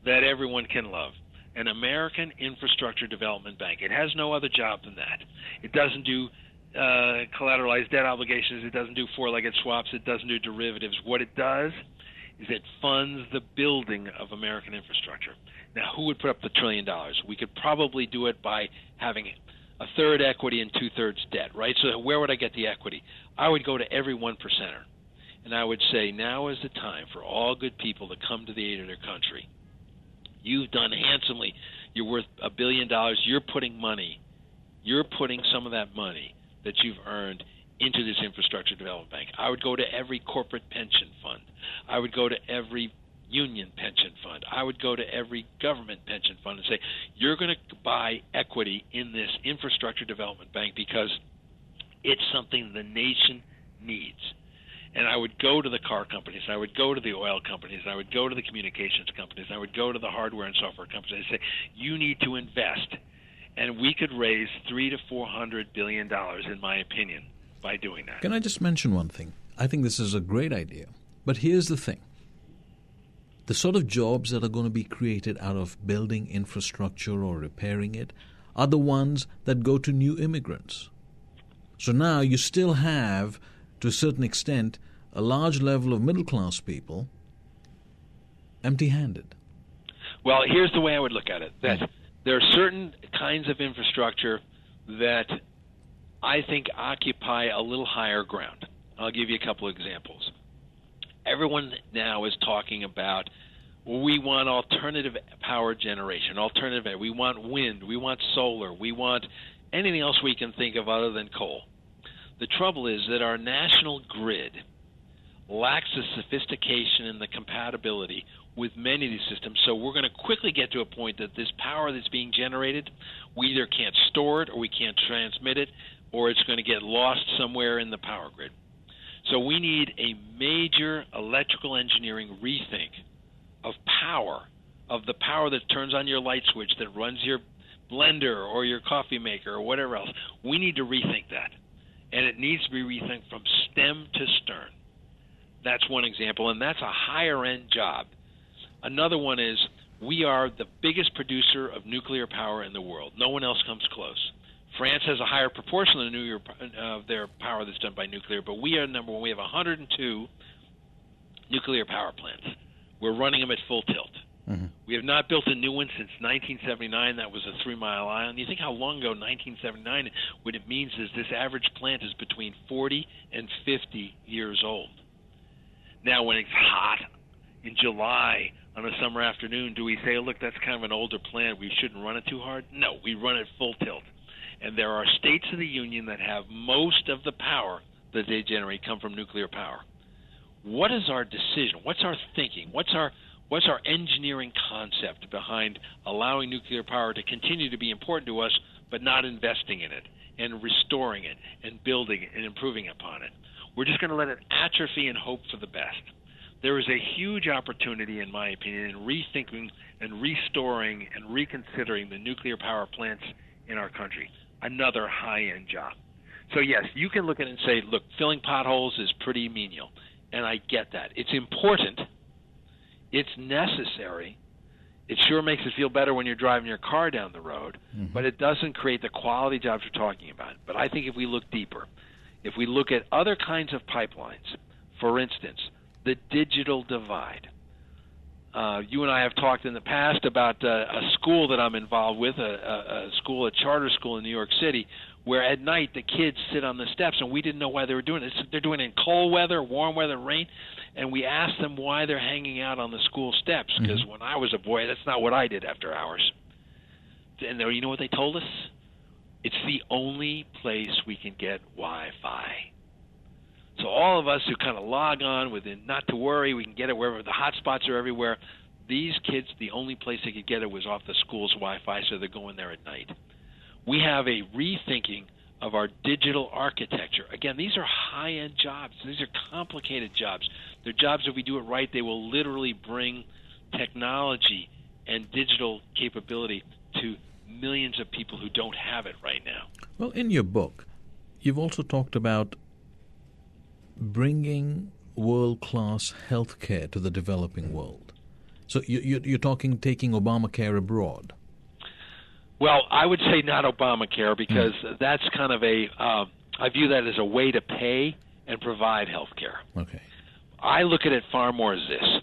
that 0.05 0.23
everyone 0.23 0.65
can 0.65 0.91
love 0.91 1.11
an 1.55 1.67
American 1.67 2.31
Infrastructure 2.39 3.07
Development 3.07 3.59
Bank. 3.59 3.79
It 3.81 3.91
has 3.91 4.15
no 4.15 4.33
other 4.33 4.47
job 4.47 4.79
than 4.85 4.95
that. 4.95 5.19
It 5.61 5.73
doesn't 5.73 6.03
do 6.03 6.27
uh, 6.75 7.25
collateralized 7.39 7.91
debt 7.91 8.05
obligations. 8.05 8.63
It 8.63 8.71
doesn't 8.71 8.93
do 8.93 9.05
four-legged 9.15 9.53
swaps. 9.63 9.89
It 9.93 10.05
doesn't 10.05 10.27
do 10.27 10.39
derivatives. 10.39 10.95
What 11.03 11.21
it 11.21 11.35
does 11.35 11.71
is 12.39 12.47
it 12.49 12.61
funds 12.81 13.27
the 13.33 13.41
building 13.55 14.07
of 14.19 14.31
American 14.31 14.73
infrastructure. 14.73 15.31
Now, 15.75 15.91
who 15.95 16.05
would 16.05 16.19
put 16.19 16.29
up 16.29 16.41
the 16.41 16.49
trillion 16.49 16.85
dollars? 16.85 17.21
We 17.27 17.35
could 17.35 17.53
probably 17.55 18.05
do 18.05 18.27
it 18.27 18.41
by 18.41 18.67
having 18.97 19.27
a 19.79 19.85
third 19.97 20.21
equity 20.21 20.61
and 20.61 20.71
two 20.79 20.89
thirds 20.95 21.19
debt, 21.31 21.51
right? 21.55 21.75
So 21.81 21.99
where 21.99 22.19
would 22.19 22.31
I 22.31 22.35
get 22.35 22.53
the 22.53 22.67
equity? 22.67 23.03
I 23.37 23.49
would 23.49 23.65
go 23.65 23.77
to 23.77 23.91
every 23.91 24.13
one 24.13 24.35
percenter, 24.35 24.83
and 25.43 25.53
I 25.53 25.63
would 25.63 25.81
say 25.91 26.11
now 26.11 26.47
is 26.47 26.57
the 26.63 26.69
time 26.69 27.05
for 27.13 27.23
all 27.23 27.55
good 27.55 27.77
people 27.77 28.07
to 28.09 28.15
come 28.27 28.45
to 28.45 28.53
the 28.53 28.73
aid 28.73 28.79
of 28.79 28.87
their 28.87 28.97
country. 28.97 29.49
You've 30.41 30.71
done 30.71 30.91
handsomely. 30.91 31.53
You're 31.93 32.05
worth 32.05 32.25
a 32.41 32.49
billion 32.49 32.87
dollars. 32.87 33.19
You're 33.25 33.41
putting 33.41 33.79
money. 33.79 34.21
You're 34.83 35.03
putting 35.17 35.41
some 35.51 35.65
of 35.65 35.71
that 35.71 35.95
money 35.95 36.35
that 36.63 36.75
you've 36.83 36.97
earned 37.05 37.43
into 37.79 38.05
this 38.05 38.15
infrastructure 38.23 38.75
development 38.75 39.11
bank. 39.11 39.29
I 39.37 39.49
would 39.49 39.61
go 39.61 39.75
to 39.75 39.83
every 39.93 40.19
corporate 40.19 40.69
pension 40.69 41.09
fund. 41.21 41.41
I 41.89 41.99
would 41.99 42.13
go 42.13 42.29
to 42.29 42.35
every 42.47 42.93
union 43.29 43.71
pension 43.75 44.11
fund. 44.23 44.45
I 44.51 44.63
would 44.63 44.79
go 44.81 44.95
to 44.95 45.03
every 45.13 45.47
government 45.61 46.01
pension 46.05 46.37
fund 46.43 46.59
and 46.59 46.67
say, 46.67 46.79
you're 47.15 47.35
going 47.35 47.55
to 47.69 47.75
buy 47.83 48.21
equity 48.33 48.85
in 48.91 49.11
this 49.11 49.29
infrastructure 49.43 50.05
development 50.05 50.53
bank 50.53 50.73
because 50.75 51.09
it's 52.03 52.21
something 52.33 52.73
the 52.73 52.83
nation 52.83 53.43
needs. 53.81 54.19
and 54.95 55.07
I 55.07 55.17
would 55.17 55.37
go 55.39 55.61
to 55.61 55.69
the 55.69 55.79
car 55.79 56.05
companies, 56.05 56.43
I 56.49 56.55
would 56.55 56.75
go 56.75 56.93
to 56.93 57.01
the 57.01 57.13
oil 57.13 57.41
companies, 57.45 57.81
I 57.87 57.95
would 57.95 58.11
go 58.13 58.29
to 58.29 58.35
the 58.35 58.41
communications 58.41 59.09
companies, 59.15 59.47
I 59.51 59.57
would 59.57 59.75
go 59.75 59.91
to 59.91 59.99
the 59.99 60.07
hardware 60.09 60.47
and 60.47 60.55
software 60.55 60.87
companies 60.87 61.25
and 61.29 61.37
say, 61.37 61.45
you 61.75 61.97
need 61.97 62.19
to 62.21 62.35
invest. 62.35 62.95
And 63.57 63.79
we 63.79 63.93
could 63.93 64.11
raise 64.13 64.49
three 64.67 64.89
to 64.89 64.97
four 65.07 65.27
hundred 65.27 65.71
billion 65.73 66.07
dollars, 66.09 66.45
in 66.45 66.59
my 66.59 66.77
opinion, 66.77 67.23
by 67.63 67.77
doing 67.77 68.05
that. 68.07 68.21
Can 68.21 68.33
I 68.33 68.39
just 68.39 68.59
mention 68.59 68.93
one 68.93 69.07
thing? 69.07 69.31
I 69.57 69.67
think 69.67 69.83
this 69.83 69.97
is 69.97 70.13
a 70.13 70.19
great 70.19 70.51
idea. 70.51 70.87
But 71.25 71.37
here's 71.37 71.67
the 71.69 71.77
thing 71.77 71.99
the 73.45 73.53
sort 73.53 73.75
of 73.75 73.87
jobs 73.87 74.31
that 74.31 74.43
are 74.43 74.49
going 74.49 74.65
to 74.65 74.71
be 74.71 74.83
created 74.83 75.37
out 75.39 75.55
of 75.55 75.77
building 75.85 76.27
infrastructure 76.29 77.23
or 77.23 77.37
repairing 77.37 77.95
it 77.95 78.11
are 78.55 78.67
the 78.67 78.77
ones 78.77 79.27
that 79.45 79.63
go 79.63 79.77
to 79.77 79.91
new 79.91 80.17
immigrants. 80.17 80.89
So 81.77 81.91
now 81.91 82.21
you 82.21 82.37
still 82.37 82.73
have, 82.73 83.39
to 83.81 83.89
a 83.89 83.91
certain 83.91 84.23
extent, 84.23 84.79
a 85.13 85.21
large 85.21 85.61
level 85.61 85.93
of 85.93 86.01
middle 86.01 86.23
class 86.23 86.59
people 86.59 87.07
empty 88.63 88.87
handed. 88.87 89.35
Well, 90.23 90.41
here's 90.47 90.71
the 90.71 90.81
way 90.81 90.95
I 90.95 90.99
would 90.99 91.11
look 91.11 91.29
at 91.29 91.41
it 91.41 91.53
that 91.61 91.79
mm. 91.79 91.87
there 92.23 92.37
are 92.37 92.51
certain 92.51 92.95
kinds 93.17 93.47
of 93.49 93.59
infrastructure 93.59 94.39
that 94.87 95.27
I 96.23 96.41
think 96.41 96.67
occupy 96.75 97.45
a 97.45 97.61
little 97.61 97.85
higher 97.85 98.23
ground. 98.23 98.65
I'll 98.97 99.11
give 99.11 99.29
you 99.29 99.35
a 99.35 99.45
couple 99.45 99.67
of 99.67 99.75
examples. 99.75 100.31
Everyone 101.25 101.71
now 101.91 102.25
is 102.25 102.33
talking 102.43 102.83
about 102.83 103.29
we 103.85 104.19
want 104.19 104.47
alternative 104.47 105.15
power 105.41 105.75
generation, 105.75 106.37
alternative. 106.37 106.99
We 106.99 107.09
want 107.09 107.47
wind, 107.47 107.83
we 107.83 107.97
want 107.97 108.19
solar, 108.33 108.73
we 108.73 108.91
want 108.91 109.25
anything 109.73 110.01
else 110.01 110.21
we 110.23 110.35
can 110.35 110.53
think 110.53 110.75
of 110.75 110.87
other 110.87 111.11
than 111.11 111.29
coal. 111.35 111.63
The 112.39 112.47
trouble 112.47 112.87
is 112.87 113.01
that 113.09 113.21
our 113.21 113.37
national 113.37 114.01
grid 114.07 114.51
lacks 115.47 115.87
the 115.95 116.03
sophistication 116.21 117.05
and 117.05 117.21
the 117.21 117.27
compatibility 117.27 118.25
with 118.55 118.71
many 118.75 119.05
of 119.05 119.11
these 119.11 119.27
systems. 119.29 119.59
So 119.65 119.75
we're 119.75 119.93
going 119.93 120.03
to 120.03 120.23
quickly 120.25 120.51
get 120.51 120.71
to 120.71 120.81
a 120.81 120.85
point 120.85 121.17
that 121.17 121.35
this 121.35 121.51
power 121.57 121.91
that's 121.91 122.07
being 122.09 122.31
generated, 122.35 122.89
we 123.35 123.47
either 123.47 123.67
can't 123.67 123.95
store 124.09 124.41
it 124.41 124.49
or 124.49 124.59
we 124.59 124.69
can't 124.69 124.99
transmit 125.07 125.57
it, 125.57 125.69
or 126.11 126.29
it's 126.29 126.41
going 126.43 126.57
to 126.57 126.63
get 126.63 126.81
lost 126.81 127.21
somewhere 127.37 127.79
in 127.79 127.89
the 127.89 127.97
power 127.97 128.29
grid. 128.35 128.51
So 129.31 129.39
we 129.39 129.59
need 129.59 129.91
a 129.97 130.13
major 130.37 131.03
electrical 131.15 131.75
engineering 131.75 132.37
rethink 132.43 132.91
of 133.63 133.73
power, 134.01 134.41
of 134.89 135.05
the 135.05 135.15
power 135.15 135.49
that 135.49 135.67
turns 135.71 135.93
on 135.93 136.07
your 136.07 136.19
light 136.19 136.43
switch 136.53 136.71
that 136.79 136.95
runs 136.95 137.19
your 137.23 137.39
blender 137.91 138.47
or 138.47 138.65
your 138.65 138.79
coffee 138.87 139.19
maker 139.19 139.53
or 139.53 139.61
whatever 139.61 139.95
else. 139.95 140.09
We 140.43 140.59
need 140.59 140.75
to 140.75 140.83
rethink 140.83 141.29
that. 141.31 141.49
And 142.13 142.25
it 142.25 142.37
needs 142.39 142.63
to 142.65 142.71
be 142.71 142.83
rethinked 142.83 143.29
from 143.29 143.41
stem 143.71 144.07
to 144.13 144.25
stern. 144.43 144.69
That's 145.63 145.89
one 145.89 146.05
example, 146.05 146.51
and 146.51 146.61
that's 146.61 146.79
a 146.81 146.91
higher 146.91 147.43
end 147.43 147.65
job. 147.73 148.05
Another 148.83 149.17
one 149.17 149.39
is 149.39 149.57
we 150.01 150.23
are 150.23 150.49
the 150.49 150.65
biggest 150.81 151.15
producer 151.15 151.67
of 151.67 151.87
nuclear 151.87 152.27
power 152.27 152.63
in 152.63 152.73
the 152.73 152.81
world. 152.81 153.13
No 153.17 153.29
one 153.29 153.43
else 153.43 153.61
comes 153.65 153.85
close. 153.91 154.31
France 154.77 155.03
has 155.05 155.19
a 155.19 155.25
higher 155.25 155.49
proportion 155.49 156.01
of, 156.01 156.11
nuclear, 156.11 156.39
of 156.79 157.07
their 157.07 157.27
power 157.39 157.65
that's 157.65 157.77
done 157.79 157.93
by 157.95 158.05
nuclear, 158.05 158.41
but 158.41 158.55
we 158.55 158.77
are 158.77 158.87
number 158.87 159.11
one. 159.11 159.21
We 159.21 159.29
have 159.29 159.37
102 159.37 160.27
nuclear 161.49 161.85
power 161.85 162.11
plants. 162.11 162.43
We're 162.99 163.15
running 163.15 163.41
them 163.41 163.51
at 163.51 163.57
full 163.67 163.83
tilt. 163.83 164.11
Mm-hmm. 164.49 164.65
We 164.87 164.93
have 164.93 165.03
not 165.03 165.27
built 165.27 165.45
a 165.47 165.55
new 165.55 165.71
one 165.71 165.87
since 165.97 166.09
1979. 166.21 167.15
That 167.17 167.31
was 167.31 167.41
a 167.47 167.63
Three 167.63 167.75
Mile 167.75 168.07
Island. 168.07 168.37
You 168.37 168.45
think 168.45 168.59
how 168.59 168.71
long 168.71 168.99
ago 168.99 169.09
1979? 169.09 170.09
What 170.43 170.55
it 170.55 170.67
means 170.67 170.91
is 170.99 171.09
this 171.15 171.25
average 171.35 171.65
plant 171.77 172.03
is 172.03 172.13
between 172.19 172.53
40 172.69 173.07
and 173.33 173.49
50 173.65 174.15
years 174.25 174.61
old. 174.63 174.89
Now, 176.03 176.21
when 176.23 176.37
it's 176.37 176.49
hot 176.53 176.99
in 177.63 177.75
July 177.81 178.51
on 178.77 178.85
a 178.85 178.91
summer 179.01 179.21
afternoon, 179.21 179.73
do 179.73 179.83
we 179.83 179.97
say, 180.05 180.17
oh, 180.17 180.21
look, 180.21 180.37
that's 180.39 180.57
kind 180.63 180.75
of 180.75 180.83
an 180.83 180.91
older 180.91 181.17
plant. 181.31 181.59
We 181.59 181.71
shouldn't 181.81 182.03
run 182.03 182.15
it 182.15 182.25
too 182.29 182.39
hard? 182.39 182.65
No, 182.71 182.99
we 183.03 183.15
run 183.15 183.37
it 183.37 183.47
full 183.57 183.73
tilt. 183.83 184.03
And 184.65 184.75
there 184.75 184.89
are 184.89 185.05
states 185.19 185.45
of 185.53 185.59
the 185.59 185.65
union 185.65 186.07
that 186.07 186.19
have 186.19 186.45
most 186.49 187.07
of 187.09 187.21
the 187.23 187.33
power 187.33 187.81
that 188.15 188.25
they 188.27 188.41
generate 188.41 188.83
come 188.83 188.99
from 188.99 189.13
nuclear 189.13 189.47
power. 189.47 189.81
What 190.63 190.91
is 190.91 191.03
our 191.07 191.23
decision? 191.23 191.81
What's 191.83 192.03
our 192.03 192.15
thinking? 192.35 192.69
What's 192.71 192.89
our 192.95 193.11
what's 193.49 193.67
our 193.69 193.79
engineering 193.85 194.51
concept 194.71 195.29
behind 195.29 195.77
allowing 196.07 196.49
nuclear 196.49 196.81
power 196.81 197.13
to 197.13 197.21
continue 197.21 197.69
to 197.69 197.77
be 197.77 197.91
important 197.91 198.25
to 198.25 198.39
us, 198.39 198.51
but 198.89 199.03
not 199.03 199.23
investing 199.23 199.81
in 199.81 199.91
it 199.91 200.01
and 200.39 200.63
restoring 200.63 201.25
it 201.25 201.37
and 201.63 201.83
building 201.83 202.23
it 202.23 202.29
and 202.35 202.43
improving 202.43 202.89
upon 202.89 203.21
it? 203.21 203.29
We're 203.77 203.85
just 203.85 203.99
going 203.99 204.09
to 204.09 204.15
let 204.15 204.29
it 204.29 204.39
atrophy 204.49 205.09
and 205.09 205.17
hope 205.17 205.41
for 205.51 205.57
the 205.57 205.67
best. 205.67 206.01
There 206.63 206.79
is 206.79 206.87
a 206.89 207.19
huge 207.19 207.47
opportunity, 207.47 208.19
in 208.19 208.31
my 208.31 208.49
opinion, 208.49 208.89
in 208.89 208.95
rethinking 208.95 209.69
and 210.01 210.19
restoring 210.23 211.07
and 211.15 211.31
reconsidering 211.31 212.09
the 212.09 212.17
nuclear 212.17 212.57
power 212.57 212.87
plants 212.87 213.23
in 213.67 213.77
our 213.77 213.89
country. 213.89 214.27
Another 214.61 215.07
high 215.07 215.51
end 215.55 215.67
job. 215.67 215.93
So, 216.53 216.59
yes, 216.59 216.83
you 216.93 217.09
can 217.09 217.25
look 217.25 217.39
at 217.39 217.47
it 217.47 217.51
and 217.51 217.59
say, 217.65 217.81
look, 217.89 218.03
filling 218.17 218.39
potholes 218.39 218.97
is 218.99 219.11
pretty 219.23 219.49
menial. 219.49 219.91
And 220.31 220.45
I 220.45 220.57
get 220.57 220.91
that. 220.93 221.11
It's 221.15 221.33
important, 221.33 221.99
it's 223.11 223.29
necessary. 223.37 224.37
It 225.07 225.19
sure 225.27 225.43
makes 225.43 225.61
it 225.65 225.73
feel 225.77 225.89
better 225.89 226.15
when 226.15 226.25
you're 226.25 226.35
driving 226.35 226.67
your 226.67 226.79
car 226.79 227.11
down 227.11 227.31
the 227.31 227.41
road, 227.41 227.77
mm-hmm. 227.95 228.11
but 228.11 228.25
it 228.25 228.39
doesn't 228.39 228.73
create 228.75 229.03
the 229.03 229.09
quality 229.09 229.59
jobs 229.59 229.83
we're 229.83 229.99
talking 229.99 230.31
about. 230.31 230.53
But 230.65 230.75
I 230.75 230.89
think 230.89 231.05
if 231.05 231.15
we 231.15 231.27
look 231.27 231.43
deeper, 231.51 231.87
if 232.43 232.55
we 232.57 232.65
look 232.65 232.91
at 232.91 233.05
other 233.11 233.35
kinds 233.35 233.71
of 233.73 233.81
pipelines, 233.85 234.55
for 234.99 235.19
instance, 235.19 235.59
the 236.05 236.15
digital 236.31 236.83
divide. 236.83 237.49
Uh, 238.55 238.79
you 238.87 239.03
and 239.03 239.11
I 239.11 239.23
have 239.23 239.35
talked 239.35 239.65
in 239.65 239.73
the 239.73 239.81
past 239.81 240.23
about 240.23 240.63
uh, 240.63 240.67
a 240.67 241.09
school 241.15 241.49
that 241.49 241.59
I'm 241.59 241.75
involved 241.75 242.17
with, 242.17 242.37
a, 242.37 242.41
a, 242.41 243.07
a 243.07 243.11
school, 243.17 243.47
a 243.47 243.51
charter 243.51 243.89
school 243.89 244.17
in 244.17 244.23
New 244.23 244.29
York 244.29 244.49
City, 244.61 244.87
where 245.25 245.43
at 245.43 245.59
night 245.59 245.89
the 245.93 246.01
kids 246.01 246.37
sit 246.53 246.63
on 246.63 246.77
the 246.77 246.85
steps, 246.93 247.17
and 247.19 247.29
we 247.31 247.41
didn't 247.41 247.59
know 247.59 247.67
why 247.67 247.85
they 247.85 247.93
were 247.93 248.01
doing 248.01 248.23
it. 248.23 248.31
They're 248.51 248.61
doing 248.61 248.79
it 248.79 248.85
in 248.85 248.93
cold 249.03 249.33
weather, 249.33 249.61
warm 249.61 249.93
weather, 249.93 250.17
rain, 250.17 250.47
and 250.95 251.11
we 251.11 251.25
asked 251.25 251.59
them 251.59 251.75
why 251.75 252.05
they're 252.05 252.17
hanging 252.17 252.61
out 252.61 252.79
on 252.79 252.91
the 252.91 252.99
school 253.05 253.33
steps. 253.41 253.73
Because 253.77 253.99
mm-hmm. 253.99 254.11
when 254.11 254.21
I 254.21 254.37
was 254.37 254.53
a 254.53 254.57
boy, 254.57 254.87
that's 254.87 255.05
not 255.05 255.21
what 255.21 255.33
I 255.33 255.49
did 255.49 255.65
after 255.65 255.93
hours. 255.93 256.31
And 257.45 257.59
you 257.59 257.81
know 257.81 257.89
what 257.89 257.99
they 257.99 258.07
told 258.07 258.37
us? 258.37 258.43
It's 259.43 259.55
the 259.65 259.83
only 259.89 260.45
place 260.61 260.91
we 261.05 261.17
can 261.17 261.35
get 261.37 261.59
Wi-Fi. 261.75 262.71
So 263.79 263.87
all 263.87 264.19
of 264.19 264.27
us 264.27 264.41
who 264.47 264.55
kind 264.55 264.77
of 264.77 264.85
log 264.85 265.21
on 265.21 265.51
within, 265.51 265.85
not 265.85 266.07
to 266.07 266.15
worry, 266.15 266.53
we 266.53 266.63
can 266.63 266.73
get 266.73 266.89
it 266.89 266.97
wherever 266.97 267.21
the 267.21 267.31
hotspots 267.31 267.89
are 267.89 267.97
everywhere. 267.97 268.37
These 268.87 269.13
kids, 269.29 269.47
the 269.59 269.71
only 269.71 269.95
place 269.95 270.19
they 270.23 270.31
could 270.31 270.47
get 270.47 270.61
it 270.61 270.71
was 270.71 270.85
off 270.85 271.01
the 271.07 271.15
school's 271.25 271.51
Wi-Fi, 271.53 272.03
so 272.09 272.17
they're 272.17 272.27
going 272.27 272.55
there 272.55 272.71
at 272.71 272.85
night. 272.85 273.09
We 273.85 273.99
have 273.99 274.27
a 274.27 274.41
rethinking 274.55 275.25
of 275.61 275.73
our 275.73 275.89
digital 276.03 276.49
architecture. 276.53 277.25
Again, 277.33 277.57
these 277.57 277.75
are 277.77 277.85
high-end 277.85 278.53
jobs. 278.61 278.93
These 279.05 279.21
are 279.21 279.27
complicated 279.51 280.11
jobs. 280.17 280.47
They're 280.83 280.93
jobs 280.93 281.23
if 281.27 281.35
we 281.35 281.43
do 281.43 281.57
it 281.57 281.61
right, 281.61 281.89
they 281.91 282.01
will 282.01 282.29
literally 282.29 282.73
bring 282.73 283.23
technology 283.71 284.69
and 285.07 285.29
digital 285.31 285.81
capability 285.95 286.63
to 287.01 287.15
millions 287.49 287.99
of 287.99 288.09
people 288.11 288.37
who 288.37 288.49
don't 288.49 288.75
have 288.75 289.05
it 289.05 289.15
right 289.23 289.43
now. 289.45 289.67
Well, 289.97 290.11
in 290.11 290.29
your 290.31 290.43
book, 290.43 290.85
you've 291.41 291.59
also 291.59 291.83
talked 291.83 292.15
about 292.15 292.55
bringing 293.97 294.91
world 295.15 295.61
class 295.61 296.13
healthcare 296.29 296.89
to 296.91 296.99
the 296.99 297.09
developing 297.09 297.73
world. 297.73 298.13
So 298.67 298.81
you, 298.87 299.35
are 299.35 299.37
talking 299.37 299.77
taking 299.77 300.11
Obamacare 300.11 300.77
abroad. 300.77 301.33
Well, 302.59 302.83
I 302.89 303.05
would 303.05 303.19
say 303.19 303.41
not 303.41 303.65
Obamacare 303.65 304.37
because 304.37 304.73
mm. 304.83 304.97
that's 304.99 305.23
kind 305.35 305.51
of 305.51 305.63
a. 305.63 305.87
Uh, 305.99 306.25
I 306.59 306.69
view 306.69 306.87
that 306.89 307.05
as 307.05 307.17
a 307.17 307.25
way 307.25 307.51
to 307.51 307.61
pay 307.61 308.15
and 308.47 308.59
provide 308.61 309.09
health 309.09 309.29
care. 309.37 309.59
Okay. 309.77 310.01
I 310.59 310.83
look 310.83 311.01
at 311.05 311.11
it 311.11 311.23
far 311.31 311.51
more 311.51 311.73
as 311.73 311.81
this: 311.87 312.21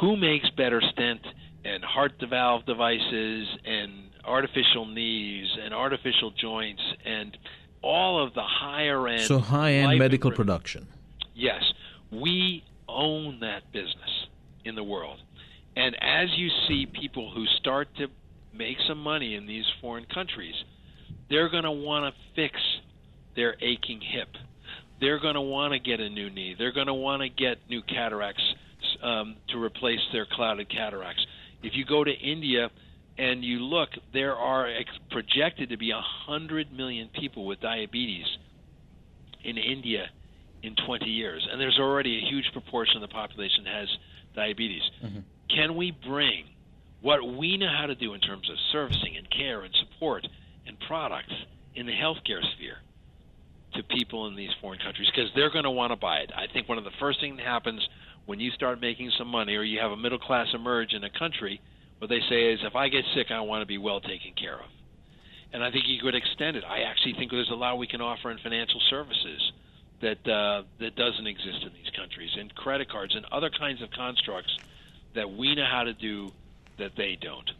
who 0.00 0.16
makes 0.16 0.48
better 0.50 0.82
stent 0.92 1.20
and 1.64 1.82
heart 1.82 2.12
valve 2.28 2.66
devices 2.66 3.46
and 3.64 4.10
artificial 4.24 4.86
knees 4.86 5.48
and 5.62 5.72
artificial 5.72 6.32
joints 6.32 6.82
and 7.04 7.36
all 7.82 8.22
of 8.22 8.34
the 8.34 8.42
higher 8.42 9.06
end. 9.08 9.22
So 9.22 9.38
high 9.38 9.74
end 9.74 9.98
medical 9.98 10.30
production. 10.30 10.86
Yes, 11.34 11.62
we 12.10 12.64
own 12.88 13.40
that 13.40 13.72
business 13.72 14.26
in 14.64 14.74
the 14.74 14.84
world, 14.84 15.18
and 15.76 15.96
as 16.00 16.28
you 16.36 16.48
see 16.68 16.86
people 16.86 17.30
who 17.34 17.44
start 17.58 17.88
to 17.96 18.08
make 18.52 18.78
some 18.88 18.98
money 18.98 19.34
in 19.34 19.46
these 19.46 19.66
foreign 19.80 20.06
countries, 20.06 20.54
they're 21.28 21.48
going 21.48 21.64
to 21.64 21.70
want 21.70 22.14
to 22.14 22.20
fix 22.34 22.58
their 23.34 23.56
aching 23.60 24.00
hip. 24.00 24.28
They're 25.00 25.20
going 25.20 25.34
to 25.34 25.42
want 25.42 25.74
to 25.74 25.78
get 25.78 26.00
a 26.00 26.08
new 26.08 26.30
knee. 26.30 26.54
They're 26.58 26.72
going 26.72 26.86
to 26.86 26.94
want 26.94 27.22
to 27.22 27.28
get 27.28 27.58
new 27.68 27.82
cataracts 27.82 28.42
um, 29.02 29.36
to 29.48 29.62
replace 29.62 30.00
their 30.12 30.26
clouded 30.26 30.70
cataracts. 30.70 31.24
If 31.62 31.74
you 31.74 31.84
go 31.84 32.02
to 32.02 32.12
India 32.12 32.70
and 33.18 33.44
you 33.44 33.60
look, 33.60 33.90
there 34.12 34.36
are 34.36 34.66
ex- 34.66 34.98
projected 35.10 35.70
to 35.70 35.76
be 35.76 35.92
100 35.92 36.72
million 36.72 37.08
people 37.18 37.46
with 37.46 37.60
diabetes 37.60 38.26
in 39.44 39.56
India 39.56 40.06
in 40.62 40.74
20 40.86 41.06
years, 41.06 41.46
and 41.50 41.60
there's 41.60 41.78
already 41.78 42.18
a 42.18 42.28
huge 42.28 42.50
proportion 42.52 42.96
of 42.96 43.02
the 43.02 43.12
population 43.12 43.64
has 43.64 43.88
diabetes. 44.34 44.82
Mm-hmm. 45.04 45.20
Can 45.54 45.76
we 45.76 45.92
bring 46.06 46.44
what 47.00 47.22
we 47.36 47.56
know 47.56 47.68
how 47.68 47.86
to 47.86 47.94
do 47.94 48.14
in 48.14 48.20
terms 48.20 48.50
of 48.50 48.56
servicing 48.72 49.16
and 49.16 49.30
care 49.30 49.62
and 49.62 49.74
support 49.74 50.26
and 50.66 50.76
products 50.88 51.32
in 51.74 51.86
the 51.86 51.92
healthcare 51.92 52.42
sphere 52.54 52.78
to 53.74 53.82
people 53.84 54.26
in 54.26 54.34
these 54.34 54.50
foreign 54.60 54.78
countries 54.80 55.08
because 55.14 55.30
they're 55.34 55.50
going 55.50 55.64
to 55.64 55.70
want 55.70 55.92
to 55.92 55.96
buy 55.96 56.18
it. 56.18 56.32
I 56.34 56.52
think 56.52 56.68
one 56.68 56.78
of 56.78 56.84
the 56.84 56.90
first 56.98 57.20
things 57.20 57.36
that 57.36 57.46
happens 57.46 57.86
when 58.24 58.40
you 58.40 58.50
start 58.50 58.80
making 58.80 59.12
some 59.18 59.28
money 59.28 59.54
or 59.54 59.62
you 59.62 59.78
have 59.80 59.92
a 59.92 59.96
middle 59.96 60.18
class 60.18 60.48
emerge 60.52 60.92
in 60.92 61.04
a 61.04 61.10
country, 61.10 61.60
what 61.98 62.08
they 62.08 62.20
say 62.28 62.52
is, 62.52 62.60
if 62.62 62.74
I 62.74 62.88
get 62.88 63.04
sick, 63.14 63.30
I 63.30 63.40
want 63.40 63.62
to 63.62 63.66
be 63.66 63.78
well 63.78 64.00
taken 64.00 64.32
care 64.40 64.56
of. 64.56 64.70
And 65.52 65.64
I 65.64 65.70
think 65.70 65.84
you 65.86 66.00
could 66.00 66.14
extend 66.14 66.56
it. 66.56 66.64
I 66.64 66.80
actually 66.82 67.14
think 67.14 67.30
there's 67.30 67.50
a 67.50 67.54
lot 67.54 67.78
we 67.78 67.86
can 67.86 68.00
offer 68.00 68.30
in 68.30 68.38
financial 68.38 68.80
services 68.90 69.52
that 70.02 70.28
uh, 70.28 70.62
that 70.78 70.96
doesn't 70.96 71.26
exist 71.26 71.62
in 71.62 71.72
these 71.72 71.90
countries, 71.96 72.30
and 72.38 72.54
credit 72.54 72.90
cards 72.90 73.14
and 73.14 73.24
other 73.32 73.50
kinds 73.50 73.80
of 73.80 73.90
constructs 73.90 74.54
that 75.14 75.30
we 75.30 75.54
know 75.54 75.64
how 75.70 75.84
to 75.84 75.94
do 75.94 76.30
that 76.78 76.92
they 76.96 77.16
don't. 77.20 77.50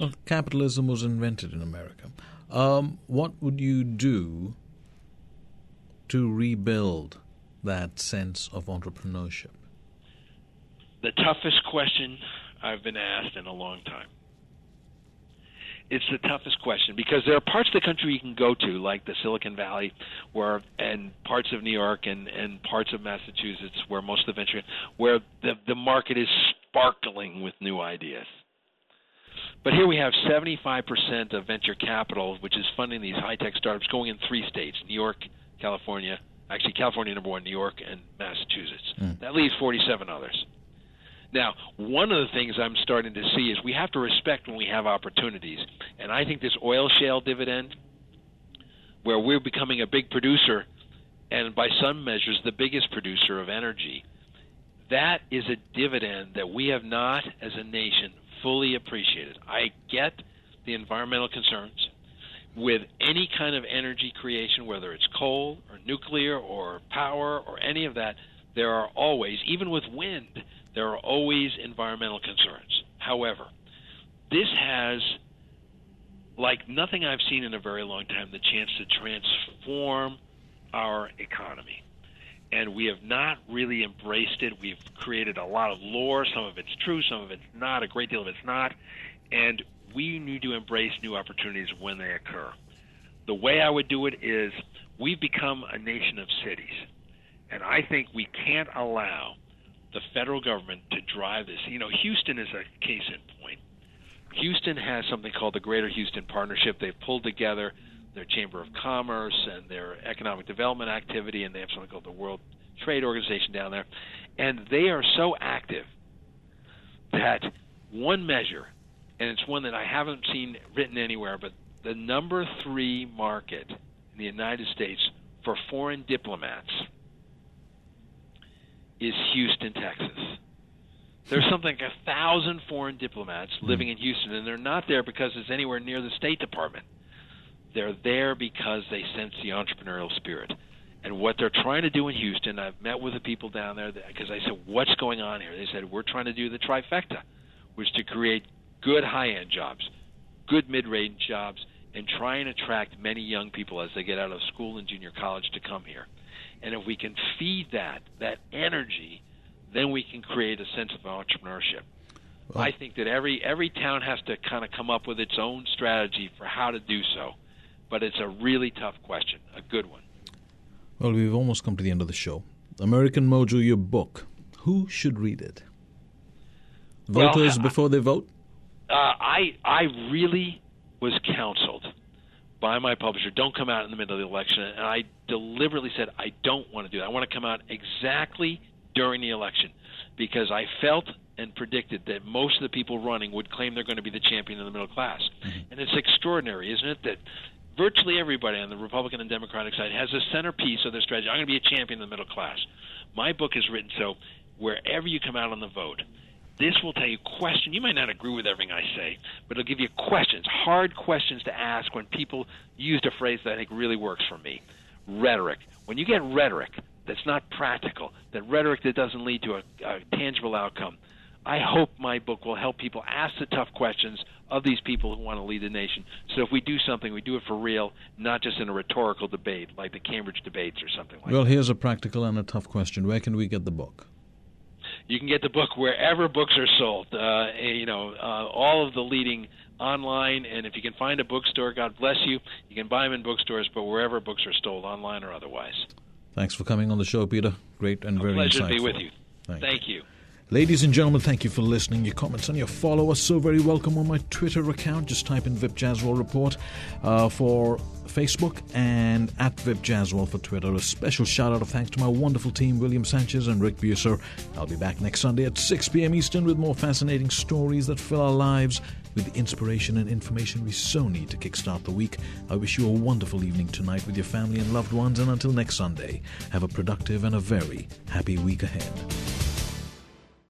Well, 0.00 0.12
capitalism 0.24 0.86
was 0.86 1.02
invented 1.02 1.52
in 1.52 1.60
America. 1.60 2.10
Um, 2.50 2.98
what 3.06 3.32
would 3.42 3.60
you 3.60 3.84
do 3.84 4.54
to 6.08 6.32
rebuild 6.32 7.18
that 7.62 8.00
sense 8.00 8.48
of 8.52 8.66
entrepreneurship? 8.66 9.50
The 11.02 11.12
toughest 11.12 11.62
question 11.70 12.18
I've 12.64 12.82
been 12.82 12.96
asked 12.96 13.36
in 13.36 13.46
a 13.46 13.52
long 13.52 13.80
time. 13.84 14.06
It's 15.90 16.04
the 16.10 16.16
toughest 16.26 16.58
question 16.62 16.96
because 16.96 17.20
there 17.26 17.36
are 17.36 17.40
parts 17.42 17.68
of 17.68 17.80
the 17.80 17.84
country 17.84 18.14
you 18.14 18.18
can 18.18 18.34
go 18.34 18.54
to, 18.54 18.82
like 18.82 19.04
the 19.04 19.12
Silicon 19.22 19.54
Valley, 19.54 19.92
where 20.32 20.62
and 20.78 21.12
parts 21.24 21.52
of 21.52 21.62
New 21.62 21.70
York 21.70 22.06
and 22.06 22.26
and 22.26 22.62
parts 22.62 22.90
of 22.94 23.02
Massachusetts, 23.02 23.76
where 23.88 24.00
most 24.00 24.26
of 24.26 24.34
the 24.34 24.40
venture, 24.40 24.62
where 24.96 25.20
the 25.42 25.52
the 25.66 25.74
market 25.74 26.16
is 26.16 26.26
sparkling 26.68 27.42
with 27.42 27.52
new 27.60 27.80
ideas. 27.80 28.26
But 29.62 29.74
here 29.74 29.86
we 29.86 29.96
have 29.96 30.12
75% 30.28 31.32
of 31.32 31.46
venture 31.46 31.74
capital, 31.74 32.38
which 32.40 32.56
is 32.56 32.64
funding 32.76 33.00
these 33.00 33.14
high 33.16 33.36
tech 33.36 33.54
startups, 33.56 33.86
going 33.88 34.08
in 34.08 34.18
three 34.28 34.44
states 34.48 34.76
New 34.88 34.94
York, 34.94 35.16
California, 35.60 36.18
actually, 36.50 36.72
California 36.72 37.14
number 37.14 37.30
one, 37.30 37.44
New 37.44 37.50
York, 37.50 37.74
and 37.86 38.00
Massachusetts. 38.18 38.94
Mm. 39.00 39.20
That 39.20 39.34
leaves 39.34 39.54
47 39.58 40.08
others. 40.08 40.46
Now, 41.34 41.54
one 41.76 42.12
of 42.12 42.28
the 42.28 42.32
things 42.32 42.54
I'm 42.60 42.76
starting 42.84 43.12
to 43.14 43.22
see 43.34 43.50
is 43.50 43.58
we 43.64 43.72
have 43.72 43.90
to 43.92 43.98
respect 43.98 44.46
when 44.46 44.56
we 44.56 44.66
have 44.66 44.86
opportunities. 44.86 45.58
And 45.98 46.12
I 46.12 46.24
think 46.24 46.40
this 46.40 46.56
oil 46.62 46.88
shale 46.88 47.20
dividend, 47.20 47.74
where 49.02 49.18
we're 49.18 49.40
becoming 49.40 49.82
a 49.82 49.86
big 49.86 50.10
producer, 50.10 50.64
and 51.32 51.52
by 51.52 51.68
some 51.82 52.04
measures, 52.04 52.40
the 52.44 52.52
biggest 52.52 52.92
producer 52.92 53.40
of 53.40 53.48
energy, 53.48 54.04
that 54.90 55.22
is 55.32 55.42
a 55.48 55.56
dividend 55.76 56.34
that 56.36 56.48
we 56.48 56.68
have 56.68 56.84
not, 56.84 57.24
as 57.42 57.50
a 57.56 57.64
nation, 57.64 58.12
fully 58.40 58.76
appreciated. 58.76 59.36
I 59.48 59.72
get 59.90 60.12
the 60.66 60.74
environmental 60.74 61.28
concerns 61.28 61.88
with 62.56 62.82
any 63.00 63.28
kind 63.36 63.56
of 63.56 63.64
energy 63.68 64.12
creation, 64.20 64.66
whether 64.66 64.92
it's 64.92 65.08
coal 65.18 65.58
or 65.68 65.80
nuclear 65.84 66.38
or 66.38 66.80
power 66.90 67.40
or 67.40 67.58
any 67.60 67.86
of 67.86 67.94
that. 67.94 68.14
There 68.54 68.70
are 68.70 68.88
always, 68.94 69.38
even 69.46 69.70
with 69.70 69.82
wind, 69.92 70.28
there 70.74 70.88
are 70.88 70.98
always 70.98 71.50
environmental 71.62 72.20
concerns. 72.20 72.84
However, 72.98 73.46
this 74.30 74.48
has, 74.58 75.00
like 76.36 76.68
nothing 76.68 77.04
I've 77.04 77.22
seen 77.28 77.44
in 77.44 77.54
a 77.54 77.60
very 77.60 77.84
long 77.84 78.06
time, 78.06 78.30
the 78.32 78.38
chance 78.38 78.70
to 78.78 78.86
transform 78.86 80.18
our 80.72 81.10
economy 81.18 81.84
and 82.54 82.74
we 82.74 82.86
have 82.86 83.02
not 83.02 83.38
really 83.50 83.82
embraced 83.82 84.42
it. 84.42 84.52
We've 84.60 84.78
created 84.94 85.38
a 85.38 85.44
lot 85.44 85.72
of 85.72 85.78
lore. 85.80 86.24
Some 86.24 86.44
of 86.44 86.56
it's 86.56 86.74
true, 86.84 87.02
some 87.02 87.22
of 87.22 87.30
it's 87.32 87.42
not. 87.52 87.82
A 87.82 87.88
great 87.88 88.10
deal 88.10 88.22
of 88.22 88.28
it's 88.28 88.38
not, 88.44 88.72
and 89.32 89.62
we 89.94 90.20
need 90.20 90.42
to 90.42 90.52
embrace 90.52 90.92
new 91.02 91.16
opportunities 91.16 91.68
when 91.80 91.98
they 91.98 92.12
occur. 92.12 92.52
The 93.26 93.34
way 93.34 93.60
I 93.60 93.70
would 93.70 93.88
do 93.88 94.06
it 94.06 94.14
is 94.22 94.52
we've 95.00 95.20
become 95.20 95.64
a 95.70 95.78
nation 95.78 96.18
of 96.20 96.28
cities, 96.44 96.74
and 97.50 97.62
I 97.62 97.82
think 97.82 98.08
we 98.14 98.28
can't 98.46 98.68
allow 98.74 99.34
the 99.94 100.00
federal 100.12 100.40
government 100.40 100.82
to 100.90 100.98
drive 101.16 101.46
this. 101.46 101.58
You 101.68 101.78
know, 101.78 101.88
Houston 102.02 102.38
is 102.38 102.48
a 102.48 102.84
case 102.84 103.02
in 103.08 103.40
point. 103.40 103.60
Houston 104.34 104.76
has 104.76 105.04
something 105.08 105.32
called 105.38 105.54
the 105.54 105.60
Greater 105.60 105.88
Houston 105.88 106.24
Partnership. 106.26 106.76
They've 106.80 106.98
pulled 107.06 107.22
together 107.22 107.72
their 108.14 108.24
Chamber 108.24 108.60
of 108.60 108.68
Commerce 108.82 109.34
and 109.52 109.68
their 109.68 109.96
economic 110.04 110.46
development 110.46 110.90
activity, 110.90 111.44
and 111.44 111.54
they 111.54 111.60
have 111.60 111.68
something 111.72 111.90
called 111.90 112.04
the 112.04 112.10
World 112.10 112.40
Trade 112.84 113.04
Organization 113.04 113.52
down 113.52 113.70
there. 113.70 113.84
And 114.36 114.66
they 114.70 114.88
are 114.88 115.02
so 115.16 115.34
active 115.40 115.84
that 117.12 117.40
one 117.92 118.26
measure, 118.26 118.66
and 119.20 119.30
it's 119.30 119.46
one 119.46 119.62
that 119.62 119.74
I 119.74 119.84
haven't 119.84 120.24
seen 120.32 120.56
written 120.76 120.98
anywhere, 120.98 121.38
but 121.38 121.52
the 121.84 121.94
number 121.94 122.44
three 122.64 123.06
market 123.06 123.70
in 123.70 124.18
the 124.18 124.24
United 124.24 124.66
States 124.74 125.00
for 125.44 125.56
foreign 125.70 126.04
diplomats 126.08 126.70
is 129.00 129.14
Houston, 129.34 129.72
Texas. 129.72 130.38
There's 131.30 131.44
something 131.50 131.76
like 131.76 131.80
a 131.80 132.04
thousand 132.04 132.60
foreign 132.68 132.98
diplomats 132.98 133.52
hmm. 133.60 133.66
living 133.66 133.88
in 133.88 133.96
Houston, 133.96 134.32
and 134.34 134.46
they're 134.46 134.58
not 134.58 134.84
there 134.88 135.02
because 135.02 135.32
it's 135.36 135.50
anywhere 135.50 135.80
near 135.80 136.00
the 136.02 136.10
State 136.16 136.38
Department. 136.38 136.84
They're 137.74 137.96
there 138.04 138.34
because 138.34 138.82
they 138.90 139.02
sense 139.16 139.32
the 139.42 139.50
entrepreneurial 139.50 140.14
spirit. 140.16 140.52
And 141.02 141.18
what 141.18 141.36
they're 141.38 141.50
trying 141.50 141.82
to 141.82 141.90
do 141.90 142.08
in 142.08 142.14
Houston, 142.14 142.58
I've 142.58 142.80
met 142.80 142.98
with 142.98 143.12
the 143.14 143.20
people 143.20 143.50
down 143.50 143.76
there 143.76 143.92
because 143.92 144.30
I 144.30 144.38
said, 144.40 144.58
"What's 144.64 144.94
going 144.94 145.20
on 145.20 145.40
here?" 145.40 145.54
They 145.54 145.66
said, 145.66 145.84
"We're 145.84 146.02
trying 146.02 146.24
to 146.26 146.32
do 146.32 146.48
the 146.48 146.58
trifecta, 146.58 147.20
which 147.74 147.88
is 147.88 147.94
to 147.94 148.04
create 148.04 148.44
good 148.80 149.04
high-end 149.04 149.50
jobs, 149.50 149.86
good 150.46 150.70
mid-range 150.70 151.18
jobs, 151.26 151.64
and 151.94 152.08
try 152.08 152.36
and 152.36 152.48
attract 152.48 152.98
many 152.98 153.20
young 153.20 153.50
people 153.50 153.80
as 153.80 153.90
they 153.94 154.02
get 154.02 154.18
out 154.18 154.32
of 154.32 154.40
school 154.54 154.78
and 154.78 154.88
junior 154.88 155.10
college 155.18 155.48
to 155.52 155.60
come 155.60 155.84
here. 155.84 156.06
And 156.64 156.74
if 156.74 156.86
we 156.86 156.96
can 156.96 157.14
feed 157.38 157.66
that 157.72 158.00
that 158.18 158.38
energy, 158.52 159.22
then 159.72 159.90
we 159.92 160.02
can 160.02 160.22
create 160.22 160.60
a 160.60 160.66
sense 160.76 160.92
of 160.92 161.02
entrepreneurship. 161.02 161.82
Well, 162.48 162.64
I 162.64 162.72
think 162.72 162.96
that 162.96 163.06
every 163.06 163.40
every 163.44 163.70
town 163.70 164.02
has 164.02 164.20
to 164.22 164.36
kind 164.48 164.64
of 164.64 164.70
come 164.72 164.90
up 164.90 165.06
with 165.06 165.20
its 165.20 165.38
own 165.38 165.66
strategy 165.74 166.30
for 166.36 166.46
how 166.46 166.70
to 166.70 166.80
do 166.80 167.02
so 167.14 167.34
but 167.94 168.02
it's 168.02 168.18
a 168.18 168.28
really 168.28 168.72
tough 168.72 168.96
question, 169.04 169.38
a 169.56 169.62
good 169.62 169.86
one. 169.86 170.02
Well, 170.98 171.12
we've 171.12 171.32
almost 171.32 171.62
come 171.62 171.76
to 171.76 171.84
the 171.84 171.92
end 171.92 172.00
of 172.00 172.08
the 172.08 172.12
show. 172.12 172.42
American 172.80 173.28
Mojo, 173.28 173.64
your 173.64 173.76
book. 173.76 174.26
Who 174.62 174.88
should 174.88 175.20
read 175.20 175.40
it? 175.40 175.62
Voters 177.06 177.56
well, 177.56 177.60
I, 177.60 177.62
before 177.62 177.88
they 177.88 177.98
vote? 177.98 178.28
Uh, 178.90 178.94
I 178.94 179.56
I 179.64 179.82
really 180.10 180.60
was 181.00 181.12
counseled 181.36 181.86
by 182.64 182.78
my 182.78 182.94
publisher, 182.94 183.28
don't 183.28 183.54
come 183.54 183.68
out 183.68 183.84
in 183.84 183.90
the 183.90 183.96
middle 183.98 184.16
of 184.16 184.20
the 184.20 184.26
election. 184.26 184.62
And 184.62 184.86
I 184.86 185.02
deliberately 185.28 185.90
said, 185.98 186.08
I 186.16 186.32
don't 186.42 186.72
want 186.72 186.86
to 186.86 186.90
do 186.90 186.96
that. 187.00 187.04
I 187.04 187.08
want 187.10 187.28
to 187.28 187.34
come 187.34 187.44
out 187.44 187.60
exactly 187.68 188.58
during 188.94 189.20
the 189.20 189.28
election 189.36 189.68
because 190.16 190.50
I 190.50 190.64
felt 190.80 191.04
and 191.36 191.54
predicted 191.54 192.04
that 192.06 192.24
most 192.24 192.56
of 192.56 192.62
the 192.62 192.70
people 192.70 193.04
running 193.04 193.32
would 193.32 193.50
claim 193.50 193.74
they're 193.74 193.84
going 193.84 194.00
to 194.00 194.02
be 194.02 194.08
the 194.08 194.24
champion 194.30 194.60
of 194.60 194.64
the 194.64 194.70
middle 194.70 194.88
class. 194.88 195.20
Mm-hmm. 195.20 195.72
And 195.72 195.78
it's 195.78 195.92
extraordinary, 195.94 196.72
isn't 196.72 196.88
it, 196.88 196.98
that 197.04 197.18
virtually 197.76 198.18
everybody 198.18 198.56
on 198.56 198.70
the 198.70 198.78
Republican 198.78 199.20
and 199.20 199.28
Democratic 199.28 199.74
side 199.74 199.92
has 199.92 200.08
a 200.14 200.20
centerpiece 200.32 200.80
of 200.86 200.92
their 200.92 201.02
strategy. 201.02 201.28
I'm 201.28 201.36
going 201.36 201.46
to 201.46 201.52
be 201.52 201.60
a 201.60 201.76
champion 201.76 202.00
of 202.00 202.08
the 202.08 202.16
middle 202.16 202.32
class. 202.32 202.56
My 203.14 203.34
book 203.34 203.52
is 203.56 203.68
written 203.70 203.90
so 203.98 204.14
wherever 204.56 205.06
you 205.06 205.20
come 205.20 205.36
out 205.36 205.52
on 205.52 205.60
the 205.60 205.68
vote, 205.68 206.00
this 206.58 206.74
will 206.82 206.92
tell 206.92 207.06
you 207.06 207.18
question. 207.38 207.72
You 207.72 207.80
might 207.80 207.94
not 207.94 208.10
agree 208.10 208.34
with 208.34 208.46
everything 208.46 208.72
I 208.72 208.82
say, 208.96 209.18
but 209.48 209.58
it'll 209.58 209.68
give 209.68 209.80
you 209.80 209.88
questions, 209.96 210.46
hard 210.46 210.94
questions 210.94 211.42
to 211.44 211.54
ask 211.54 211.94
when 211.94 212.06
people 212.06 212.46
used 212.76 213.06
a 213.06 213.10
phrase 213.18 213.40
that 213.44 213.54
I 213.54 213.56
think 213.56 213.70
really 213.72 213.96
works 213.96 214.24
for 214.28 214.38
me. 214.38 214.62
Rhetoric. 215.06 215.58
When 215.86 215.98
you 215.98 216.04
get 216.04 216.22
rhetoric 216.22 216.70
that's 217.06 217.26
not 217.26 217.48
practical, 217.50 218.12
that 218.32 218.48
rhetoric 218.48 218.82
that 218.84 218.94
doesn't 218.94 219.24
lead 219.24 219.42
to 219.42 219.54
a, 219.54 219.62
a 219.84 220.16
tangible 220.16 220.54
outcome, 220.54 220.96
I 221.46 221.58
hope 221.58 221.90
my 221.98 222.20
book 222.20 222.44
will 222.44 222.56
help 222.56 222.78
people 222.78 223.02
ask 223.06 223.34
the 223.38 223.46
tough 223.46 223.68
questions 223.74 224.24
of 224.50 224.62
these 224.62 224.80
people 224.80 225.14
who 225.14 225.22
want 225.22 225.38
to 225.38 225.42
lead 225.42 225.62
the 225.62 225.68
nation. 225.68 226.04
So 226.34 226.42
if 226.42 226.50
we 226.50 226.60
do 226.60 226.78
something, 226.78 227.12
we 227.12 227.20
do 227.20 227.36
it 227.36 227.42
for 227.46 227.58
real, 227.58 227.92
not 228.16 228.42
just 228.42 228.58
in 228.60 228.68
a 228.68 228.72
rhetorical 228.72 229.28
debate 229.28 229.70
like 229.76 229.92
the 229.92 230.00
Cambridge 230.00 230.40
debates 230.42 230.82
or 230.82 230.88
something 230.96 231.16
like 231.16 231.26
well, 231.26 231.32
that. 231.32 231.38
Well, 231.40 231.44
here's 231.46 231.68
a 231.68 231.74
practical 231.74 232.24
and 232.24 232.38
a 232.38 232.42
tough 232.42 232.68
question. 232.68 233.06
Where 233.06 233.20
can 233.20 233.36
we 233.36 233.46
get 233.46 233.64
the 233.64 233.70
book? 233.70 234.06
You 235.06 235.18
can 235.18 235.28
get 235.28 235.42
the 235.42 235.50
book 235.50 235.76
wherever 235.76 236.28
books 236.28 236.54
are 236.56 236.66
sold. 236.78 237.08
Uh, 237.12 237.48
you 237.60 237.86
know, 237.86 238.14
uh, 238.14 238.46
all 238.46 238.86
of 238.86 238.94
the 238.94 239.00
leading 239.00 239.48
online, 239.78 240.46
and 240.46 240.66
if 240.66 240.76
you 240.76 240.82
can 240.82 240.94
find 240.94 241.20
a 241.20 241.24
bookstore, 241.24 241.72
God 241.74 241.94
bless 241.98 242.16
you. 242.24 242.38
You 242.68 242.76
can 242.76 242.88
buy 242.88 243.04
them 243.04 243.12
in 243.12 243.22
bookstores, 243.22 243.68
but 243.74 243.82
wherever 243.84 244.20
books 244.20 244.46
are 244.46 244.52
sold, 244.62 244.84
online 244.84 245.24
or 245.24 245.32
otherwise. 245.32 245.74
Thanks 246.34 246.54
for 246.54 246.64
coming 246.64 246.90
on 246.90 246.98
the 246.98 247.04
show, 247.04 247.26
Peter. 247.26 247.54
Great 247.78 248.04
and 248.04 248.18
a 248.18 248.20
very 248.20 248.34
pleasure 248.34 248.60
insightful. 248.62 248.68
to 248.68 248.74
be 248.74 248.80
with 248.80 248.96
you. 248.96 249.10
Thank, 249.46 249.60
Thank 249.60 249.88
you. 249.88 249.96
you. 249.96 250.02
Ladies 250.50 250.82
and 250.82 250.92
gentlemen, 250.92 251.22
thank 251.22 251.42
you 251.42 251.48
for 251.48 251.62
listening. 251.62 252.04
Your 252.04 252.14
comments 252.14 252.50
and 252.50 252.58
your 252.58 252.66
follow 252.66 253.10
are 253.10 253.16
so 253.16 253.38
very 253.38 253.60
welcome 253.60 253.96
on 253.96 254.06
my 254.06 254.18
Twitter 254.28 254.68
account. 254.68 255.06
Just 255.06 255.26
type 255.26 255.46
in 255.46 255.54
Vip 255.54 255.72
Jaswal 255.74 256.18
Report 256.18 256.58
uh, 257.02 257.30
for 257.30 257.78
Facebook 258.06 258.60
and 258.74 259.32
at 259.38 259.58
Vip 259.60 259.78
Jaswal 259.78 260.28
for 260.28 260.36
Twitter. 260.36 260.74
A 260.74 260.80
special 260.80 261.24
shout 261.24 261.54
out 261.54 261.62
of 261.62 261.70
thanks 261.70 261.90
to 261.92 261.98
my 261.98 262.06
wonderful 262.06 262.50
team, 262.50 262.78
William 262.78 263.06
Sanchez 263.06 263.48
and 263.48 263.58
Rick 263.58 263.78
Buser. 263.78 264.20
I'll 264.58 264.66
be 264.66 264.76
back 264.76 265.00
next 265.00 265.20
Sunday 265.20 265.46
at 265.46 265.56
6 265.56 265.88
p.m. 265.88 266.14
Eastern 266.14 266.44
with 266.44 266.58
more 266.58 266.74
fascinating 266.74 267.30
stories 267.30 267.86
that 267.86 267.98
fill 267.98 268.20
our 268.20 268.30
lives 268.30 268.82
with 269.14 269.24
the 269.24 269.38
inspiration 269.38 269.96
and 269.96 270.10
information 270.10 270.62
we 270.62 270.72
so 270.72 271.08
need 271.08 271.30
to 271.30 271.38
kickstart 271.38 271.84
the 271.84 271.90
week. 271.90 272.18
I 272.50 272.56
wish 272.56 272.76
you 272.76 272.86
a 272.86 272.92
wonderful 272.92 273.44
evening 273.44 273.68
tonight 273.68 274.06
with 274.06 274.16
your 274.16 274.24
family 274.24 274.60
and 274.60 274.74
loved 274.74 274.92
ones, 274.92 275.20
and 275.20 275.30
until 275.30 275.52
next 275.52 275.76
Sunday, 275.76 276.20
have 276.50 276.64
a 276.64 276.68
productive 276.68 277.24
and 277.24 277.34
a 277.34 277.40
very 277.40 277.88
happy 278.10 278.36
week 278.36 278.62
ahead. 278.62 278.92